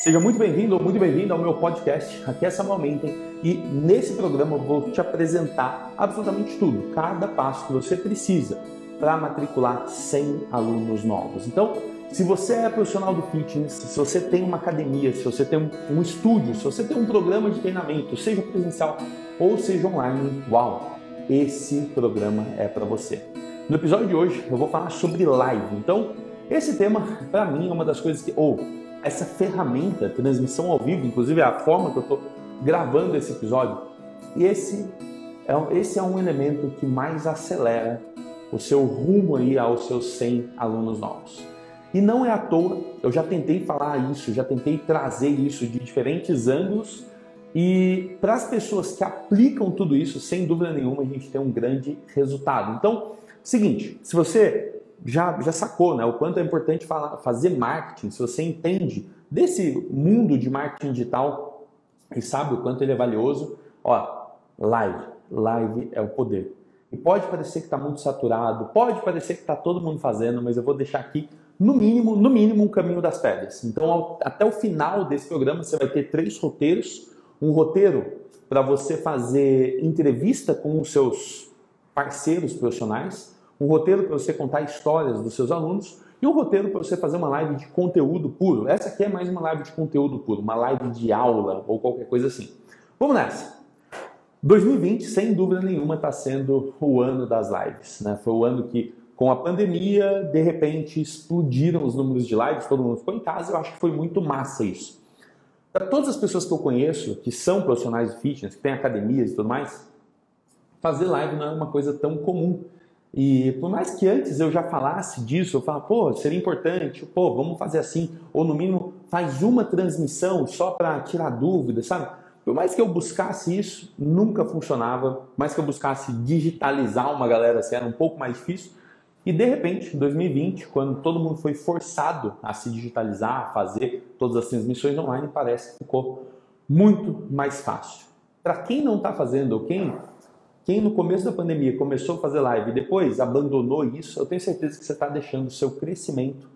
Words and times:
Seja 0.00 0.18
muito 0.18 0.38
bem-vindo 0.38 0.74
ou 0.74 0.82
muito 0.82 0.98
bem-vindo 0.98 1.34
ao 1.34 1.38
meu 1.38 1.52
podcast. 1.52 2.24
Aqui 2.26 2.46
é 2.46 2.50
Samuel 2.50 2.78
Menten 2.78 3.14
e 3.42 3.52
nesse 3.52 4.14
programa 4.14 4.56
eu 4.56 4.58
vou 4.58 4.90
te 4.90 4.98
apresentar 4.98 5.92
absolutamente 5.94 6.56
tudo, 6.56 6.90
cada 6.94 7.28
passo 7.28 7.66
que 7.66 7.74
você 7.74 7.94
precisa 7.96 8.58
para 8.98 9.14
matricular 9.18 9.86
100 9.86 10.46
alunos 10.50 11.04
novos. 11.04 11.46
Então, 11.46 11.74
se 12.10 12.24
você 12.24 12.54
é 12.54 12.70
profissional 12.70 13.12
do 13.12 13.20
fitness, 13.24 13.74
se 13.74 13.98
você 13.98 14.22
tem 14.22 14.42
uma 14.42 14.56
academia, 14.56 15.12
se 15.14 15.22
você 15.22 15.44
tem 15.44 15.70
um 15.90 16.00
estúdio, 16.00 16.54
se 16.54 16.64
você 16.64 16.82
tem 16.82 16.96
um 16.96 17.04
programa 17.04 17.50
de 17.50 17.60
treinamento, 17.60 18.16
seja 18.16 18.40
presencial 18.40 18.96
ou 19.38 19.58
seja 19.58 19.86
online, 19.86 20.42
uau, 20.50 20.98
esse 21.28 21.78
programa 21.94 22.46
é 22.56 22.66
para 22.66 22.86
você. 22.86 23.22
No 23.68 23.76
episódio 23.76 24.06
de 24.06 24.14
hoje 24.14 24.46
eu 24.50 24.56
vou 24.56 24.68
falar 24.68 24.88
sobre 24.88 25.26
live. 25.26 25.76
Então, 25.76 26.12
esse 26.50 26.78
tema 26.78 27.06
para 27.30 27.44
mim 27.44 27.68
é 27.68 27.72
uma 27.72 27.84
das 27.84 28.00
coisas 28.00 28.22
que 28.22 28.32
ou 28.34 28.80
essa 29.02 29.24
ferramenta, 29.24 30.08
transmissão 30.08 30.70
ao 30.70 30.78
vivo, 30.78 31.06
inclusive 31.06 31.40
a 31.40 31.60
forma 31.60 31.90
que 31.90 31.96
eu 31.96 32.02
estou 32.02 32.20
gravando 32.62 33.16
esse 33.16 33.32
episódio, 33.32 33.78
e 34.36 34.44
esse 34.44 34.88
é, 35.50 35.78
esse 35.78 35.98
é 35.98 36.02
um 36.02 36.18
elemento 36.18 36.70
que 36.78 36.86
mais 36.86 37.26
acelera 37.26 38.00
o 38.52 38.58
seu 38.58 38.84
rumo 38.84 39.36
aí 39.36 39.58
aos 39.58 39.86
seus 39.86 40.12
100 40.12 40.50
alunos 40.56 41.00
novos. 41.00 41.44
E 41.92 42.00
não 42.00 42.24
é 42.24 42.30
à 42.30 42.38
toa, 42.38 42.78
eu 43.02 43.10
já 43.10 43.22
tentei 43.22 43.64
falar 43.64 44.10
isso, 44.12 44.32
já 44.32 44.44
tentei 44.44 44.78
trazer 44.78 45.30
isso 45.30 45.66
de 45.66 45.80
diferentes 45.80 46.46
ângulos 46.46 47.04
e 47.52 48.16
para 48.20 48.34
as 48.34 48.48
pessoas 48.48 48.92
que 48.92 49.02
aplicam 49.02 49.72
tudo 49.72 49.96
isso, 49.96 50.20
sem 50.20 50.46
dúvida 50.46 50.72
nenhuma, 50.72 51.02
a 51.02 51.06
gente 51.06 51.28
tem 51.28 51.40
um 51.40 51.50
grande 51.50 51.98
resultado. 52.14 52.76
Então, 52.76 53.16
seguinte, 53.42 53.98
se 54.04 54.14
você 54.14 54.79
já, 55.04 55.40
já 55.40 55.52
sacou 55.52 55.96
né, 55.96 56.04
o 56.04 56.14
quanto 56.14 56.38
é 56.38 56.42
importante 56.42 56.86
falar, 56.86 57.16
fazer 57.18 57.50
marketing, 57.50 58.10
se 58.10 58.20
você 58.20 58.42
entende 58.42 59.08
desse 59.30 59.86
mundo 59.90 60.36
de 60.36 60.50
marketing 60.50 60.92
digital 60.92 61.66
e 62.14 62.20
sabe 62.20 62.54
o 62.54 62.58
quanto 62.58 62.82
ele 62.82 62.92
é 62.92 62.96
valioso, 62.96 63.58
ó, 63.82 64.26
live, 64.58 65.04
live 65.30 65.88
é 65.92 66.00
o 66.00 66.08
poder. 66.08 66.56
E 66.92 66.96
pode 66.96 67.26
parecer 67.28 67.60
que 67.60 67.66
está 67.66 67.78
muito 67.78 68.00
saturado, 68.00 68.66
pode 68.66 69.00
parecer 69.02 69.34
que 69.34 69.40
está 69.40 69.54
todo 69.54 69.80
mundo 69.80 70.00
fazendo, 70.00 70.42
mas 70.42 70.56
eu 70.56 70.62
vou 70.62 70.74
deixar 70.74 70.98
aqui 70.98 71.28
no 71.58 71.74
mínimo, 71.74 72.16
no 72.16 72.30
mínimo, 72.30 72.64
um 72.64 72.68
caminho 72.68 73.02
das 73.02 73.18
pedras. 73.18 73.62
Então, 73.64 73.84
ao, 73.90 74.18
até 74.22 74.44
o 74.44 74.50
final 74.50 75.04
desse 75.04 75.28
programa, 75.28 75.62
você 75.62 75.76
vai 75.76 75.88
ter 75.88 76.10
três 76.10 76.38
roteiros. 76.38 77.10
Um 77.40 77.52
roteiro 77.52 78.20
para 78.48 78.62
você 78.62 78.96
fazer 78.96 79.78
entrevista 79.84 80.54
com 80.54 80.80
os 80.80 80.90
seus 80.90 81.48
parceiros 81.94 82.54
profissionais, 82.54 83.29
um 83.60 83.66
roteiro 83.66 84.04
para 84.04 84.18
você 84.18 84.32
contar 84.32 84.62
histórias 84.62 85.20
dos 85.20 85.34
seus 85.34 85.50
alunos 85.50 86.00
e 86.22 86.26
um 86.26 86.32
roteiro 86.32 86.70
para 86.70 86.78
você 86.78 86.96
fazer 86.96 87.18
uma 87.18 87.28
live 87.28 87.56
de 87.56 87.66
conteúdo 87.68 88.30
puro. 88.30 88.66
Essa 88.68 88.88
aqui 88.88 89.04
é 89.04 89.08
mais 89.08 89.28
uma 89.28 89.40
live 89.42 89.62
de 89.64 89.72
conteúdo 89.72 90.18
puro, 90.18 90.40
uma 90.40 90.54
live 90.54 90.90
de 90.90 91.12
aula 91.12 91.64
ou 91.66 91.78
qualquer 91.78 92.06
coisa 92.08 92.28
assim. 92.28 92.50
Vamos 92.98 93.14
nessa! 93.14 93.60
2020, 94.42 95.04
sem 95.04 95.34
dúvida 95.34 95.60
nenhuma, 95.60 95.96
está 95.96 96.10
sendo 96.10 96.74
o 96.80 97.00
ano 97.02 97.26
das 97.26 97.50
lives. 97.50 98.00
Né? 98.00 98.18
Foi 98.24 98.32
o 98.32 98.44
ano 98.44 98.68
que, 98.68 98.94
com 99.14 99.30
a 99.30 99.36
pandemia, 99.36 100.22
de 100.32 100.40
repente 100.40 101.00
explodiram 101.00 101.84
os 101.84 101.94
números 101.94 102.26
de 102.26 102.34
lives, 102.34 102.66
todo 102.66 102.82
mundo 102.82 102.96
ficou 102.96 103.14
em 103.14 103.20
casa. 103.20 103.52
Eu 103.52 103.58
acho 103.58 103.72
que 103.72 103.78
foi 103.78 103.92
muito 103.92 104.22
massa 104.22 104.64
isso. 104.64 104.98
Para 105.70 105.86
todas 105.86 106.08
as 106.08 106.16
pessoas 106.16 106.46
que 106.46 106.52
eu 106.52 106.58
conheço, 106.58 107.16
que 107.16 107.30
são 107.30 107.62
profissionais 107.62 108.14
de 108.14 108.20
fitness, 108.20 108.54
que 108.54 108.62
têm 108.62 108.72
academias 108.72 109.30
e 109.30 109.36
tudo 109.36 109.48
mais, 109.48 109.88
fazer 110.80 111.04
live 111.04 111.36
não 111.36 111.46
é 111.46 111.50
uma 111.50 111.66
coisa 111.66 111.92
tão 111.92 112.16
comum. 112.16 112.64
E 113.12 113.52
por 113.52 113.68
mais 113.68 113.94
que 113.94 114.06
antes 114.06 114.38
eu 114.38 114.52
já 114.52 114.62
falasse 114.62 115.20
disso, 115.22 115.56
eu 115.56 115.60
falava, 115.60 115.84
pô, 115.84 116.12
seria 116.12 116.38
importante, 116.38 117.04
pô, 117.04 117.34
vamos 117.34 117.58
fazer 117.58 117.78
assim, 117.78 118.10
ou 118.32 118.44
no 118.44 118.54
mínimo 118.54 118.94
faz 119.08 119.42
uma 119.42 119.64
transmissão 119.64 120.46
só 120.46 120.72
para 120.72 121.00
tirar 121.00 121.30
dúvidas, 121.30 121.86
sabe? 121.86 122.08
Por 122.44 122.54
mais 122.54 122.74
que 122.74 122.80
eu 122.80 122.88
buscasse 122.88 123.56
isso, 123.56 123.92
nunca 123.98 124.44
funcionava. 124.44 125.12
Por 125.12 125.38
mais 125.38 125.52
que 125.52 125.60
eu 125.60 125.64
buscasse 125.64 126.12
digitalizar 126.12 127.14
uma 127.14 127.28
galera 127.28 127.58
assim, 127.58 127.76
era 127.76 127.84
um 127.84 127.92
pouco 127.92 128.18
mais 128.18 128.34
difícil. 128.34 128.72
E 129.24 129.32
de 129.32 129.44
repente, 129.44 129.94
em 129.94 129.98
2020, 129.98 130.68
quando 130.68 131.02
todo 131.02 131.20
mundo 131.20 131.36
foi 131.36 131.52
forçado 131.52 132.34
a 132.42 132.54
se 132.54 132.70
digitalizar, 132.70 133.42
a 133.42 133.52
fazer 133.52 134.14
todas 134.18 134.36
as 134.36 134.48
transmissões 134.48 134.96
online, 134.96 135.28
parece 135.32 135.72
que 135.72 135.78
ficou 135.84 136.26
muito 136.68 137.26
mais 137.30 137.60
fácil. 137.60 138.06
Para 138.42 138.56
quem 138.62 138.82
não 138.82 138.96
está 138.96 139.12
fazendo, 139.12 139.52
ou 139.52 139.60
quem 139.60 139.94
quem 140.64 140.80
no 140.80 140.92
começo 140.92 141.24
da 141.24 141.32
pandemia 141.32 141.76
começou 141.76 142.16
a 142.16 142.18
fazer 142.18 142.40
live 142.40 142.70
e 142.70 142.74
depois 142.74 143.18
abandonou 143.18 143.84
isso, 143.84 144.20
eu 144.20 144.26
tenho 144.26 144.40
certeza 144.40 144.78
que 144.78 144.84
você 144.84 144.92
está 144.92 145.08
deixando 145.08 145.48
o 145.48 145.50
seu 145.50 145.70
crescimento 145.72 146.48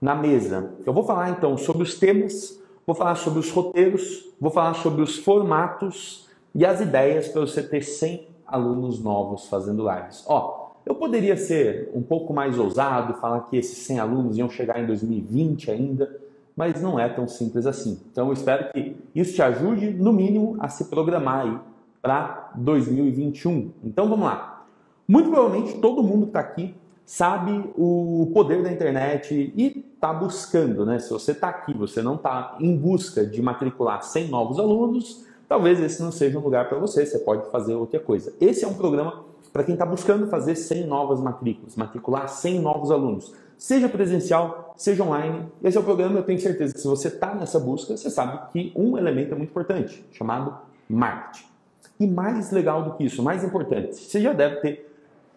na 0.00 0.14
mesa. 0.14 0.72
Eu 0.84 0.92
vou 0.92 1.04
falar 1.04 1.30
então 1.30 1.56
sobre 1.56 1.82
os 1.82 1.94
temas, 1.98 2.60
vou 2.86 2.94
falar 2.94 3.14
sobre 3.14 3.38
os 3.38 3.50
roteiros, 3.50 4.28
vou 4.40 4.50
falar 4.50 4.74
sobre 4.74 5.02
os 5.02 5.16
formatos 5.16 6.28
e 6.54 6.66
as 6.66 6.80
ideias 6.80 7.28
para 7.28 7.40
você 7.40 7.62
ter 7.62 7.82
100 7.82 8.28
alunos 8.46 9.02
novos 9.02 9.46
fazendo 9.46 9.88
lives. 9.88 10.24
Ó, 10.26 10.72
eu 10.84 10.94
poderia 10.94 11.36
ser 11.36 11.90
um 11.94 12.02
pouco 12.02 12.34
mais 12.34 12.58
ousado, 12.58 13.14
falar 13.14 13.40
que 13.42 13.56
esses 13.56 13.78
100 13.78 13.98
alunos 14.00 14.36
iam 14.36 14.50
chegar 14.50 14.82
em 14.82 14.86
2020 14.86 15.70
ainda, 15.70 16.20
mas 16.54 16.82
não 16.82 17.00
é 17.00 17.08
tão 17.08 17.26
simples 17.26 17.66
assim. 17.66 18.00
Então 18.10 18.26
eu 18.26 18.32
espero 18.32 18.70
que 18.72 18.96
isso 19.14 19.34
te 19.34 19.42
ajude, 19.42 19.90
no 19.90 20.12
mínimo, 20.12 20.56
a 20.60 20.68
se 20.68 20.84
programar 20.84 21.46
aí 21.46 21.73
para 22.04 22.50
2021. 22.56 23.70
Então 23.82 24.06
vamos 24.10 24.26
lá. 24.26 24.66
Muito 25.08 25.30
provavelmente 25.30 25.78
todo 25.78 26.02
mundo 26.02 26.24
que 26.24 26.30
está 26.30 26.40
aqui 26.40 26.74
sabe 27.02 27.72
o 27.78 28.30
poder 28.34 28.62
da 28.62 28.70
internet 28.70 29.54
e 29.56 29.86
está 29.94 30.12
buscando, 30.12 30.84
né? 30.84 30.98
Se 30.98 31.10
você 31.10 31.32
está 31.32 31.48
aqui, 31.48 31.72
você 31.72 32.02
não 32.02 32.16
está 32.16 32.56
em 32.60 32.76
busca 32.76 33.24
de 33.24 33.40
matricular 33.40 34.02
100 34.02 34.28
novos 34.28 34.58
alunos, 34.58 35.24
talvez 35.48 35.80
esse 35.80 36.02
não 36.02 36.12
seja 36.12 36.38
um 36.38 36.42
lugar 36.42 36.68
para 36.68 36.78
você, 36.78 37.06
você 37.06 37.18
pode 37.20 37.50
fazer 37.50 37.74
outra 37.74 37.98
coisa. 37.98 38.34
Esse 38.38 38.66
é 38.66 38.68
um 38.68 38.74
programa 38.74 39.24
para 39.50 39.64
quem 39.64 39.72
está 39.72 39.86
buscando 39.86 40.26
fazer 40.26 40.56
100 40.56 40.86
novas 40.86 41.20
matrículas, 41.20 41.74
matricular 41.74 42.28
100 42.28 42.60
novos 42.60 42.90
alunos, 42.90 43.32
seja 43.56 43.88
presencial, 43.88 44.74
seja 44.76 45.02
online. 45.02 45.46
Esse 45.62 45.78
é 45.78 45.80
o 45.80 45.84
programa, 45.84 46.18
eu 46.18 46.22
tenho 46.22 46.38
certeza 46.38 46.74
que 46.74 46.80
se 46.80 46.86
você 46.86 47.08
está 47.08 47.34
nessa 47.34 47.58
busca, 47.58 47.96
você 47.96 48.10
sabe 48.10 48.52
que 48.52 48.72
um 48.76 48.98
elemento 48.98 49.32
é 49.32 49.38
muito 49.38 49.48
importante, 49.48 50.04
chamado 50.12 50.54
marketing. 50.86 51.53
E 51.98 52.06
mais 52.06 52.50
legal 52.50 52.82
do 52.82 52.94
que 52.94 53.04
isso, 53.04 53.22
mais 53.22 53.44
importante, 53.44 53.94
você 53.94 54.20
já 54.20 54.32
deve 54.32 54.56
ter, 54.56 54.94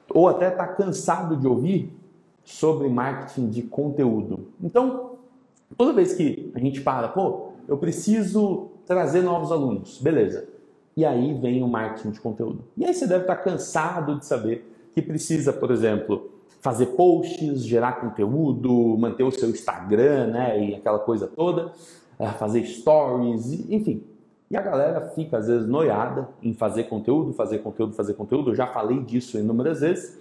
ou 0.10 0.28
até 0.28 0.50
está 0.50 0.68
cansado 0.68 1.38
de 1.38 1.48
ouvir 1.48 1.94
sobre 2.44 2.88
marketing 2.88 3.50
de 3.50 3.62
conteúdo. 3.62 4.48
Então, 4.64 5.18
toda 5.78 5.94
vez 5.94 6.14
que 6.14 6.52
a 6.56 6.60
gente 6.60 6.82
para, 6.82 7.10
pô, 7.10 7.50
eu 7.68 7.78
preciso 7.78 8.70
trazer 8.86 9.22
novos 9.22 9.52
alunos, 9.52 10.00
beleza. 10.02 10.48
E 10.96 11.06
aí 11.06 11.34
vem 11.36 11.62
o 11.62 11.68
marketing 11.68 12.12
de 12.12 12.20
conteúdo. 12.20 12.64
E 12.76 12.86
aí 12.86 12.94
você 12.94 13.06
deve 13.06 13.22
estar 13.22 13.36
tá 13.36 13.42
cansado 13.44 14.18
de 14.18 14.26
saber 14.26 14.74
que 14.96 15.02
precisa, 15.02 15.54
por 15.54 15.70
exemplo, 15.70 16.32
fazer 16.62 16.88
posts, 16.88 17.64
gerar 17.64 18.02
conteúdo, 18.02 18.98
manter 18.98 19.24
o 19.24 19.32
seu 19.32 19.50
Instagram, 19.50 20.28
né, 20.28 20.70
e 20.70 20.76
aquela 20.76 21.00
coisa 21.00 21.28
toda, 21.28 21.72
eh, 22.18 22.28
fazer 22.30 22.66
stories, 22.66 23.70
enfim, 23.70 24.02
e 24.50 24.56
a 24.56 24.62
galera 24.62 25.10
fica, 25.10 25.38
às 25.38 25.48
vezes, 25.48 25.68
noiada 25.68 26.30
em 26.42 26.54
fazer 26.54 26.86
conteúdo, 26.86 27.34
fazer 27.34 27.60
conteúdo, 27.60 27.94
fazer 27.94 28.14
conteúdo. 28.14 28.52
Eu 28.52 28.56
já 28.56 28.66
falei 28.68 29.00
disso 29.02 29.38
inúmeras 29.38 29.82
vezes. 29.82 30.18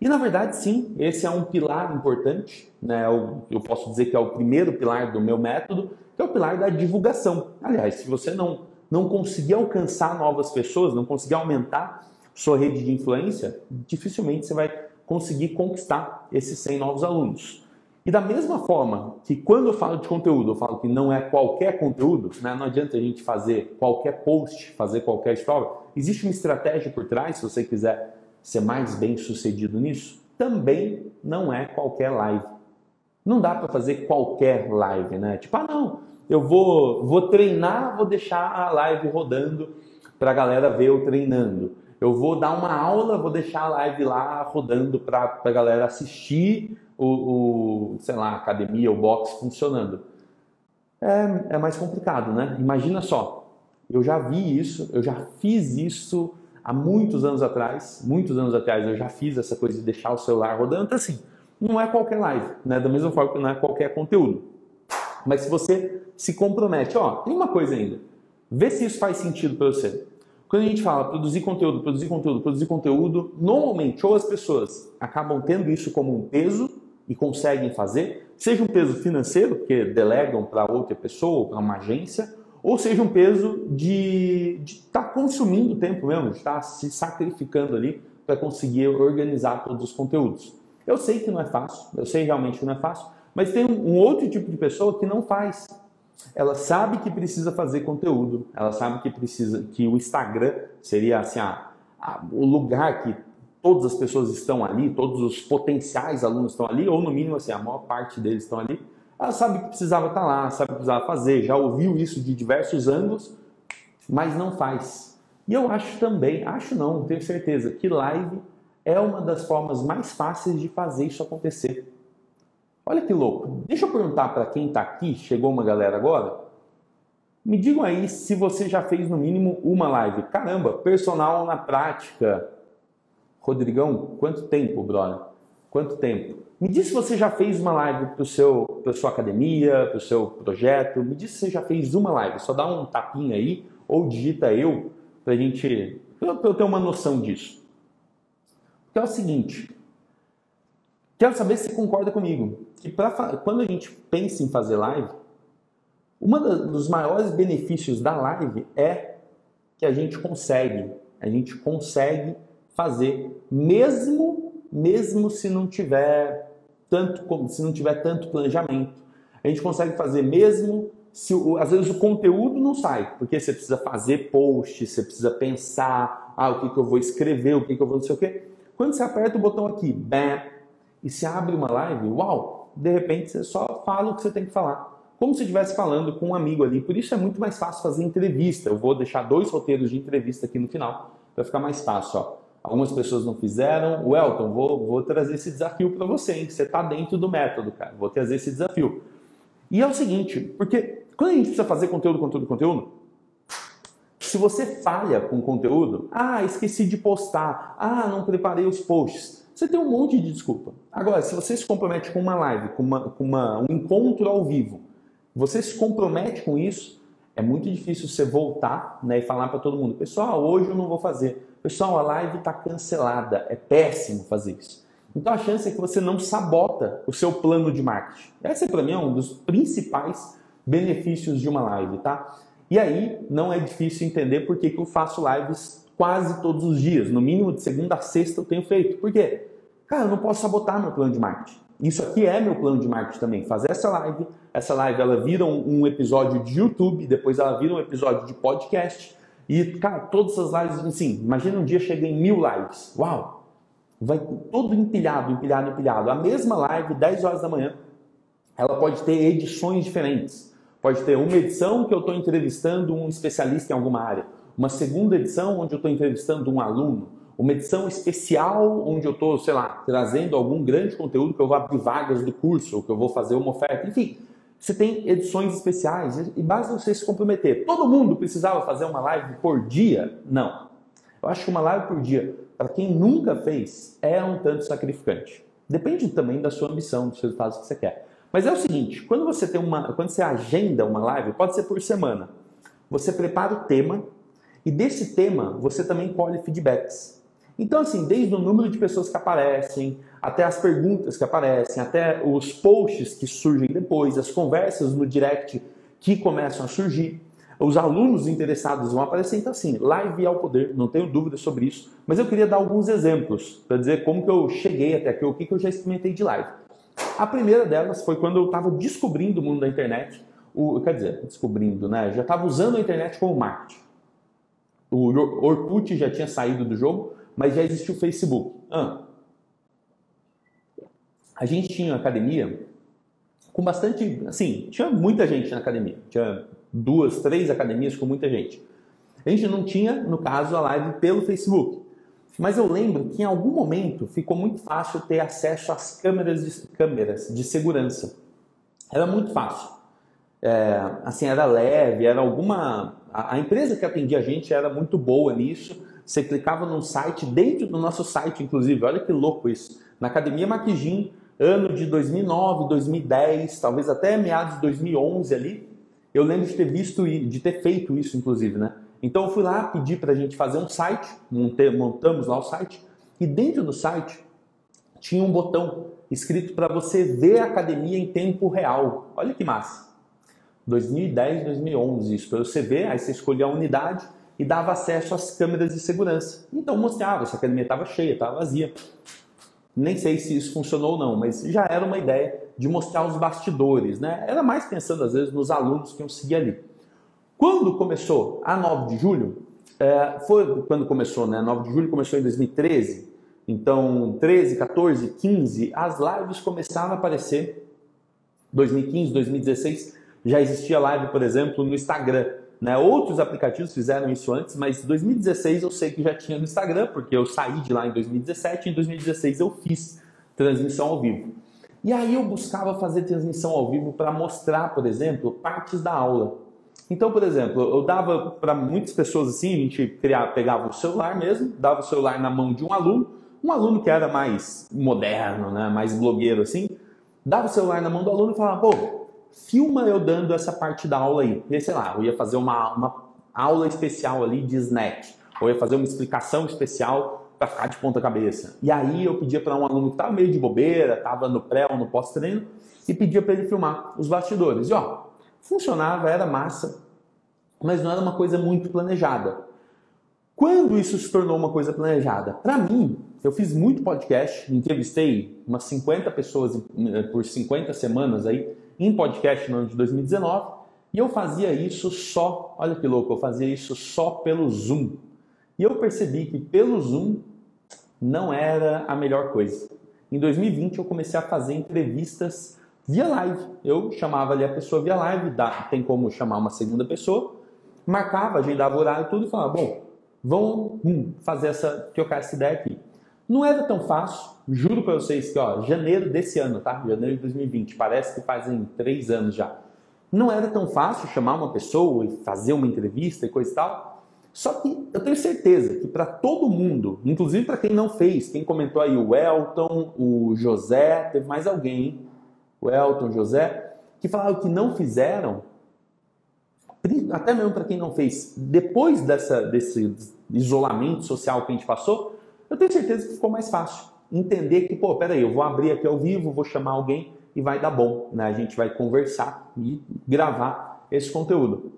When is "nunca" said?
282.92-283.36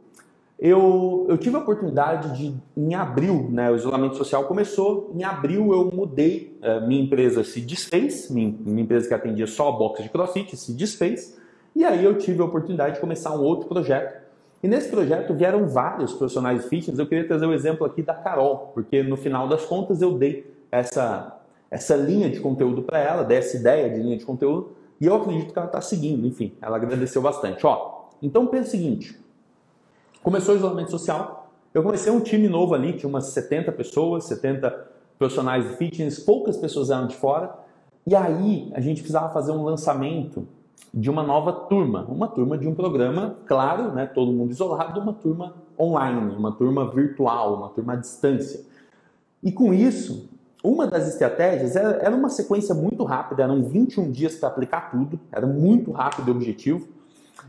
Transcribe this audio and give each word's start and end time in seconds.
Eu, 0.61 1.25
eu 1.27 1.39
tive 1.39 1.57
a 1.57 1.59
oportunidade 1.59 2.37
de, 2.37 2.55
em 2.77 2.95
abril, 2.95 3.49
né, 3.51 3.71
o 3.71 3.77
isolamento 3.77 4.17
social 4.17 4.45
começou, 4.45 5.11
em 5.15 5.25
abril 5.25 5.73
eu 5.73 5.91
mudei, 5.91 6.55
uh, 6.63 6.87
minha 6.87 7.03
empresa 7.03 7.43
se 7.43 7.63
desfez, 7.63 8.31
minha, 8.31 8.55
minha 8.61 8.83
empresa 8.83 9.09
que 9.09 9.15
atendia 9.15 9.47
só 9.47 9.73
box 9.73 10.03
de 10.03 10.11
crossfit 10.11 10.55
se 10.59 10.75
desfez, 10.75 11.41
e 11.75 11.83
aí 11.83 12.05
eu 12.05 12.19
tive 12.19 12.43
a 12.43 12.45
oportunidade 12.45 12.97
de 12.97 13.01
começar 13.01 13.35
um 13.35 13.43
outro 13.43 13.69
projeto. 13.69 14.21
E 14.63 14.69
nesse 14.69 14.91
projeto 14.91 15.33
vieram 15.33 15.67
vários 15.67 16.13
profissionais 16.13 16.63
de 16.63 16.69
fitness, 16.69 16.99
eu 16.99 17.07
queria 17.07 17.27
trazer 17.27 17.47
o 17.47 17.55
exemplo 17.55 17.87
aqui 17.87 18.03
da 18.03 18.13
Carol, 18.13 18.71
porque 18.75 19.03
no 19.03 19.17
final 19.17 19.49
das 19.49 19.65
contas 19.65 20.03
eu 20.03 20.13
dei 20.19 20.45
essa, 20.71 21.41
essa 21.71 21.97
linha 21.97 22.31
de 22.31 22.41
conteúdo 22.41 22.83
para 22.83 22.99
ela, 22.99 23.23
dessa 23.23 23.57
ideia 23.57 23.89
de 23.91 24.01
linha 24.01 24.17
de 24.17 24.25
conteúdo, 24.25 24.73
e 25.01 25.07
eu 25.07 25.15
acredito 25.15 25.53
que 25.53 25.59
ela 25.59 25.67
está 25.67 25.81
seguindo, 25.81 26.27
enfim, 26.27 26.53
ela 26.61 26.77
agradeceu 26.77 27.23
bastante. 27.23 27.67
Ó, 27.67 28.05
então 28.23 28.47
pensa 28.47 28.69
o 28.69 28.71
seguinte, 28.71 29.19
começou 30.23 30.55
o 30.55 30.59
isolamento 30.59 30.91
social, 30.91 31.51
eu 31.73 31.83
comecei 31.83 32.13
um 32.13 32.21
time 32.21 32.49
novo 32.49 32.75
ali, 32.75 32.93
tinha 32.93 33.09
umas 33.09 33.27
70 33.27 33.73
pessoas, 33.73 34.25
70 34.25 34.89
profissionais 35.19 35.69
de 35.69 35.77
fitness, 35.77 36.19
poucas 36.19 36.57
pessoas 36.57 36.91
eram 36.91 37.07
de 37.07 37.17
fora, 37.17 37.55
e 38.07 38.15
aí 38.15 38.71
a 38.75 38.81
gente 38.81 38.99
precisava 38.99 39.33
fazer 39.33 39.53
um 39.53 39.63
lançamento 39.63 40.47
de 40.93 41.09
uma 41.09 41.23
nova 41.23 41.53
turma, 41.53 42.05
uma 42.09 42.27
turma 42.27 42.59
de 42.59 42.67
um 42.67 42.75
programa, 42.75 43.37
claro, 43.47 43.93
né, 43.93 44.07
todo 44.07 44.33
mundo 44.33 44.51
isolado, 44.51 45.01
uma 45.01 45.13
turma 45.13 45.55
online, 45.79 46.35
uma 46.35 46.53
turma 46.53 46.91
virtual, 46.91 47.55
uma 47.55 47.69
turma 47.69 47.93
à 47.93 47.97
distância. 47.97 48.65
E 49.43 49.53
com 49.53 49.73
isso, 49.73 50.29
uma 50.63 50.87
das 50.87 51.09
estratégias 51.09 51.75
era, 51.75 51.99
era 52.03 52.15
uma 52.15 52.29
sequência 52.29 52.75
muito 52.75 53.03
rápida, 53.05 53.43
eram 53.43 53.63
21 53.63 54.11
dias 54.11 54.35
para 54.35 54.49
aplicar 54.49 54.91
tudo, 54.91 55.19
era 55.33 55.47
muito 55.47 55.91
rápido 55.91 56.29
e 56.29 56.31
objetivo. 56.31 56.87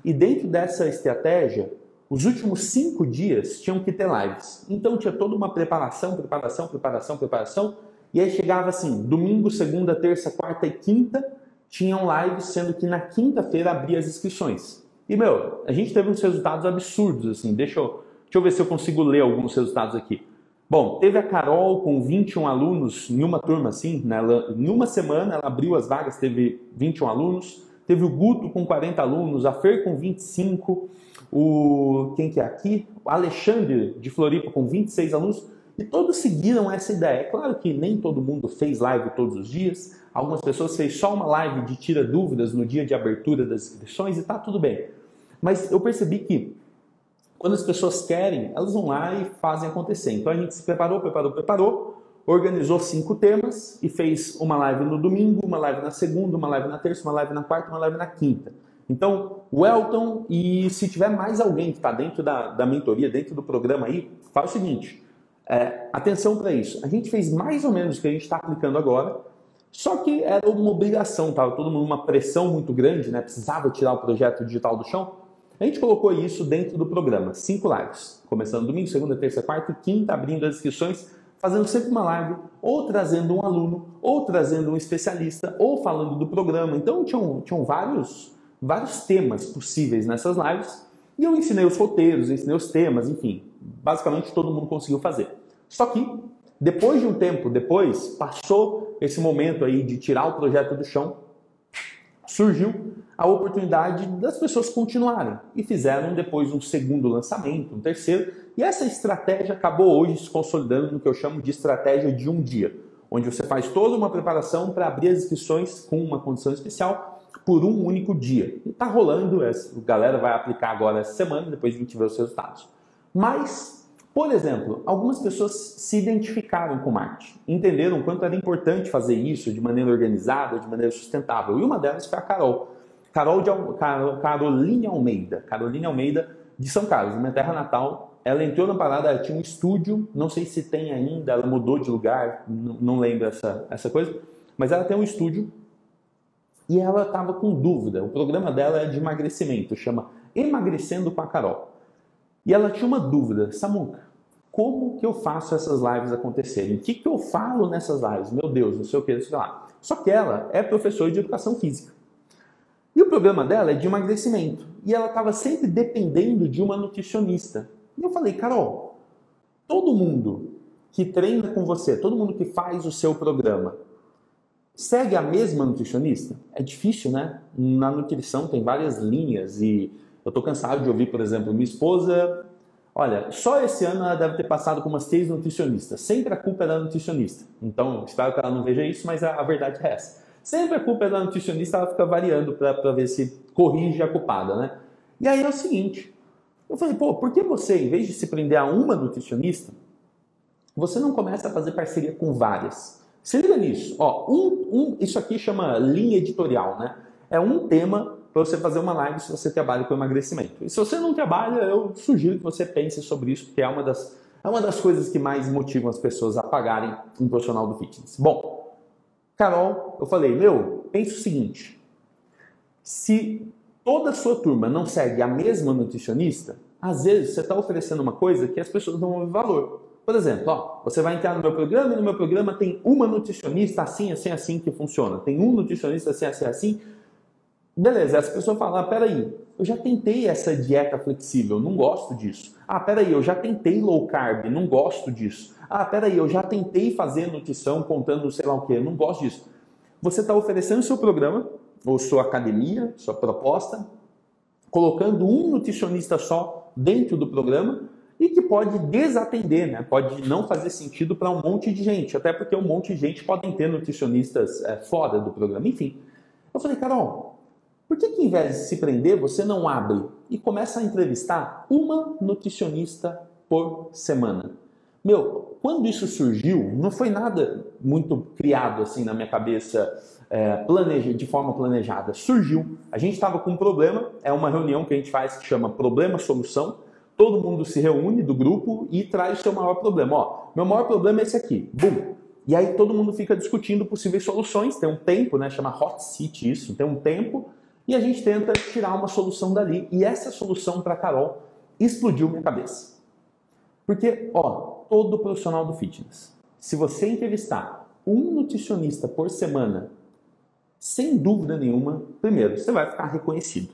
E 0.04 0.14
dentro 0.14 0.48
dessa 0.48 0.88
estratégia, 0.88 1.72
os 2.10 2.26
últimos 2.26 2.66
cinco 2.66 3.06
dias 3.06 3.62
tinham 3.62 3.80
que 3.80 3.92
ter 3.92 4.08
lives. 4.08 4.66
Então 4.70 4.98
tinha 4.98 5.12
toda 5.12 5.36
uma 5.36 5.54
preparação, 5.54 6.16
preparação, 6.16 6.68
preparação, 6.68 7.18
preparação. 7.18 7.76
E 8.14 8.20
aí 8.20 8.32
chegava 8.32 8.70
assim, 8.70 9.04
domingo, 9.04 9.52
segunda, 9.52 9.94
terça, 9.96 10.32
quarta 10.32 10.66
e 10.66 10.72
quinta, 10.72 11.26
tinham 11.70 12.02
lives, 12.02 12.46
sendo 12.46 12.74
que 12.74 12.86
na 12.86 13.00
quinta-feira 13.00 13.72
abria 13.72 14.00
as 14.00 14.08
inscrições. 14.08 14.86
E, 15.08 15.16
meu, 15.16 15.64
a 15.66 15.72
gente 15.72 15.94
teve 15.94 16.10
uns 16.10 16.22
resultados 16.22 16.66
absurdos, 16.66 17.40
assim. 17.40 17.54
Deixa 17.54 17.80
eu, 17.80 18.04
deixa 18.24 18.38
eu 18.38 18.42
ver 18.42 18.52
se 18.52 18.62
eu 18.62 18.66
consigo 18.66 19.04
ler 19.04 19.22
alguns 19.22 19.56
resultados 19.56 19.96
aqui. 19.96 20.22
Bom, 20.72 21.00
teve 21.00 21.18
a 21.18 21.24
Carol 21.24 21.82
com 21.82 22.02
21 22.02 22.48
alunos 22.48 23.10
em 23.10 23.22
uma 23.26 23.40
turma 23.40 23.68
assim, 23.68 24.02
né? 24.06 24.16
ela, 24.16 24.56
em 24.58 24.70
uma 24.70 24.88
semana 24.88 25.34
ela 25.34 25.48
abriu 25.48 25.76
as 25.76 25.86
vagas, 25.86 26.16
teve 26.16 26.62
21 26.78 27.10
alunos. 27.10 27.62
Teve 27.86 28.06
o 28.06 28.10
Guto 28.10 28.50
com 28.50 28.66
40 28.66 29.02
alunos, 29.02 29.46
a 29.46 29.52
Fer 29.52 29.84
com 29.84 29.98
25, 29.98 30.88
o 31.30 32.14
quem 32.16 32.30
que 32.30 32.40
é 32.40 32.46
aqui? 32.46 32.88
O 33.04 33.10
Alexandre 33.10 33.98
de 34.00 34.10
Floripa 34.10 34.50
com 34.50 34.66
26 34.66 35.14
alunos. 35.14 35.46
E 35.78 35.84
todos 35.84 36.16
seguiram 36.16 36.72
essa 36.72 36.94
ideia. 36.94 37.20
É 37.20 37.24
claro 37.26 37.56
que 37.56 37.74
nem 37.74 37.98
todo 37.98 38.22
mundo 38.22 38.48
fez 38.48 38.80
live 38.80 39.10
todos 39.10 39.36
os 39.36 39.50
dias. 39.50 40.00
Algumas 40.14 40.40
pessoas 40.40 40.78
fez 40.78 40.98
só 40.98 41.14
uma 41.14 41.26
live 41.26 41.66
de 41.66 41.76
tira 41.76 42.02
dúvidas 42.02 42.54
no 42.54 42.66
dia 42.66 42.86
de 42.86 42.94
abertura 42.94 43.46
das 43.46 43.74
inscrições 43.74 44.18
e 44.18 44.24
tá 44.24 44.40
tudo 44.40 44.58
bem. 44.58 44.86
Mas 45.42 45.70
eu 45.70 45.82
percebi 45.82 46.20
que 46.20 46.56
quando 47.42 47.54
as 47.54 47.64
pessoas 47.64 48.04
querem, 48.04 48.52
elas 48.56 48.72
vão 48.72 48.86
lá 48.86 49.16
e 49.16 49.26
fazem 49.42 49.68
acontecer. 49.68 50.12
Então 50.12 50.32
a 50.32 50.36
gente 50.36 50.54
se 50.54 50.62
preparou, 50.62 51.00
preparou, 51.00 51.32
preparou, 51.32 52.04
organizou 52.24 52.80
cinco 52.80 53.16
temas 53.16 53.80
e 53.82 53.90
fez 53.90 54.36
uma 54.40 54.56
live 54.58 54.84
no 54.84 55.02
domingo, 55.02 55.44
uma 55.44 55.58
live 55.58 55.82
na 55.82 55.90
segunda, 55.90 56.38
uma 56.38 56.48
live 56.48 56.68
na 56.68 56.78
terça, 56.78 57.02
uma 57.02 57.14
live 57.14 57.34
na 57.34 57.44
quarta, 57.44 57.70
uma 57.70 57.80
live 57.80 57.98
na 57.98 58.06
quinta. 58.06 58.54
Então, 58.88 59.38
o 59.52 59.66
Elton, 59.66 60.24
e 60.30 60.70
se 60.70 60.88
tiver 60.88 61.10
mais 61.10 61.42
alguém 61.42 61.72
que 61.72 61.80
está 61.80 61.92
dentro 61.92 62.22
da, 62.22 62.50
da 62.50 62.64
mentoria, 62.64 63.10
dentro 63.10 63.34
do 63.34 63.42
programa 63.42 63.88
aí, 63.88 64.12
faz 64.32 64.52
o 64.52 64.54
seguinte: 64.54 65.04
é, 65.50 65.90
atenção 65.92 66.38
para 66.38 66.54
isso. 66.54 66.80
A 66.86 66.88
gente 66.88 67.10
fez 67.10 67.34
mais 67.34 67.66
ou 67.66 67.72
menos 67.72 67.98
o 67.98 68.02
que 68.04 68.08
a 68.08 68.12
gente 68.12 68.22
está 68.22 68.36
aplicando 68.36 68.78
agora, 68.78 69.20
Só 69.72 69.98
que 69.98 70.24
era 70.24 70.48
uma 70.48 70.70
obrigação, 70.70 71.30
estava 71.30 71.56
todo 71.56 71.72
mundo 71.72 71.86
uma 71.86 72.06
pressão 72.06 72.50
muito 72.50 72.72
grande, 72.72 73.10
né? 73.10 73.20
precisava 73.20 73.72
tirar 73.72 73.94
o 73.94 73.98
projeto 73.98 74.46
digital 74.46 74.78
do 74.78 74.84
chão. 74.84 75.22
A 75.62 75.66
gente 75.66 75.80
colocou 75.80 76.12
isso 76.12 76.44
dentro 76.44 76.76
do 76.76 76.88
programa, 76.88 77.36
cinco 77.36 77.72
lives, 77.72 78.20
começando 78.28 78.66
domingo, 78.66 78.88
segunda, 78.88 79.16
terça, 79.16 79.44
quarta 79.44 79.72
e 79.72 79.76
quinta, 79.76 80.12
abrindo 80.12 80.44
as 80.44 80.56
inscrições, 80.56 81.12
fazendo 81.38 81.68
sempre 81.68 81.92
uma 81.92 82.04
live, 82.04 82.36
ou 82.64 82.88
trazendo 82.88 83.36
um 83.36 83.46
aluno, 83.46 83.90
ou 84.02 84.26
trazendo 84.26 84.72
um 84.72 84.76
especialista, 84.76 85.56
ou 85.60 85.84
falando 85.84 86.18
do 86.18 86.26
programa. 86.26 86.76
Então 86.76 87.06
tinham, 87.06 87.42
tinham 87.42 87.64
vários, 87.64 88.32
vários 88.60 89.04
temas 89.04 89.46
possíveis 89.46 90.08
nessas 90.08 90.36
lives, 90.36 90.84
e 91.16 91.26
eu 91.26 91.36
ensinei 91.36 91.64
os 91.64 91.78
roteiros, 91.78 92.32
ensinei 92.32 92.56
os 92.56 92.72
temas, 92.72 93.08
enfim, 93.08 93.44
basicamente 93.62 94.34
todo 94.34 94.52
mundo 94.52 94.66
conseguiu 94.66 94.98
fazer. 94.98 95.28
Só 95.70 95.86
que 95.86 96.04
depois 96.60 97.02
de 97.02 97.06
um 97.06 97.14
tempo 97.14 97.52
depois, 97.52 98.08
passou 98.16 98.98
esse 99.00 99.22
momento 99.22 99.64
aí 99.64 99.84
de 99.84 100.00
tirar 100.00 100.26
o 100.26 100.34
projeto 100.34 100.76
do 100.76 100.84
chão, 100.84 101.18
surgiu 102.26 102.91
a 103.22 103.28
oportunidade 103.28 104.08
das 104.08 104.40
pessoas 104.40 104.68
continuarem 104.68 105.38
e 105.56 105.62
fizeram 105.62 106.16
depois 106.16 106.52
um 106.52 106.60
segundo 106.60 107.08
lançamento, 107.08 107.76
um 107.76 107.80
terceiro, 107.80 108.34
e 108.58 108.64
essa 108.64 108.84
estratégia 108.84 109.54
acabou 109.54 109.96
hoje 110.02 110.24
se 110.24 110.28
consolidando 110.28 110.92
no 110.92 111.00
que 111.00 111.08
eu 111.08 111.14
chamo 111.14 111.40
de 111.40 111.52
estratégia 111.52 112.12
de 112.12 112.28
um 112.28 112.42
dia, 112.42 112.76
onde 113.12 113.32
você 113.32 113.44
faz 113.44 113.68
toda 113.68 113.96
uma 113.96 114.10
preparação 114.10 114.72
para 114.72 114.88
abrir 114.88 115.10
as 115.10 115.20
inscrições 115.20 115.82
com 115.82 116.04
uma 116.04 116.20
condição 116.20 116.52
especial 116.52 117.24
por 117.46 117.64
um 117.64 117.86
único 117.86 118.16
dia. 118.16 118.60
E 118.66 118.72
está 118.72 118.86
rolando, 118.86 119.46
a 119.46 119.52
galera 119.86 120.18
vai 120.18 120.34
aplicar 120.34 120.72
agora 120.72 120.98
essa 120.98 121.14
semana, 121.14 121.52
depois 121.52 121.76
a 121.76 121.78
gente 121.78 121.96
vê 121.96 122.04
os 122.04 122.18
resultados. 122.18 122.68
Mas 123.14 123.86
por 124.16 124.32
exemplo, 124.32 124.82
algumas 124.86 125.20
pessoas 125.20 125.54
se 125.78 125.98
identificaram 125.98 126.80
com 126.80 126.92
marketing, 126.92 127.40
entenderam 127.48 128.02
quanto 128.02 128.26
era 128.26 128.36
importante 128.36 128.90
fazer 128.90 129.14
isso 129.14 129.54
de 129.54 129.62
maneira 129.62 129.90
organizada, 129.90 130.60
de 130.60 130.68
maneira 130.68 130.92
sustentável. 130.92 131.58
E 131.60 131.64
uma 131.64 131.80
delas 131.80 132.08
foi 132.08 132.20
a 132.20 132.22
Carol. 132.22 132.81
Carol 133.12 133.42
de 133.42 133.50
Carol, 133.78 134.18
Caroline 134.18 134.88
Almeida. 134.88 135.44
Caroline 135.48 135.86
Almeida 135.86 136.30
de 136.58 136.70
São 136.70 136.86
Carlos, 136.86 137.16
minha 137.16 137.32
terra 137.32 137.54
natal. 137.54 138.20
Ela 138.24 138.44
entrou 138.44 138.68
na 138.68 138.76
parada, 138.76 139.10
ela 139.10 139.20
tinha 139.20 139.38
um 139.38 139.42
estúdio, 139.42 140.08
não 140.14 140.30
sei 140.30 140.46
se 140.46 140.64
tem 140.64 140.94
ainda, 140.94 141.32
ela 141.32 141.46
mudou 141.46 141.80
de 141.80 141.90
lugar, 141.90 142.44
não, 142.48 142.76
não 142.76 143.00
lembro 143.00 143.28
essa, 143.28 143.66
essa 143.68 143.90
coisa, 143.90 144.16
mas 144.56 144.72
ela 144.72 144.84
tem 144.84 144.96
um 144.96 145.02
estúdio 145.02 145.52
e 146.70 146.80
ela 146.80 147.02
estava 147.02 147.34
com 147.34 147.60
dúvida. 147.60 148.04
O 148.04 148.10
programa 148.10 148.52
dela 148.52 148.80
é 148.80 148.86
de 148.86 148.98
emagrecimento, 148.98 149.76
chama 149.76 150.10
Emagrecendo 150.36 151.10
com 151.10 151.22
a 151.22 151.28
Carol. 151.28 151.72
E 152.46 152.54
ela 152.54 152.70
tinha 152.70 152.86
uma 152.86 153.00
dúvida, 153.00 153.52
Samuca, 153.52 154.02
como 154.52 155.00
que 155.00 155.06
eu 155.06 155.14
faço 155.14 155.56
essas 155.56 155.82
lives 155.82 156.12
acontecerem? 156.12 156.76
O 156.76 156.80
que, 156.80 156.94
que 156.94 157.08
eu 157.08 157.18
falo 157.18 157.70
nessas 157.70 158.02
lives? 158.02 158.32
Meu 158.32 158.50
Deus, 158.50 158.78
não 158.78 158.84
sei 158.84 159.00
o 159.00 159.02
que, 159.02 159.16
não 159.16 159.22
sei 159.22 159.36
lá. 159.36 159.68
Só 159.82 159.96
que 159.96 160.12
ela 160.12 160.50
é 160.54 160.62
professora 160.62 161.10
de 161.10 161.20
educação 161.20 161.56
física. 161.56 161.92
E 162.96 163.02
o 163.02 163.08
problema 163.08 163.46
dela 163.46 163.72
é 163.72 163.74
de 163.74 163.88
emagrecimento. 163.88 164.66
E 164.86 164.94
ela 164.94 165.08
estava 165.08 165.32
sempre 165.32 165.68
dependendo 165.68 166.48
de 166.48 166.62
uma 166.62 166.76
nutricionista. 166.76 167.70
E 167.98 168.04
eu 168.04 168.10
falei, 168.10 168.34
Carol, 168.34 169.00
todo 169.68 169.94
mundo 169.94 170.52
que 170.92 171.06
treina 171.06 171.50
com 171.50 171.64
você, 171.64 171.96
todo 171.98 172.16
mundo 172.16 172.34
que 172.34 172.46
faz 172.46 172.86
o 172.86 172.92
seu 172.92 173.16
programa, 173.16 173.76
segue 174.76 175.16
a 175.16 175.22
mesma 175.22 175.66
nutricionista? 175.66 176.36
É 176.54 176.62
difícil, 176.62 177.12
né? 177.12 177.42
Na 177.58 177.92
nutrição 177.92 178.48
tem 178.48 178.64
várias 178.64 178.98
linhas 178.98 179.62
e 179.62 179.92
eu 180.26 180.30
estou 180.30 180.44
cansado 180.44 180.84
de 180.84 180.90
ouvir, 180.90 181.08
por 181.08 181.22
exemplo, 181.22 181.54
minha 181.54 181.64
esposa. 181.64 182.46
Olha, 182.94 183.32
só 183.32 183.64
esse 183.64 183.86
ano 183.86 184.04
ela 184.04 184.16
deve 184.16 184.36
ter 184.36 184.44
passado 184.44 184.82
com 184.82 184.90
umas 184.90 185.04
seis 185.04 185.30
nutricionistas. 185.30 186.02
Sempre 186.02 186.34
a 186.34 186.38
culpa 186.38 186.66
é 186.66 186.68
da 186.68 186.80
nutricionista. 186.80 187.46
Então, 187.62 188.04
espero 188.06 188.34
que 188.34 188.40
ela 188.40 188.52
não 188.52 188.64
veja 188.64 188.84
isso, 188.84 189.08
mas 189.08 189.24
a, 189.24 189.36
a 189.36 189.44
verdade 189.44 189.80
é 189.82 189.94
essa. 189.94 190.21
Sempre 190.44 190.76
a 190.76 190.80
culpa 190.80 191.06
é 191.06 191.10
da 191.10 191.24
nutricionista, 191.24 191.78
ela 191.78 191.88
fica 191.88 192.06
variando 192.06 192.54
para 192.54 192.92
ver 192.92 193.08
se 193.08 193.40
corrige 193.54 194.02
a 194.02 194.08
culpada, 194.08 194.56
né? 194.56 194.78
E 195.20 195.28
aí 195.28 195.44
é 195.44 195.48
o 195.48 195.54
seguinte: 195.54 196.14
eu 196.70 196.78
falei, 196.78 196.96
pô, 196.96 197.16
por 197.16 197.32
que 197.32 197.44
você, 197.44 197.78
em 197.78 197.90
vez 197.90 198.08
de 198.08 198.14
se 198.14 198.28
prender 198.28 198.58
a 198.58 198.66
uma 198.66 198.96
nutricionista, 198.96 199.72
você 200.76 201.00
não 201.00 201.12
começa 201.12 201.48
a 201.48 201.52
fazer 201.52 201.74
parceria 201.74 202.14
com 202.14 202.34
várias? 202.34 203.02
Se 203.22 203.40
liga 203.40 203.56
nisso, 203.56 203.96
ó, 204.00 204.32
um, 204.32 204.68
um, 204.72 204.98
isso 205.00 205.20
aqui 205.20 205.38
chama 205.38 205.78
linha 205.78 206.18
editorial, 206.18 206.80
né? 206.80 206.96
É 207.30 207.40
um 207.40 207.68
tema 207.68 208.18
para 208.34 208.46
você 208.46 208.58
fazer 208.58 208.80
uma 208.80 208.94
live 208.94 209.20
se 209.20 209.32
você 209.32 209.52
trabalha 209.52 209.84
com 209.84 209.94
emagrecimento. 209.94 210.64
E 210.64 210.70
se 210.70 210.78
você 210.78 210.98
não 210.98 211.14
trabalha, 211.14 211.62
eu 211.62 211.92
sugiro 211.96 212.38
que 212.38 212.44
você 212.44 212.66
pense 212.66 213.02
sobre 213.04 213.32
isso, 213.32 213.46
porque 213.46 213.62
é 213.62 213.68
uma 213.68 213.84
das, 213.84 214.18
é 214.44 214.50
uma 214.50 214.62
das 214.62 214.80
coisas 214.80 215.10
que 215.10 215.20
mais 215.20 215.50
motivam 215.52 215.90
as 215.90 216.00
pessoas 216.00 216.38
a 216.38 216.44
pagarem 216.44 216.96
um 217.20 217.28
profissional 217.28 217.68
do 217.68 217.76
fitness. 217.76 218.18
Bom, 218.18 218.61
Carol, 219.42 219.98
eu 220.00 220.06
falei, 220.06 220.36
meu, 220.36 220.86
pense 220.92 221.16
o 221.16 221.20
seguinte: 221.20 221.82
se 222.84 223.52
toda 223.84 224.12
a 224.12 224.14
sua 224.14 224.36
turma 224.36 224.70
não 224.70 224.86
segue 224.86 225.20
a 225.20 225.28
mesma 225.28 225.74
nutricionista, 225.74 226.58
às 226.80 227.06
vezes 227.06 227.34
você 227.34 227.42
está 227.42 227.58
oferecendo 227.58 228.04
uma 228.04 228.12
coisa 228.12 228.48
que 228.48 228.60
as 228.60 228.70
pessoas 228.70 229.00
não 229.00 229.10
vão 229.10 229.26
ver 229.26 229.32
valor. 229.32 229.82
Por 230.06 230.16
exemplo, 230.16 230.44
ó, 230.46 230.82
você 230.84 231.02
vai 231.02 231.16
entrar 231.16 231.34
no 231.34 231.42
meu 231.42 231.56
programa 231.56 231.92
e 231.92 231.96
no 231.96 232.04
meu 232.04 232.14
programa 232.14 232.54
tem 232.54 232.80
uma 232.84 233.08
nutricionista 233.08 233.82
assim, 233.82 234.12
assim, 234.12 234.30
assim 234.30 234.60
que 234.60 234.70
funciona. 234.70 235.18
Tem 235.18 235.40
um 235.40 235.52
nutricionista 235.54 236.12
assim, 236.12 236.26
assim, 236.26 236.46
assim 236.46 236.82
Beleza, 237.82 238.20
essa 238.20 238.32
pessoa 238.32 238.56
fala, 238.56 238.82
ah, 238.82 238.84
peraí, 238.84 239.34
eu 239.58 239.66
já 239.66 239.76
tentei 239.76 240.28
essa 240.28 240.56
dieta 240.56 241.00
flexível, 241.00 241.60
não 241.60 241.76
gosto 241.76 242.14
disso. 242.14 242.56
Ah, 242.68 242.80
peraí, 242.80 243.12
eu 243.12 243.24
já 243.24 243.34
tentei 243.34 243.82
low 243.82 244.06
carb, 244.06 244.46
não 244.52 244.68
gosto 244.68 245.12
disso. 245.12 245.56
Ah, 245.68 245.84
peraí, 245.84 246.16
eu 246.16 246.30
já 246.30 246.44
tentei 246.44 246.94
fazer 246.94 247.32
nutrição 247.32 247.82
contando 247.82 248.30
sei 248.30 248.46
lá 248.46 248.54
o 248.54 248.68
que, 248.68 248.80
não 248.80 248.96
gosto 248.96 249.22
disso. 249.22 249.50
Você 250.00 250.22
está 250.22 250.36
oferecendo 250.36 250.84
seu 250.84 250.96
programa, 250.96 251.50
ou 251.84 251.98
sua 251.98 252.22
academia, 252.22 252.94
sua 252.98 253.16
proposta, 253.16 253.84
colocando 254.70 255.26
um 255.26 255.48
nutricionista 255.48 256.20
só 256.20 256.72
dentro 256.76 257.18
do 257.18 257.26
programa 257.26 257.90
e 258.20 258.30
que 258.30 258.44
pode 258.44 258.78
desatender, 258.78 259.72
né? 259.72 259.82
pode 259.82 260.30
não 260.30 260.48
fazer 260.48 260.70
sentido 260.70 261.16
para 261.16 261.32
um 261.32 261.42
monte 261.42 261.74
de 261.74 261.82
gente, 261.82 262.16
até 262.16 262.32
porque 262.32 262.56
um 262.56 262.62
monte 262.62 262.94
de 262.94 263.00
gente 263.00 263.24
podem 263.24 263.52
ter 263.54 263.68
nutricionistas 263.68 264.64
é, 264.66 264.76
fora 264.78 265.20
do 265.20 265.32
programa. 265.32 265.68
Enfim, 265.68 265.98
eu 266.54 266.60
falei, 266.60 266.78
Carol, 266.78 267.31
por 267.92 267.98
que, 267.98 268.08
que, 268.08 268.22
em 268.24 268.30
vez 268.30 268.48
de 268.56 268.64
se 268.70 268.78
prender, 268.78 269.20
você 269.20 269.44
não 269.44 269.68
abre 269.68 270.02
e 270.30 270.38
começa 270.38 270.80
a 270.80 270.84
entrevistar 270.84 271.66
uma 271.70 272.16
nutricionista 272.22 273.22
por 273.50 273.90
semana? 273.92 274.52
Meu, 275.04 275.58
quando 275.62 275.86
isso 275.90 276.08
surgiu, 276.08 276.72
não 276.74 276.90
foi 276.90 277.10
nada 277.10 277.66
muito 277.82 278.28
criado 278.38 278.82
assim 278.82 279.04
na 279.04 279.14
minha 279.14 279.28
cabeça 279.28 279.94
é, 280.30 280.56
planeja, 280.56 281.14
de 281.14 281.28
forma 281.28 281.52
planejada. 281.52 282.14
Surgiu. 282.14 282.78
A 282.90 282.98
gente 282.98 283.16
estava 283.16 283.40
com 283.40 283.52
um 283.52 283.58
problema, 283.58 284.10
é 284.24 284.32
uma 284.32 284.50
reunião 284.50 284.86
que 284.86 284.94
a 284.94 284.98
gente 284.98 285.12
faz 285.12 285.36
que 285.36 285.46
chama 285.46 285.68
problema-solução. 285.70 286.78
Todo 287.18 287.42
mundo 287.42 287.66
se 287.66 287.82
reúne 287.82 288.24
do 288.24 288.34
grupo 288.34 288.88
e 288.90 289.04
traz 289.04 289.40
seu 289.40 289.52
maior 289.52 289.74
problema. 289.76 290.16
Ó, 290.16 290.52
meu 290.56 290.64
maior 290.64 290.86
problema 290.86 291.20
é 291.20 291.24
esse 291.24 291.36
aqui. 291.36 291.70
Bum! 291.74 292.16
E 292.48 292.56
aí 292.56 292.74
todo 292.76 292.94
mundo 292.94 293.12
fica 293.12 293.36
discutindo 293.36 293.84
possíveis 293.84 294.24
soluções. 294.24 294.78
Tem 294.78 294.88
um 294.88 294.96
tempo, 294.96 295.38
né? 295.38 295.50
Chama 295.50 295.78
hot 295.78 296.02
seat 296.02 296.50
isso. 296.50 296.74
Tem 296.74 296.88
um 296.88 296.96
tempo 296.96 297.50
e 297.92 297.96
a 297.96 298.00
gente 298.00 298.24
tenta 298.24 298.54
tirar 298.54 298.96
uma 298.96 299.10
solução 299.10 299.54
dali. 299.54 299.86
E 299.92 300.06
essa 300.06 300.32
solução 300.32 300.82
para 300.82 300.96
Carol 300.96 301.44
explodiu 301.78 302.30
minha 302.30 302.42
cabeça. 302.42 302.94
Porque, 303.86 304.32
ó, 304.34 304.86
todo 304.90 305.20
profissional 305.20 305.66
do 305.66 305.74
fitness, 305.74 306.32
se 306.58 306.78
você 306.78 307.10
entrevistar 307.10 307.92
um 308.08 308.32
nutricionista 308.32 309.10
por 309.10 309.30
semana, 309.30 309.92
sem 310.80 311.18
dúvida 311.18 311.58
nenhuma, 311.58 312.04
primeiro, 312.22 312.58
você 312.58 312.72
vai 312.72 312.90
ficar 312.90 313.08
reconhecido. 313.08 313.74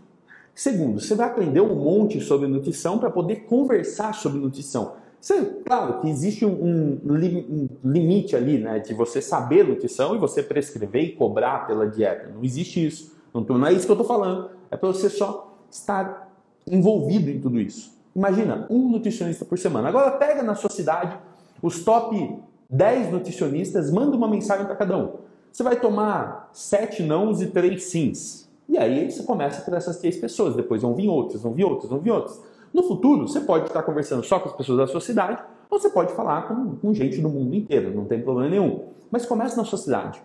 Segundo, 0.56 1.00
você 1.00 1.14
vai 1.14 1.28
aprender 1.28 1.62
um 1.62 1.76
monte 1.76 2.20
sobre 2.20 2.48
nutrição 2.48 2.98
para 2.98 3.12
poder 3.12 3.42
conversar 3.42 4.16
sobre 4.16 4.40
nutrição. 4.40 4.94
Você, 5.22 5.46
claro 5.64 6.02
que 6.02 6.10
existe 6.10 6.44
um, 6.44 6.54
um, 6.54 7.02
um, 7.06 7.70
limite 7.84 8.36
ali, 8.36 8.58
né, 8.58 8.80
de 8.80 8.96
você 8.96 9.22
saber 9.22 9.64
nutrição 9.64 10.16
e 10.16 10.18
você 10.18 10.42
prescrever 10.42 11.04
e 11.04 11.12
cobrar 11.12 11.68
pela 11.68 11.88
dieta. 11.88 12.32
Não 12.34 12.44
existe 12.44 12.84
isso. 12.84 13.17
Não, 13.42 13.68
é 13.68 13.74
isso 13.74 13.86
que 13.86 13.92
eu 13.92 13.96
estou 13.96 14.08
falando. 14.08 14.50
É 14.70 14.78
para 14.78 14.88
você 14.88 15.10
só 15.10 15.58
estar 15.70 16.30
envolvido 16.66 17.30
em 17.30 17.40
tudo 17.40 17.60
isso. 17.60 17.96
Imagina, 18.16 18.66
um 18.70 18.90
nutricionista 18.90 19.46
por 19.46 19.58
semana. 19.58 19.90
Agora 19.90 20.12
pega 20.12 20.42
na 20.44 20.56
sua 20.56 20.70
cidade 20.70 21.18
os 21.62 21.84
top 21.84 22.40
10 22.70 23.12
nutricionistas, 23.12 23.92
manda 23.92 24.16
uma 24.16 24.28
mensagem 24.28 24.66
para 24.66 24.76
cada 24.76 24.98
um. 24.98 25.16
Você 25.52 25.64
vai 25.64 25.80
tomar 25.80 26.50
sete 26.54 27.02
nãos 27.02 27.42
e 27.42 27.48
três 27.48 27.86
sims. 27.86 28.48
E 28.68 28.78
aí 28.78 29.10
você 29.10 29.24
começa 29.24 29.62
por 29.62 29.74
essas 29.74 29.98
três 29.98 30.18
pessoas. 30.18 30.56
Depois 30.56 30.82
vão 30.82 30.94
vir 30.94 31.08
outras, 31.08 31.42
vão 31.42 31.54
vir 31.54 31.64
outras, 31.64 31.90
vão 31.90 32.00
vir 32.00 32.12
outras. 32.12 32.42
No 32.74 32.84
futuro, 32.84 33.28
você 33.28 33.40
pode 33.40 33.68
estar 33.68 33.82
conversando 33.84 34.24
só 34.24 34.40
com 34.40 34.50
as 34.50 34.56
pessoas 34.56 34.78
da 34.78 34.88
sua 34.88 35.02
cidade, 35.02 35.42
ou 35.70 35.80
você 35.80 35.90
pode 35.90 36.14
falar 36.14 36.48
com, 36.48 36.76
com 36.76 36.94
gente 36.94 37.20
do 37.20 37.30
mundo 37.30 37.56
inteiro, 37.56 37.96
não 37.96 38.06
tem 38.06 38.22
problema 38.22 38.50
nenhum. 38.50 38.86
Mas 39.10 39.26
comece 39.26 39.56
na 39.56 39.64
sua 39.64 39.78
cidade. 39.78 40.22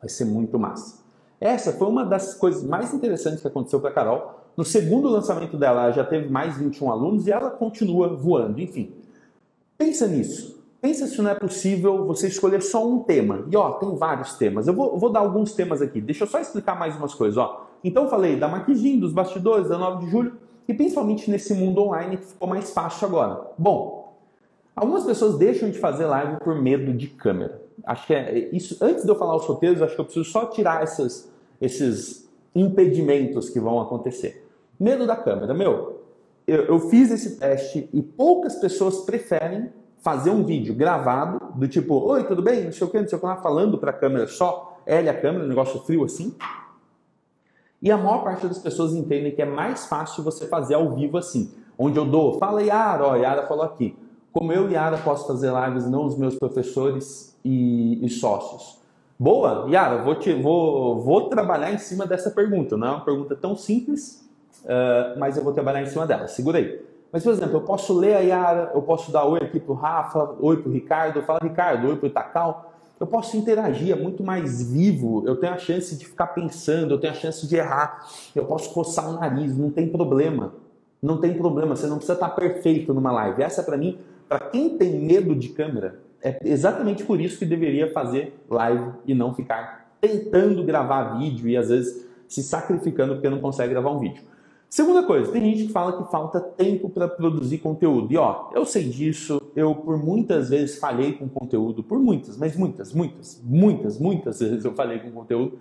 Vai 0.00 0.08
ser 0.08 0.24
muito 0.24 0.58
massa. 0.58 0.98
Essa 1.40 1.72
foi 1.72 1.86
uma 1.86 2.04
das 2.04 2.34
coisas 2.34 2.64
mais 2.64 2.92
interessantes 2.92 3.40
que 3.40 3.46
aconteceu 3.46 3.80
para 3.80 3.90
a 3.90 3.92
Carol. 3.92 4.40
No 4.56 4.64
segundo 4.64 5.08
lançamento 5.08 5.56
dela, 5.56 5.84
ela 5.84 5.92
já 5.92 6.04
teve 6.04 6.28
mais 6.28 6.56
21 6.56 6.90
alunos 6.90 7.26
e 7.26 7.30
ela 7.30 7.50
continua 7.50 8.08
voando. 8.08 8.60
Enfim, 8.60 8.92
pensa 9.76 10.06
nisso. 10.08 10.58
pensa 10.80 11.06
se 11.06 11.20
não 11.22 11.30
é 11.30 11.34
possível 11.34 12.06
você 12.06 12.26
escolher 12.26 12.60
só 12.60 12.86
um 12.86 13.00
tema. 13.00 13.44
E 13.50 13.56
ó, 13.56 13.72
tem 13.72 13.94
vários 13.96 14.34
temas. 14.34 14.66
Eu 14.66 14.74
vou, 14.74 14.98
vou 14.98 15.10
dar 15.10 15.20
alguns 15.20 15.52
temas 15.52 15.80
aqui. 15.80 16.00
Deixa 16.00 16.24
eu 16.24 16.28
só 16.28 16.40
explicar 16.40 16.76
mais 16.76 16.96
umas 16.96 17.14
coisas. 17.14 17.36
Ó. 17.36 17.68
Então 17.84 18.04
eu 18.04 18.10
falei 18.10 18.36
da 18.36 18.48
maquiagem, 18.48 18.98
dos 18.98 19.12
bastidores, 19.12 19.68
da 19.68 19.78
9 19.78 20.04
de 20.04 20.10
julho 20.10 20.32
e 20.66 20.74
principalmente 20.74 21.30
nesse 21.30 21.54
mundo 21.54 21.82
online 21.82 22.16
que 22.16 22.26
ficou 22.26 22.48
mais 22.48 22.70
fácil 22.72 23.06
agora. 23.06 23.52
Bom, 23.56 24.12
algumas 24.74 25.04
pessoas 25.04 25.38
deixam 25.38 25.70
de 25.70 25.78
fazer 25.78 26.04
live 26.04 26.36
por 26.40 26.60
medo 26.60 26.92
de 26.92 27.06
câmera. 27.06 27.67
Acho 27.84 28.06
que 28.06 28.14
é 28.14 28.48
isso. 28.52 28.76
Antes 28.80 29.04
de 29.04 29.10
eu 29.10 29.16
falar 29.16 29.36
os 29.36 29.44
roteiros, 29.44 29.80
acho 29.82 29.94
que 29.94 30.00
eu 30.00 30.04
preciso 30.04 30.28
só 30.30 30.46
tirar 30.46 30.82
essas, 30.82 31.30
esses 31.60 32.28
impedimentos 32.54 33.48
que 33.50 33.60
vão 33.60 33.80
acontecer. 33.80 34.46
Medo 34.78 35.06
da 35.06 35.16
câmera. 35.16 35.54
Meu, 35.54 36.02
eu, 36.46 36.64
eu 36.64 36.80
fiz 36.80 37.10
esse 37.10 37.38
teste 37.38 37.88
e 37.92 38.02
poucas 38.02 38.56
pessoas 38.56 39.00
preferem 39.00 39.70
fazer 40.00 40.30
um 40.30 40.44
vídeo 40.44 40.74
gravado, 40.74 41.52
do 41.54 41.66
tipo, 41.66 41.94
oi, 41.94 42.24
tudo 42.24 42.42
bem? 42.42 42.64
Não 42.64 42.72
sei 42.72 42.86
o 42.86 42.90
que, 42.90 43.00
não 43.00 43.08
sei 43.08 43.18
o 43.18 43.20
que 43.20 43.42
falando 43.42 43.78
para 43.78 43.90
a 43.90 43.94
câmera 43.94 44.26
só, 44.26 44.78
L 44.86 45.08
a 45.08 45.20
câmera, 45.20 45.44
um 45.44 45.48
negócio 45.48 45.80
frio 45.80 46.04
assim. 46.04 46.34
E 47.82 47.90
a 47.90 47.96
maior 47.96 48.24
parte 48.24 48.46
das 48.46 48.58
pessoas 48.58 48.92
entendem 48.92 49.34
que 49.34 49.42
é 49.42 49.44
mais 49.44 49.86
fácil 49.86 50.22
você 50.22 50.46
fazer 50.46 50.74
ao 50.74 50.94
vivo 50.94 51.18
assim, 51.18 51.52
onde 51.76 51.98
eu 51.98 52.04
dou, 52.04 52.38
fala 52.38 52.62
Yara, 52.62 53.06
ó, 53.06 53.16
Yara 53.16 53.46
falou 53.46 53.64
aqui. 53.64 53.96
Como 54.32 54.52
eu 54.52 54.68
e 54.68 54.74
Yara 54.74 54.98
posso 54.98 55.26
fazer 55.26 55.50
lives, 55.52 55.88
não 55.88 56.04
os 56.04 56.16
meus 56.16 56.36
professores 56.36 57.36
e, 57.44 58.04
e 58.04 58.08
sócios. 58.08 58.78
Boa, 59.18 59.66
Yara, 59.68 60.02
vou, 60.02 60.14
te, 60.14 60.32
vou, 60.32 61.00
vou 61.00 61.28
trabalhar 61.28 61.72
em 61.72 61.78
cima 61.78 62.06
dessa 62.06 62.30
pergunta. 62.30 62.76
Não 62.76 62.86
é 62.86 62.90
uma 62.90 63.04
pergunta 63.04 63.34
tão 63.34 63.56
simples, 63.56 64.28
uh, 64.64 65.18
mas 65.18 65.36
eu 65.36 65.42
vou 65.42 65.52
trabalhar 65.52 65.82
em 65.82 65.86
cima 65.86 66.06
dela. 66.06 66.28
Segura 66.28 66.58
aí. 66.58 66.80
Mas, 67.10 67.24
por 67.24 67.32
exemplo, 67.32 67.56
eu 67.56 67.62
posso 67.62 67.94
ler 67.94 68.14
a 68.14 68.20
Yara, 68.20 68.70
eu 68.74 68.82
posso 68.82 69.10
dar 69.10 69.24
oi 69.24 69.40
aqui 69.40 69.58
para 69.58 69.72
o 69.72 69.74
Rafa, 69.74 70.36
oi 70.40 70.58
para 70.58 70.68
o 70.68 70.72
Ricardo, 70.72 71.22
fala 71.22 71.40
Ricardo, 71.42 71.88
oi 71.88 71.96
para 71.96 72.06
o 72.06 72.10
Takal. 72.10 72.72
Eu 73.00 73.06
posso 73.06 73.36
interagir, 73.36 73.96
é 73.96 74.00
muito 74.00 74.22
mais 74.22 74.70
vivo, 74.70 75.22
eu 75.26 75.36
tenho 75.36 75.54
a 75.54 75.58
chance 75.58 75.96
de 75.96 76.04
ficar 76.04 76.28
pensando, 76.28 76.94
eu 76.94 76.98
tenho 76.98 77.12
a 77.12 77.16
chance 77.16 77.46
de 77.46 77.56
errar, 77.56 78.06
eu 78.34 78.44
posso 78.44 78.74
coçar 78.74 79.08
o 79.08 79.12
nariz, 79.12 79.56
não 79.56 79.70
tem 79.70 79.88
problema. 79.88 80.52
Não 81.00 81.20
tem 81.20 81.32
problema, 81.34 81.76
você 81.76 81.86
não 81.86 81.96
precisa 81.96 82.14
estar 82.14 82.30
perfeito 82.30 82.92
numa 82.92 83.12
live. 83.12 83.40
Essa, 83.40 83.62
para 83.62 83.76
mim, 83.76 83.98
para 84.28 84.40
quem 84.50 84.76
tem 84.76 85.00
medo 85.00 85.34
de 85.34 85.48
câmera, 85.50 86.00
é 86.22 86.38
exatamente 86.44 87.04
por 87.04 87.20
isso 87.20 87.38
que 87.38 87.46
deveria 87.46 87.92
fazer 87.92 88.38
live 88.50 88.92
e 89.06 89.14
não 89.14 89.34
ficar 89.34 89.96
tentando 90.00 90.62
gravar 90.64 91.18
vídeo 91.18 91.48
e 91.48 91.56
às 91.56 91.68
vezes 91.68 92.06
se 92.26 92.42
sacrificando 92.42 93.14
porque 93.14 93.28
não 93.28 93.40
consegue 93.40 93.70
gravar 93.70 93.90
um 93.90 93.98
vídeo. 93.98 94.22
Segunda 94.68 95.02
coisa, 95.02 95.32
tem 95.32 95.42
gente 95.42 95.66
que 95.66 95.72
fala 95.72 95.96
que 95.96 96.10
falta 96.10 96.40
tempo 96.40 96.90
para 96.90 97.08
produzir 97.08 97.56
conteúdo. 97.58 98.12
E 98.12 98.18
ó, 98.18 98.50
eu 98.52 98.66
sei 98.66 98.84
disso, 98.84 99.40
eu 99.56 99.74
por 99.74 99.96
muitas 99.96 100.50
vezes 100.50 100.78
falhei 100.78 101.14
com 101.14 101.26
conteúdo, 101.26 101.82
por 101.82 101.98
muitas, 101.98 102.36
mas 102.36 102.54
muitas, 102.54 102.92
muitas, 102.92 103.40
muitas, 103.42 103.98
muitas 103.98 104.40
vezes 104.40 104.64
eu 104.66 104.74
falhei 104.74 104.98
com 104.98 105.10
conteúdo. 105.10 105.58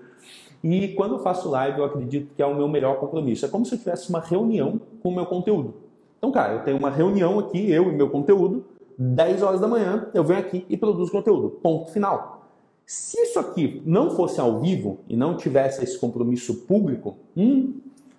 E 0.62 0.90
quando 0.90 1.16
eu 1.16 1.20
faço 1.20 1.50
live, 1.50 1.80
eu 1.80 1.86
acredito 1.86 2.36
que 2.36 2.42
é 2.42 2.46
o 2.46 2.54
meu 2.54 2.68
melhor 2.68 3.00
compromisso. 3.00 3.46
É 3.46 3.50
como 3.50 3.66
se 3.66 3.76
eu 3.76 3.80
tivesse 3.80 4.10
uma 4.10 4.20
reunião 4.20 4.82
com 5.02 5.10
o 5.10 5.16
meu 5.16 5.26
conteúdo. 5.26 5.87
Então, 6.18 6.32
cara, 6.32 6.54
eu 6.54 6.64
tenho 6.64 6.78
uma 6.78 6.90
reunião 6.90 7.40
aqui, 7.40 7.72
eu 7.72 7.92
e 7.92 7.96
meu 7.96 8.10
conteúdo, 8.10 8.66
10 8.98 9.44
horas 9.44 9.60
da 9.60 9.68
manhã, 9.68 10.08
eu 10.14 10.24
venho 10.24 10.40
aqui 10.40 10.66
e 10.68 10.76
produzo 10.76 11.12
conteúdo. 11.12 11.50
Ponto 11.62 11.92
final. 11.92 12.38
Se 12.86 13.20
isso 13.22 13.38
aqui 13.38 13.82
não 13.86 14.12
fosse 14.12 14.40
ao 14.40 14.60
vivo 14.60 15.00
e 15.08 15.16
não 15.16 15.36
tivesse 15.36 15.84
esse 15.84 16.00
compromisso 16.00 16.66
público, 16.66 17.18
hum, 17.36 17.76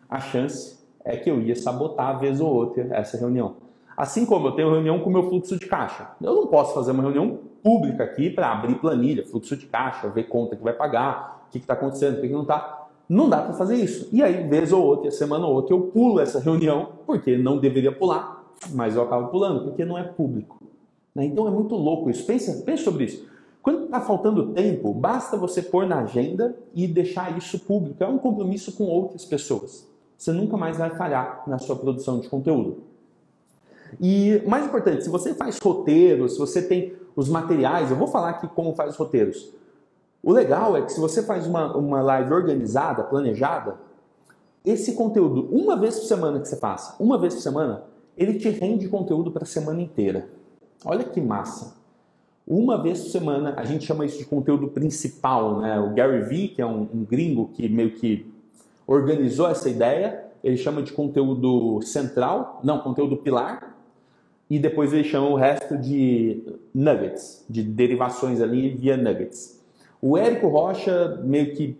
a 0.09 0.21
chance 0.21 0.79
é 1.05 1.17
que 1.17 1.31
eu 1.31 1.41
ia 1.41 1.57
sabotar 1.57 2.21
vez 2.21 2.41
ou 2.41 2.55
outra 2.55 2.87
essa 2.93 3.17
reunião. 3.17 3.57
Assim 3.97 4.25
como 4.25 4.47
eu 4.47 4.53
tenho 4.53 4.71
reunião 4.71 5.01
com 5.01 5.11
o 5.11 5.13
meu 5.13 5.29
fluxo 5.29 5.59
de 5.59 5.67
caixa. 5.67 6.11
Eu 6.21 6.35
não 6.35 6.47
posso 6.47 6.75
fazer 6.75 6.93
uma 6.93 7.03
reunião 7.03 7.41
pública 7.63 8.05
aqui 8.05 8.31
para 8.31 8.53
abrir 8.53 8.77
planilha, 8.77 9.27
fluxo 9.27 9.57
de 9.57 9.67
caixa, 9.67 10.09
ver 10.09 10.25
conta 10.25 10.55
que 10.55 10.63
vai 10.63 10.73
pagar, 10.73 11.45
o 11.49 11.51
que 11.51 11.59
está 11.59 11.73
acontecendo, 11.73 12.19
o 12.19 12.21
que 12.21 12.29
não 12.29 12.43
está. 12.43 12.78
Não 13.09 13.29
dá 13.29 13.41
para 13.41 13.55
fazer 13.55 13.77
isso. 13.77 14.09
E 14.13 14.23
aí, 14.23 14.47
vez 14.47 14.73
ou 14.73 14.85
outra, 14.85 15.11
semana 15.11 15.47
ou 15.47 15.55
outra, 15.55 15.75
eu 15.75 15.81
pulo 15.81 16.21
essa 16.21 16.39
reunião, 16.39 16.91
porque 17.07 17.39
não 17.39 17.59
deveria 17.59 17.93
pular, 17.93 18.45
mas 18.71 18.95
eu 18.95 19.03
acabo 19.03 19.29
pulando, 19.29 19.65
porque 19.65 19.85
não 19.85 19.97
é 19.97 20.03
público. 20.03 20.61
Né? 21.15 21.25
Então 21.25 21.49
é 21.49 21.51
muito 21.51 21.75
louco 21.75 22.11
isso. 22.11 22.25
Pensa, 22.27 22.63
pensa 22.65 22.85
sobre 22.85 23.05
isso. 23.05 23.27
Quando 23.63 23.85
está 23.85 24.01
faltando 24.01 24.53
tempo, 24.53 24.93
basta 24.93 25.37
você 25.37 25.63
pôr 25.63 25.87
na 25.87 26.01
agenda 26.01 26.57
e 26.75 26.87
deixar 26.87 27.37
isso 27.37 27.59
público. 27.59 28.03
É 28.03 28.07
um 28.07 28.19
compromisso 28.19 28.73
com 28.73 28.85
outras 28.85 29.25
pessoas 29.25 29.89
você 30.19 30.33
nunca 30.33 30.57
mais 30.57 30.77
vai 30.77 30.91
falhar 30.91 31.45
na 31.47 31.59
sua 31.59 31.77
produção 31.77 32.19
de 32.19 32.29
conteúdo. 32.29 32.83
E 34.01 34.43
mais 34.47 34.67
importante, 34.67 35.05
se 35.05 35.09
você 35.09 35.33
faz 35.33 35.59
roteiros, 35.59 36.33
se 36.33 36.39
você 36.39 36.61
tem 36.61 36.95
os 37.15 37.29
materiais, 37.29 37.91
eu 37.91 37.97
vou 37.97 38.09
falar 38.09 38.31
aqui 38.31 38.49
como 38.49 38.75
faz 38.75 38.91
os 38.91 38.97
roteiros. 38.97 39.51
O 40.23 40.33
legal 40.33 40.77
é 40.77 40.83
que 40.83 40.93
se 40.93 41.01
você 41.01 41.23
faz 41.23 41.47
uma, 41.47 41.77
uma 41.77 42.03
live 42.03 42.33
organizada, 42.33 43.05
planejada, 43.05 43.77
esse 44.65 44.93
conteúdo, 44.95 45.49
uma 45.51 45.77
vez 45.77 45.99
por 45.99 46.07
semana 46.07 46.41
que 46.41 46.49
você 46.49 46.57
faça, 46.57 46.97
uma 47.01 47.19
vez 47.19 47.35
por 47.35 47.41
semana, 47.41 47.85
ele 48.17 48.35
te 48.35 48.49
rende 48.49 48.89
conteúdo 48.89 49.31
para 49.31 49.45
a 49.45 49.47
semana 49.47 49.81
inteira. 49.81 50.29
Olha 50.85 51.05
que 51.05 51.21
massa. 51.21 51.77
Uma 52.47 52.83
vez 52.83 53.01
por 53.03 53.11
semana, 53.11 53.55
a 53.57 53.65
gente 53.65 53.85
chama 53.85 54.05
isso 54.05 54.19
de 54.19 54.25
conteúdo 54.25 54.69
principal, 54.69 55.61
né? 55.61 55.79
O 55.79 55.95
Gary 55.95 56.23
Vee, 56.23 56.49
que 56.49 56.63
é 56.63 56.67
um, 56.67 56.89
um 56.93 57.05
gringo 57.05 57.51
que 57.53 57.69
meio 57.69 57.93
que 57.93 58.27
organizou 58.87 59.49
essa 59.49 59.69
ideia, 59.69 60.25
ele 60.43 60.57
chama 60.57 60.83
de 60.83 60.93
conteúdo 60.93 61.81
central, 61.83 62.61
não, 62.65 62.79
conteúdo 62.81 63.17
pilar, 63.19 63.77
e 64.49 64.59
depois 64.59 64.93
ele 64.93 65.05
chama 65.05 65.29
o 65.29 65.35
resto 65.35 65.77
de 65.77 66.43
nuggets, 66.75 67.45
de 67.49 67.63
derivações 67.63 68.41
ali 68.41 68.71
via 68.71 68.97
nuggets. 68.97 69.58
O 70.01 70.17
Érico 70.17 70.49
Rocha 70.49 71.21
meio 71.25 71.55
que 71.55 71.77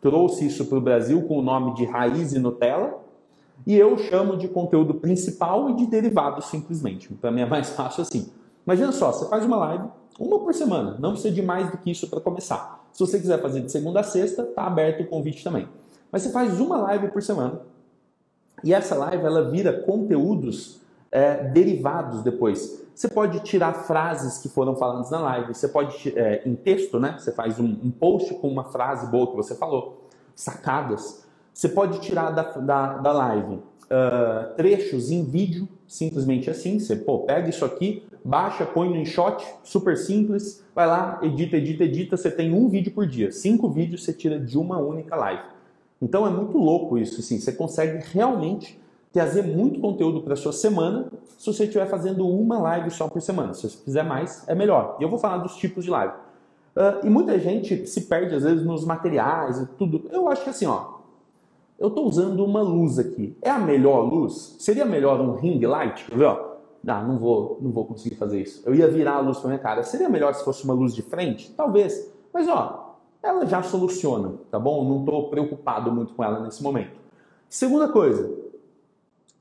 trouxe 0.00 0.46
isso 0.46 0.66
para 0.66 0.78
o 0.78 0.80
Brasil 0.80 1.22
com 1.22 1.38
o 1.38 1.42
nome 1.42 1.74
de 1.74 1.84
Raiz 1.84 2.32
e 2.32 2.38
Nutella, 2.38 2.98
e 3.66 3.74
eu 3.74 3.98
chamo 3.98 4.36
de 4.36 4.48
conteúdo 4.48 4.94
principal 4.94 5.70
e 5.70 5.74
de 5.74 5.86
derivados 5.86 6.46
simplesmente. 6.46 7.12
Para 7.14 7.30
mim 7.30 7.40
é 7.40 7.46
mais 7.46 7.70
fácil 7.70 8.02
assim. 8.02 8.30
Imagina 8.64 8.92
só, 8.92 9.12
você 9.12 9.28
faz 9.28 9.44
uma 9.44 9.56
live, 9.56 9.84
uma 10.18 10.38
por 10.38 10.54
semana, 10.54 10.96
não 10.98 11.12
precisa 11.12 11.34
de 11.34 11.42
mais 11.42 11.70
do 11.70 11.78
que 11.78 11.90
isso 11.90 12.08
para 12.08 12.20
começar. 12.20 12.86
Se 12.92 13.00
você 13.00 13.18
quiser 13.18 13.40
fazer 13.40 13.60
de 13.60 13.72
segunda 13.72 14.00
a 14.00 14.02
sexta, 14.02 14.42
está 14.42 14.66
aberto 14.66 15.02
o 15.02 15.06
convite 15.06 15.42
também. 15.42 15.68
Mas 16.10 16.22
você 16.22 16.30
faz 16.30 16.60
uma 16.60 16.76
live 16.78 17.08
por 17.08 17.22
semana 17.22 17.60
e 18.62 18.72
essa 18.74 18.94
live 18.94 19.24
ela 19.24 19.50
vira 19.50 19.72
conteúdos 19.72 20.80
é, 21.10 21.44
derivados 21.44 22.22
depois. 22.22 22.84
Você 22.94 23.08
pode 23.08 23.40
tirar 23.40 23.72
frases 23.72 24.38
que 24.38 24.48
foram 24.48 24.74
faladas 24.74 25.10
na 25.10 25.20
live, 25.20 25.54
você 25.54 25.68
pode, 25.68 26.12
é, 26.18 26.42
em 26.44 26.54
texto, 26.54 26.98
né? 26.98 27.16
Você 27.18 27.32
faz 27.32 27.58
um, 27.60 27.64
um, 27.64 27.90
post 27.90 28.34
com 28.34 28.48
uma 28.48 28.64
frase 28.64 29.10
boa 29.10 29.28
que 29.28 29.36
você 29.36 29.54
falou, 29.54 30.08
sacadas. 30.34 31.24
Você 31.54 31.68
pode 31.68 32.00
tirar 32.00 32.30
da, 32.30 32.42
da, 32.42 32.98
da 32.98 33.12
live 33.12 33.54
uh, 33.54 34.54
trechos 34.56 35.10
em 35.10 35.24
vídeo, 35.24 35.68
simplesmente 35.86 36.50
assim. 36.50 36.78
Você 36.78 36.96
pô, 36.96 37.20
pega 37.20 37.48
isso 37.48 37.64
aqui, 37.64 38.02
baixa, 38.24 38.64
põe 38.66 38.88
no 38.88 38.96
InShot, 38.96 39.44
super 39.62 39.96
simples, 39.96 40.64
vai 40.74 40.86
lá, 40.86 41.18
edita, 41.22 41.56
edita, 41.56 41.84
edita. 41.84 42.16
Você 42.16 42.30
tem 42.30 42.52
um 42.52 42.68
vídeo 42.68 42.92
por 42.92 43.06
dia. 43.06 43.32
Cinco 43.32 43.68
vídeos 43.68 44.04
você 44.04 44.12
tira 44.12 44.38
de 44.38 44.58
uma 44.58 44.78
única 44.78 45.16
live. 45.16 45.42
Então 46.00 46.26
é 46.26 46.30
muito 46.30 46.56
louco 46.56 46.96
isso, 46.96 47.20
assim, 47.20 47.40
você 47.40 47.50
consegue 47.50 48.04
realmente 48.12 48.80
trazer 49.12 49.42
muito 49.42 49.80
conteúdo 49.80 50.20
para 50.22 50.36
sua 50.36 50.52
semana 50.52 51.10
se 51.36 51.46
você 51.46 51.64
estiver 51.64 51.86
fazendo 51.86 52.28
uma 52.28 52.58
live 52.58 52.90
só 52.90 53.08
por 53.08 53.20
semana. 53.22 53.54
Se 53.54 53.68
você 53.68 53.78
fizer 53.78 54.02
mais, 54.02 54.46
é 54.48 54.54
melhor. 54.54 54.96
E 55.00 55.02
eu 55.02 55.08
vou 55.08 55.18
falar 55.18 55.38
dos 55.38 55.56
tipos 55.56 55.84
de 55.84 55.90
live. 55.90 56.12
Uh, 56.76 57.06
e 57.06 57.10
muita 57.10 57.38
gente 57.38 57.86
se 57.86 58.02
perde 58.02 58.34
às 58.34 58.42
vezes 58.42 58.64
nos 58.64 58.84
materiais 58.84 59.60
e 59.60 59.66
tudo. 59.66 60.08
Eu 60.12 60.28
acho 60.28 60.44
que 60.44 60.50
assim, 60.50 60.66
ó, 60.66 60.98
eu 61.78 61.88
estou 61.88 62.06
usando 62.06 62.44
uma 62.44 62.60
luz 62.60 62.98
aqui. 62.98 63.36
É 63.40 63.50
a 63.50 63.58
melhor 63.58 64.00
luz? 64.00 64.56
Seria 64.58 64.84
melhor 64.84 65.20
um 65.20 65.34
ring 65.34 65.60
light? 65.64 66.04
Quer 66.06 66.16
ver, 66.16 66.24
ó? 66.24 66.48
Ah, 66.86 67.02
não 67.02 67.18
vou, 67.18 67.58
não 67.60 67.70
vou 67.70 67.84
conseguir 67.84 68.16
fazer 68.16 68.42
isso. 68.42 68.62
Eu 68.64 68.74
ia 68.74 68.88
virar 68.88 69.14
a 69.14 69.20
luz 69.20 69.38
para 69.38 69.48
minha 69.48 69.58
cara. 69.58 69.82
Seria 69.82 70.08
melhor 70.08 70.34
se 70.34 70.44
fosse 70.44 70.64
uma 70.64 70.74
luz 70.74 70.94
de 70.94 71.02
frente? 71.02 71.50
Talvez. 71.52 72.12
Mas 72.32 72.48
ó, 72.48 72.96
ela 73.22 73.46
já 73.46 73.62
soluciona, 73.62 74.34
tá 74.50 74.58
bom? 74.58 74.88
Não 74.88 75.00
estou 75.00 75.28
preocupado 75.28 75.90
muito 75.92 76.14
com 76.14 76.22
ela 76.22 76.40
nesse 76.40 76.62
momento. 76.62 76.98
Segunda 77.48 77.88
coisa, 77.88 78.30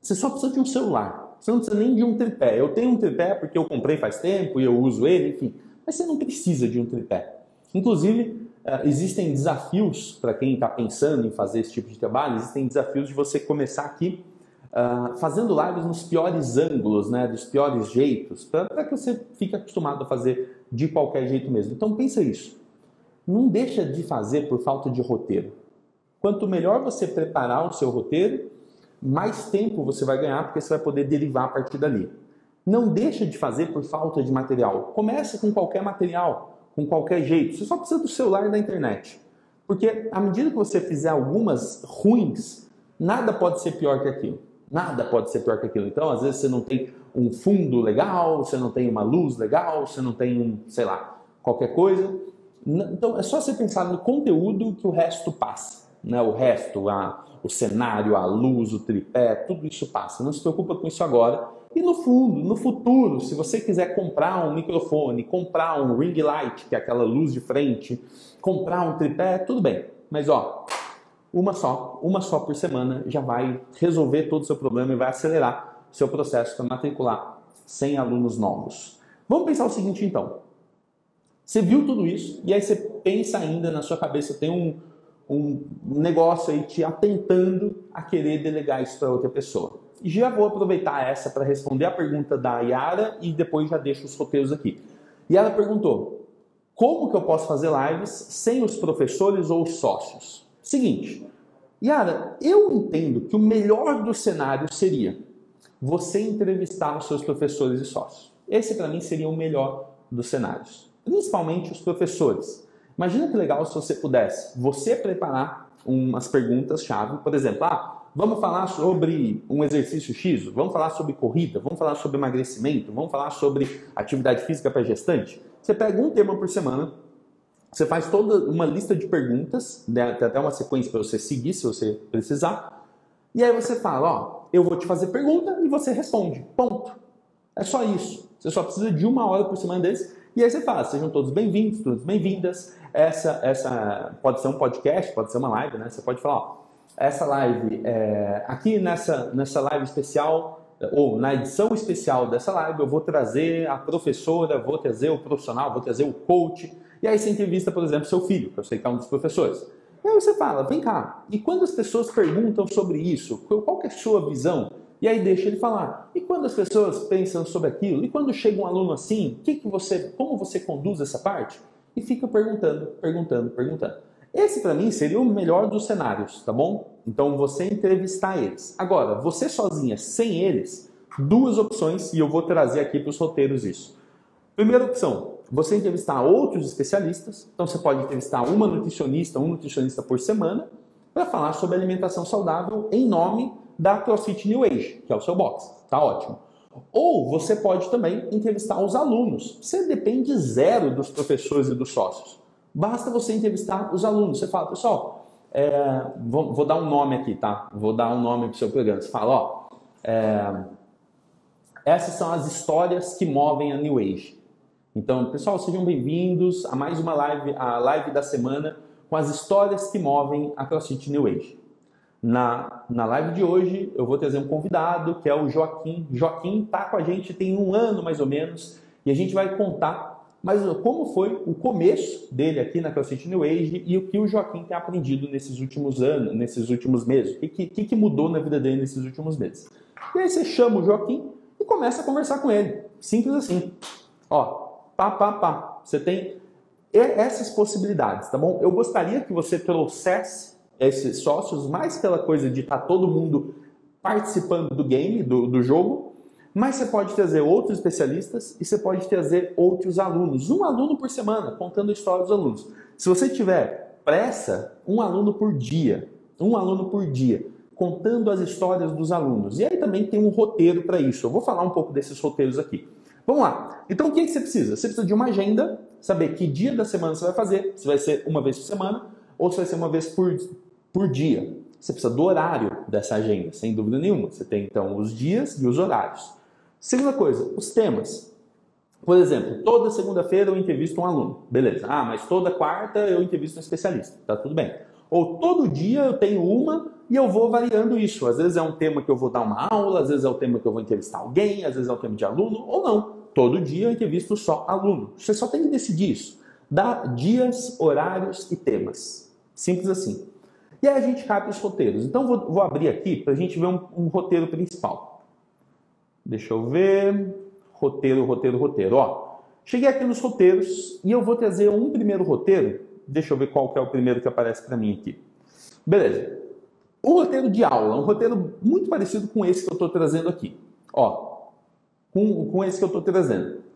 você 0.01 0.15
só 0.15 0.29
precisa 0.29 0.53
de 0.53 0.59
um 0.59 0.65
celular. 0.65 1.37
Você 1.39 1.51
não 1.51 1.59
precisa 1.59 1.79
nem 1.79 1.95
de 1.95 2.03
um 2.03 2.17
tripé. 2.17 2.59
Eu 2.59 2.69
tenho 2.73 2.91
um 2.91 2.97
tripé 2.97 3.35
porque 3.35 3.57
eu 3.57 3.65
comprei 3.65 3.97
faz 3.97 4.19
tempo 4.19 4.59
e 4.59 4.63
eu 4.63 4.77
uso 4.77 5.05
ele, 5.07 5.29
enfim. 5.29 5.53
Mas 5.85 5.95
você 5.95 6.05
não 6.05 6.17
precisa 6.17 6.67
de 6.67 6.79
um 6.79 6.85
tripé. 6.85 7.35
Inclusive, 7.73 8.47
eh, 8.65 8.81
existem 8.85 9.31
desafios 9.31 10.17
para 10.19 10.33
quem 10.33 10.53
está 10.53 10.67
pensando 10.67 11.27
em 11.27 11.31
fazer 11.31 11.59
esse 11.59 11.71
tipo 11.71 11.89
de 11.89 11.97
trabalho. 11.97 12.37
Existem 12.37 12.67
desafios 12.67 13.07
de 13.07 13.13
você 13.13 13.39
começar 13.39 13.83
aqui 13.83 14.23
uh, 14.71 15.15
fazendo 15.17 15.55
lives 15.61 15.85
nos 15.85 16.03
piores 16.03 16.57
ângulos, 16.57 17.09
né, 17.09 17.27
dos 17.27 17.45
piores 17.45 17.91
jeitos, 17.91 18.43
para 18.43 18.83
que 18.83 18.91
você 18.91 19.21
fique 19.35 19.55
acostumado 19.55 20.03
a 20.03 20.05
fazer 20.05 20.63
de 20.71 20.87
qualquer 20.87 21.27
jeito 21.27 21.51
mesmo. 21.51 21.73
Então 21.73 21.95
pensa 21.95 22.21
isso 22.21 22.57
não 23.27 23.49
deixa 23.49 23.83
de 23.83 24.03
fazer 24.03 24.47
por 24.47 24.59
falta 24.61 24.89
de 24.89 25.01
roteiro. 25.01 25.51
Quanto 26.21 26.47
melhor 26.47 26.81
você 26.81 27.05
preparar 27.05 27.67
o 27.67 27.73
seu 27.73 27.89
roteiro, 27.89 28.49
mais 29.01 29.49
tempo 29.49 29.83
você 29.83 30.03
vai 30.03 30.19
ganhar, 30.19 30.43
porque 30.43 30.61
você 30.61 30.69
vai 30.69 30.79
poder 30.79 31.03
derivar 31.05 31.45
a 31.45 31.49
partir 31.49 31.77
dali. 31.77 32.11
Não 32.65 32.89
deixa 32.89 33.25
de 33.25 33.37
fazer 33.37 33.67
por 33.67 33.83
falta 33.83 34.21
de 34.21 34.31
material. 34.31 34.91
Comece 34.93 35.37
com 35.39 35.51
qualquer 35.51 35.81
material, 35.81 36.59
com 36.75 36.85
qualquer 36.85 37.23
jeito. 37.23 37.57
Você 37.57 37.65
só 37.65 37.77
precisa 37.77 38.01
do 38.01 38.07
celular 38.07 38.47
e 38.47 38.51
da 38.51 38.57
internet. 38.57 39.19
Porque 39.65 40.09
à 40.11 40.19
medida 40.19 40.49
que 40.49 40.55
você 40.55 40.81
fizer 40.81 41.09
algumas 41.09 41.83
ruins, 41.85 42.67
nada 42.99 43.31
pode 43.33 43.61
ser 43.61 43.73
pior 43.73 44.01
que 44.01 44.07
aquilo. 44.09 44.39
Nada 44.69 45.03
pode 45.05 45.31
ser 45.31 45.41
pior 45.41 45.59
que 45.59 45.65
aquilo. 45.65 45.87
Então, 45.87 46.09
às 46.09 46.21
vezes 46.21 46.41
você 46.41 46.47
não 46.47 46.61
tem 46.61 46.89
um 47.15 47.31
fundo 47.31 47.81
legal, 47.81 48.43
você 48.43 48.57
não 48.57 48.69
tem 48.69 48.89
uma 48.89 49.01
luz 49.01 49.37
legal, 49.37 49.87
você 49.87 50.01
não 50.01 50.13
tem 50.13 50.41
um, 50.41 50.59
sei 50.67 50.85
lá, 50.85 51.21
qualquer 51.41 51.73
coisa. 51.73 52.13
Então, 52.65 53.17
é 53.17 53.23
só 53.23 53.39
você 53.39 53.53
pensar 53.53 53.85
no 53.85 53.97
conteúdo 53.99 54.73
que 54.73 54.85
o 54.85 54.91
resto 54.91 55.31
passa. 55.31 55.87
Né? 56.03 56.21
O 56.21 56.31
resto, 56.31 56.89
a, 56.89 57.25
o 57.47 57.49
cenário, 57.49 58.15
a 58.15 58.25
luz, 58.25 58.73
o 58.73 58.79
tripé, 58.79 59.35
tudo 59.35 59.65
isso 59.65 59.87
passa. 59.87 60.23
Não 60.23 60.31
se 60.31 60.41
preocupa 60.41 60.75
com 60.75 60.87
isso 60.87 61.03
agora. 61.03 61.49
E 61.73 61.81
no 61.81 61.95
fundo, 61.95 62.41
no 62.41 62.55
futuro, 62.55 63.19
se 63.21 63.33
você 63.33 63.59
quiser 63.59 63.95
comprar 63.95 64.47
um 64.47 64.53
microfone, 64.53 65.23
comprar 65.23 65.81
um 65.81 65.97
ring 65.97 66.21
light, 66.21 66.65
que 66.67 66.75
é 66.75 66.77
aquela 66.77 67.03
luz 67.03 67.33
de 67.33 67.39
frente, 67.39 68.01
comprar 68.41 68.81
um 68.81 68.97
tripé, 68.97 69.37
tudo 69.39 69.61
bem. 69.61 69.85
Mas 70.09 70.29
ó, 70.29 70.65
uma 71.33 71.53
só, 71.53 71.99
uma 72.01 72.21
só 72.21 72.39
por 72.39 72.55
semana 72.55 73.03
já 73.07 73.21
vai 73.21 73.59
resolver 73.79 74.23
todo 74.23 74.41
o 74.41 74.45
seu 74.45 74.55
problema 74.55 74.93
e 74.93 74.95
vai 74.95 75.09
acelerar 75.09 75.85
o 75.91 75.95
seu 75.95 76.07
processo 76.07 76.55
para 76.55 76.65
matricular 76.65 77.39
100 77.65 77.97
alunos 77.97 78.37
novos. 78.37 78.99
Vamos 79.27 79.45
pensar 79.45 79.65
o 79.65 79.69
seguinte 79.69 80.03
então. 80.05 80.39
Você 81.45 81.61
viu 81.61 81.85
tudo 81.85 82.05
isso 82.05 82.41
e 82.43 82.53
aí 82.53 82.61
você 82.61 82.75
pensa 82.75 83.37
ainda 83.37 83.71
na 83.71 83.81
sua 83.81 83.97
cabeça, 83.97 84.33
tem 84.33 84.49
um, 84.49 84.77
um 85.29 85.61
negócio 85.83 86.53
aí 86.53 86.63
te 86.63 86.83
atentando 86.83 87.83
a 87.93 88.01
querer 88.01 88.41
delegar 88.41 88.81
isso 88.81 88.97
para 88.97 89.11
outra 89.11 89.29
pessoa. 89.29 89.79
E 90.01 90.09
já 90.09 90.29
vou 90.29 90.45
aproveitar 90.45 91.07
essa 91.07 91.29
para 91.29 91.43
responder 91.43 91.85
a 91.85 91.91
pergunta 91.91 92.37
da 92.37 92.59
Yara 92.61 93.17
e 93.21 93.31
depois 93.31 93.69
já 93.69 93.77
deixo 93.77 94.05
os 94.05 94.15
roteiros 94.15 94.51
aqui. 94.51 94.79
Ela 95.29 95.51
perguntou: 95.51 96.27
como 96.75 97.09
que 97.09 97.15
eu 97.15 97.21
posso 97.21 97.47
fazer 97.47 97.69
lives 97.69 98.09
sem 98.09 98.63
os 98.63 98.75
professores 98.77 99.49
ou 99.49 99.63
os 99.63 99.75
sócios? 99.75 100.45
Seguinte, 100.61 101.25
Yara, 101.83 102.37
eu 102.41 102.71
entendo 102.71 103.21
que 103.21 103.35
o 103.35 103.39
melhor 103.39 104.03
do 104.03 104.13
cenário 104.13 104.71
seria 104.71 105.17
você 105.81 106.21
entrevistar 106.21 106.97
os 106.97 107.07
seus 107.07 107.23
professores 107.23 107.81
e 107.81 107.85
sócios. 107.85 108.31
Esse 108.47 108.75
para 108.75 108.87
mim 108.87 109.01
seria 109.01 109.27
o 109.27 109.35
melhor 109.35 109.91
dos 110.11 110.27
cenários, 110.27 110.89
principalmente 111.03 111.71
os 111.71 111.79
professores. 111.79 112.66
Imagina 112.97 113.27
que 113.27 113.37
legal 113.37 113.63
se 113.65 113.75
você 113.75 113.93
pudesse 113.93 114.59
você 114.59 114.95
preparar 114.95 115.69
umas 115.85 116.27
perguntas 116.27 116.83
chave, 116.83 117.17
por 117.17 117.33
exemplo, 117.35 117.63
ah, 117.63 118.03
vamos 118.15 118.39
falar 118.39 118.65
sobre 118.67 119.43
um 119.47 119.63
exercício 119.63 120.13
X, 120.13 120.45
vamos 120.45 120.73
falar 120.73 120.89
sobre 120.89 121.13
corrida, 121.13 121.59
vamos 121.59 121.77
falar 121.77 121.95
sobre 121.95 122.17
emagrecimento, 122.17 122.91
vamos 122.91 123.11
falar 123.11 123.29
sobre 123.29 123.83
atividade 123.95 124.41
física 124.41 124.71
para 124.71 124.83
gestante. 124.83 125.39
Você 125.61 125.73
pega 125.73 126.01
um 126.01 126.09
tema 126.09 126.35
por 126.35 126.49
semana, 126.49 126.91
você 127.71 127.85
faz 127.85 128.09
toda 128.09 128.49
uma 128.49 128.65
lista 128.65 128.95
de 128.95 129.05
perguntas, 129.05 129.83
né, 129.87 130.13
tem 130.13 130.27
até 130.27 130.39
uma 130.39 130.51
sequência 130.51 130.91
para 130.91 131.03
você 131.03 131.19
seguir 131.19 131.53
se 131.53 131.65
você 131.65 131.99
precisar. 132.11 132.83
E 133.35 133.43
aí 133.43 133.53
você 133.53 133.75
fala, 133.75 134.09
ó, 134.09 134.37
eu 134.51 134.63
vou 134.63 134.75
te 134.75 134.87
fazer 134.87 135.07
pergunta 135.07 135.59
e 135.61 135.67
você 135.67 135.91
responde. 135.91 136.43
Ponto. 136.55 136.91
É 137.55 137.63
só 137.63 137.83
isso. 137.83 138.27
Você 138.39 138.49
só 138.49 138.63
precisa 138.63 138.91
de 138.91 139.05
uma 139.05 139.29
hora 139.29 139.43
por 139.45 139.57
semana 139.57 139.81
desse. 139.81 140.16
E 140.37 140.43
aí 140.43 140.51
você 140.51 140.61
fala, 140.61 140.83
sejam 140.83 141.09
todos 141.09 141.31
bem-vindos, 141.31 141.81
todas 141.81 142.03
bem-vindas. 142.03 142.77
Essa, 142.93 143.39
essa 143.41 144.15
pode 144.21 144.39
ser 144.39 144.47
um 144.49 144.53
podcast, 144.53 145.11
pode 145.15 145.31
ser 145.31 145.39
uma 145.39 145.49
live, 145.49 145.79
né? 145.79 145.89
Você 145.89 145.99
pode 146.03 146.21
falar, 146.21 146.37
ó, 146.37 146.57
essa 146.95 147.25
live, 147.25 147.81
é, 147.83 148.45
aqui 148.47 148.77
nessa, 148.77 149.33
nessa 149.33 149.59
live 149.61 149.85
especial, 149.85 150.75
ou 150.91 151.17
na 151.17 151.33
edição 151.33 151.73
especial 151.73 152.29
dessa 152.29 152.51
live, 152.51 152.81
eu 152.81 152.85
vou 152.85 153.01
trazer 153.01 153.67
a 153.67 153.79
professora, 153.79 154.61
vou 154.61 154.77
trazer 154.77 155.09
o 155.09 155.17
profissional, 155.17 155.73
vou 155.73 155.81
trazer 155.81 156.03
o 156.03 156.13
coach 156.13 156.71
e 157.01 157.07
aí 157.07 157.17
você 157.17 157.31
entrevista, 157.31 157.71
por 157.71 157.83
exemplo, 157.83 158.05
seu 158.05 158.21
filho, 158.21 158.51
que 158.51 158.59
eu 158.59 158.63
sei 158.63 158.77
que 158.77 158.85
é 158.85 158.89
um 158.91 158.97
dos 158.97 159.07
professores. 159.07 159.67
E 160.05 160.07
aí 160.07 160.13
você 160.13 160.35
fala, 160.35 160.61
vem 160.61 160.81
cá, 160.81 161.25
e 161.31 161.39
quando 161.39 161.63
as 161.63 161.71
pessoas 161.71 162.11
perguntam 162.11 162.67
sobre 162.67 162.99
isso, 162.99 163.39
qual 163.39 163.81
é 163.81 163.87
a 163.87 163.89
sua 163.89 164.29
visão? 164.29 164.69
E 165.01 165.07
aí 165.07 165.23
deixa 165.23 165.47
ele 165.47 165.57
falar. 165.57 166.09
E 166.15 166.21
quando 166.21 166.45
as 166.45 166.53
pessoas 166.53 166.99
pensam 167.07 167.45
sobre 167.45 167.69
aquilo? 167.69 168.03
E 168.03 168.09
quando 168.09 168.33
chega 168.33 168.61
um 168.61 168.65
aluno 168.65 168.91
assim, 168.93 169.37
que 169.43 169.55
que 169.55 169.67
você, 169.67 170.11
como 170.17 170.37
você 170.37 170.59
conduz 170.59 170.99
essa 170.99 171.19
parte? 171.19 171.59
E 171.95 172.01
fica 172.01 172.27
perguntando, 172.27 172.87
perguntando, 173.01 173.49
perguntando. 173.51 173.95
Esse 174.33 174.61
para 174.61 174.73
mim 174.73 174.91
seria 174.91 175.19
o 175.19 175.25
melhor 175.25 175.67
dos 175.69 175.85
cenários, 175.85 176.41
tá 176.43 176.51
bom? 176.51 176.91
Então 177.07 177.37
você 177.37 177.65
entrevistar 177.65 178.37
eles. 178.37 178.75
Agora, 178.77 179.19
você 179.21 179.49
sozinha, 179.49 179.97
sem 179.97 180.41
eles, 180.41 180.91
duas 181.17 181.57
opções 181.57 182.13
e 182.13 182.19
eu 182.19 182.27
vou 182.27 182.41
trazer 182.43 182.79
aqui 182.79 182.99
para 182.99 183.09
os 183.09 183.17
roteiros 183.17 183.65
isso. 183.65 183.97
Primeira 184.55 184.85
opção, 184.85 185.35
você 185.51 185.77
entrevistar 185.77 186.21
outros 186.21 186.67
especialistas. 186.67 187.47
Então 187.53 187.65
você 187.65 187.77
pode 187.77 188.03
entrevistar 188.03 188.41
uma 188.43 188.67
nutricionista, 188.67 189.39
um 189.39 189.49
nutricionista 189.49 190.01
por 190.01 190.19
semana, 190.19 190.67
para 191.13 191.25
falar 191.25 191.53
sobre 191.53 191.75
alimentação 191.75 192.25
saudável 192.25 192.89
em 192.91 193.07
nome 193.07 193.51
da 193.77 193.97
CrossFit 193.99 194.47
New 194.47 194.63
Age, 194.63 195.03
que 195.05 195.11
é 195.11 195.15
o 195.15 195.21
seu 195.21 195.35
box. 195.35 195.71
Tá 195.89 196.03
ótimo. 196.03 196.39
Ou 196.91 197.29
você 197.29 197.55
pode 197.55 197.89
também 197.89 198.27
entrevistar 198.31 198.83
os 198.83 198.95
alunos. 198.95 199.57
Você 199.61 199.87
depende 199.87 200.35
zero 200.37 200.95
dos 200.95 201.09
professores 201.09 201.67
e 201.67 201.75
dos 201.75 201.91
sócios. 201.91 202.39
Basta 202.73 203.09
você 203.09 203.33
entrevistar 203.33 203.93
os 203.93 204.05
alunos. 204.05 204.39
Você 204.39 204.47
fala, 204.47 204.67
pessoal, 204.67 205.27
é, 205.51 206.05
vou, 206.17 206.53
vou, 206.53 206.65
dar 206.65 206.75
um 206.75 206.89
nome 206.89 207.15
aqui, 207.15 207.35
tá? 207.35 207.67
Vou 207.73 207.93
dar 207.93 208.13
um 208.13 208.21
nome 208.21 208.47
para 208.47 208.55
o 208.55 208.57
seu 208.57 208.69
programa. 208.69 209.01
Você 209.01 209.09
fala, 209.09 209.33
ó, 209.33 209.69
é, 210.03 210.63
essas 211.85 212.15
são 212.15 212.31
as 212.31 212.45
histórias 212.45 213.15
que 213.15 213.25
movem 213.25 213.71
a 213.71 213.77
New 213.77 213.97
Age. 213.97 214.37
Então, 214.95 215.31
pessoal, 215.31 215.57
sejam 215.57 215.85
bem-vindos 215.85 216.65
a 216.65 216.75
mais 216.75 216.99
uma 216.99 217.13
live, 217.13 217.55
a 217.55 217.77
live 217.79 218.11
da 218.11 218.21
semana 218.21 218.77
com 219.09 219.15
as 219.15 219.29
histórias 219.29 219.89
que 219.91 219.97
movem 219.97 220.51
a 220.55 220.65
CrossFit 220.65 221.09
New 221.09 221.25
Age. 221.27 221.57
Na, 222.27 222.83
na 222.89 223.05
live 223.05 223.35
de 223.35 223.41
hoje, 223.41 223.89
eu 223.95 224.05
vou 224.05 224.17
trazer 224.17 224.37
um 224.37 224.49
convidado 224.49 225.15
que 225.21 225.29
é 225.29 225.33
o 225.33 225.47
Joaquim. 225.47 226.05
Joaquim 226.11 226.63
está 226.63 226.83
com 226.83 226.97
a 226.97 227.01
gente 227.01 227.33
tem 227.33 227.57
um 227.57 227.73
ano 227.73 228.03
mais 228.03 228.19
ou 228.19 228.25
menos 228.25 228.81
e 229.05 229.11
a 229.11 229.15
gente 229.15 229.33
vai 229.33 229.55
contar 229.55 230.17
mas 230.43 230.61
como 230.81 231.13
foi 231.13 231.41
o 231.45 231.53
começo 231.53 232.33
dele 232.33 232.59
aqui 232.59 232.81
na 232.81 232.91
CrossFit 232.91 233.29
New 233.29 233.43
Age 233.43 233.81
e 233.85 233.97
o 233.97 234.07
que 234.07 234.19
o 234.19 234.27
Joaquim 234.27 234.63
tem 234.63 234.75
aprendido 234.75 235.29
nesses 235.29 235.59
últimos 235.59 236.01
anos, 236.01 236.35
nesses 236.35 236.69
últimos 236.69 237.05
meses. 237.05 237.35
O 237.37 237.39
que, 237.39 237.65
que, 237.65 237.85
que 237.85 237.95
mudou 237.95 238.29
na 238.29 238.39
vida 238.39 238.59
dele 238.59 238.81
nesses 238.81 239.03
últimos 239.03 239.37
meses. 239.37 239.69
E 240.13 240.19
aí 240.19 240.29
você 240.29 240.43
chama 240.43 240.79
o 240.79 240.83
Joaquim 240.83 241.31
e 241.59 241.63
começa 241.63 242.01
a 242.01 242.05
conversar 242.05 242.39
com 242.39 242.51
ele. 242.51 242.81
Simples 242.99 243.35
assim. 243.35 243.71
Ó, 244.29 244.67
pá, 244.97 245.11
pá, 245.11 245.31
pá. 245.31 245.81
Você 245.83 245.99
tem 245.99 246.35
essas 246.93 247.49
possibilidades, 247.49 248.29
tá 248.29 248.37
bom? 248.37 248.59
Eu 248.61 248.71
gostaria 248.71 249.21
que 249.21 249.33
você 249.33 249.57
trouxesse 249.57 250.56
esses 250.79 251.19
sócios 251.19 251.67
mais 251.67 251.97
pela 251.97 252.19
coisa 252.19 252.49
de 252.49 252.61
estar 252.61 252.79
tá 252.79 252.85
todo 252.85 253.07
mundo 253.07 253.55
participando 254.01 254.73
do 254.73 254.83
game, 254.83 255.23
do, 255.23 255.47
do 255.47 255.61
jogo, 255.61 256.13
mas 256.53 256.75
você 256.75 256.85
pode 256.87 257.13
trazer 257.13 257.41
outros 257.41 257.77
especialistas 257.77 258.57
e 258.59 258.65
você 258.65 258.77
pode 258.77 259.07
trazer 259.07 259.53
outros 259.55 259.99
alunos. 259.99 260.49
Um 260.49 260.63
aluno 260.63 260.97
por 260.97 261.09
semana, 261.09 261.51
contando 261.51 261.89
a 261.89 261.93
história 261.93 262.23
dos 262.23 262.31
alunos. 262.31 262.67
Se 262.97 263.07
você 263.07 263.29
tiver 263.29 263.99
pressa, 264.03 264.79
um 264.87 265.01
aluno 265.01 265.33
por 265.33 265.53
dia. 265.53 266.09
Um 266.39 266.55
aluno 266.55 266.85
por 266.85 267.05
dia, 267.05 267.45
contando 267.75 268.31
as 268.31 268.39
histórias 268.39 268.91
dos 268.91 269.11
alunos. 269.11 269.59
E 269.59 269.65
aí 269.65 269.77
também 269.77 270.05
tem 270.05 270.19
um 270.19 270.29
roteiro 270.29 270.83
para 270.83 270.99
isso. 270.99 271.27
Eu 271.27 271.29
vou 271.29 271.41
falar 271.41 271.63
um 271.63 271.71
pouco 271.71 271.91
desses 271.91 272.19
roteiros 272.19 272.57
aqui. 272.57 272.87
Vamos 273.25 273.41
lá. 273.41 273.85
Então 273.89 274.07
o 274.07 274.11
que, 274.11 274.21
que 274.21 274.29
você 274.29 274.39
precisa? 274.39 274.75
Você 274.75 274.87
precisa 274.87 275.05
de 275.05 275.13
uma 275.13 275.25
agenda, 275.25 275.79
saber 275.99 276.35
que 276.35 276.47
dia 276.47 276.73
da 276.73 276.85
semana 276.85 277.13
você 277.13 277.25
vai 277.25 277.33
fazer, 277.33 277.73
se 277.75 277.85
vai 277.85 277.97
ser 277.97 278.23
uma 278.25 278.41
vez 278.41 278.57
por 278.57 278.65
semana 278.65 279.07
ou 279.37 279.51
se 279.51 279.57
vai 279.57 279.65
ser 279.65 279.75
uma 279.75 279.89
vez 279.89 280.07
por, 280.07 280.35
por 280.91 281.07
dia. 281.07 281.57
Você 281.79 281.93
precisa 281.93 282.13
do 282.13 282.23
horário 282.23 282.85
dessa 282.87 283.15
agenda, 283.15 283.51
sem 283.53 283.73
dúvida 283.73 283.99
nenhuma. 283.99 284.29
Você 284.29 284.43
tem 284.43 284.65
então 284.65 284.97
os 284.97 285.15
dias 285.15 285.61
e 285.61 285.67
os 285.67 285.77
horários. 285.77 286.33
Segunda 286.79 287.13
coisa, 287.13 287.43
os 287.55 287.71
temas. 287.71 288.33
Por 289.05 289.17
exemplo, 289.17 289.63
toda 289.63 289.89
segunda-feira 289.89 290.51
eu 290.51 290.57
entrevisto 290.57 290.99
um 290.99 291.05
aluno. 291.05 291.43
Beleza. 291.49 291.85
Ah, 291.87 292.03
mas 292.03 292.27
toda 292.27 292.51
quarta 292.51 292.99
eu 292.99 293.21
entrevisto 293.21 293.57
um 293.57 293.61
especialista. 293.61 294.17
Tá 294.25 294.35
tudo 294.35 294.53
bem. 294.53 294.73
Ou 295.09 295.37
todo 295.37 295.67
dia 295.67 296.03
eu 296.03 296.17
tenho 296.17 296.43
uma 296.43 296.91
e 297.09 297.15
eu 297.15 297.29
vou 297.29 297.49
variando 297.49 297.97
isso. 297.97 298.27
Às 298.27 298.37
vezes 298.37 298.57
é 298.57 298.61
um 298.61 298.73
tema 298.73 299.01
que 299.01 299.09
eu 299.09 299.15
vou 299.15 299.29
dar 299.29 299.41
uma 299.41 299.67
aula, 299.69 300.01
às 300.01 300.09
vezes 300.09 300.25
é 300.25 300.27
o 300.27 300.31
um 300.31 300.37
tema 300.37 300.59
que 300.59 300.65
eu 300.65 300.71
vou 300.71 300.81
entrevistar 300.81 301.19
alguém, 301.19 301.63
às 301.63 301.75
vezes 301.75 301.89
é 301.89 301.93
um 301.93 301.97
tema 301.97 302.15
de 302.15 302.25
aluno, 302.25 302.65
ou 302.67 302.83
não. 302.83 303.17
Todo 303.33 303.61
dia 303.61 303.87
eu 303.87 303.91
entrevisto 303.91 304.35
só 304.35 304.65
aluno. 304.67 305.13
Você 305.17 305.33
só 305.33 305.47
tem 305.47 305.63
que 305.63 305.69
decidir 305.69 306.11
isso. 306.11 306.39
Dá 306.69 307.05
dias, 307.05 307.79
horários 307.79 308.51
e 308.51 308.57
temas. 308.57 309.31
Simples 309.55 309.87
assim. 309.87 310.27
E 310.81 310.87
aí 310.87 310.95
a 310.95 311.01
gente 311.01 311.23
cabe 311.23 311.49
os 311.49 311.59
roteiros. 311.59 312.05
Então 312.05 312.27
vou, 312.27 312.51
vou 312.51 312.61
abrir 312.61 312.87
aqui 312.87 313.17
para 313.17 313.33
a 313.33 313.35
gente 313.35 313.59
ver 313.59 313.65
um, 313.65 313.79
um, 313.95 314.07
roteiro 314.07 314.47
principal. 314.47 315.25
Deixa 316.25 316.53
eu 316.53 316.65
ver. 316.65 317.35
Roteiro, 317.73 318.25
roteiro, 318.25 318.57
roteiro. 318.57 318.95
Ó, 318.95 319.39
cheguei 319.65 319.87
aqui 319.87 320.03
nos 320.03 320.19
roteiros 320.19 320.99
e 321.03 321.11
eu 321.11 321.21
vou 321.21 321.35
trazer 321.35 321.69
um 321.69 321.91
primeiro 321.91 322.23
roteiro. 322.23 322.81
Deixa 323.07 323.33
eu 323.33 323.37
ver 323.37 323.51
qual 323.51 323.69
que 323.69 323.79
é 323.79 323.81
o 323.81 323.87
primeiro 323.87 324.21
que 324.21 324.27
aparece 324.27 324.65
para 324.65 324.77
mim 324.77 324.93
aqui. 324.93 325.19
Beleza. 325.85 326.39
O 327.01 327.13
roteiro 327.13 327.49
de 327.49 327.63
aula, 327.63 327.95
um 327.95 328.01
roteiro 328.01 328.55
muito 328.61 328.89
parecido 328.89 329.27
com 329.27 329.45
esse 329.45 329.63
que 329.63 329.71
eu 329.71 329.75
estou 329.75 329.89
trazendo 329.89 330.27
aqui. 330.27 330.57
Ó, 330.91 331.37
com, 332.11 332.51
com 332.51 332.63
esse 332.63 332.77
que 332.77 332.83
eu 332.83 332.87
estou 332.87 333.01
trazendo. 333.01 333.66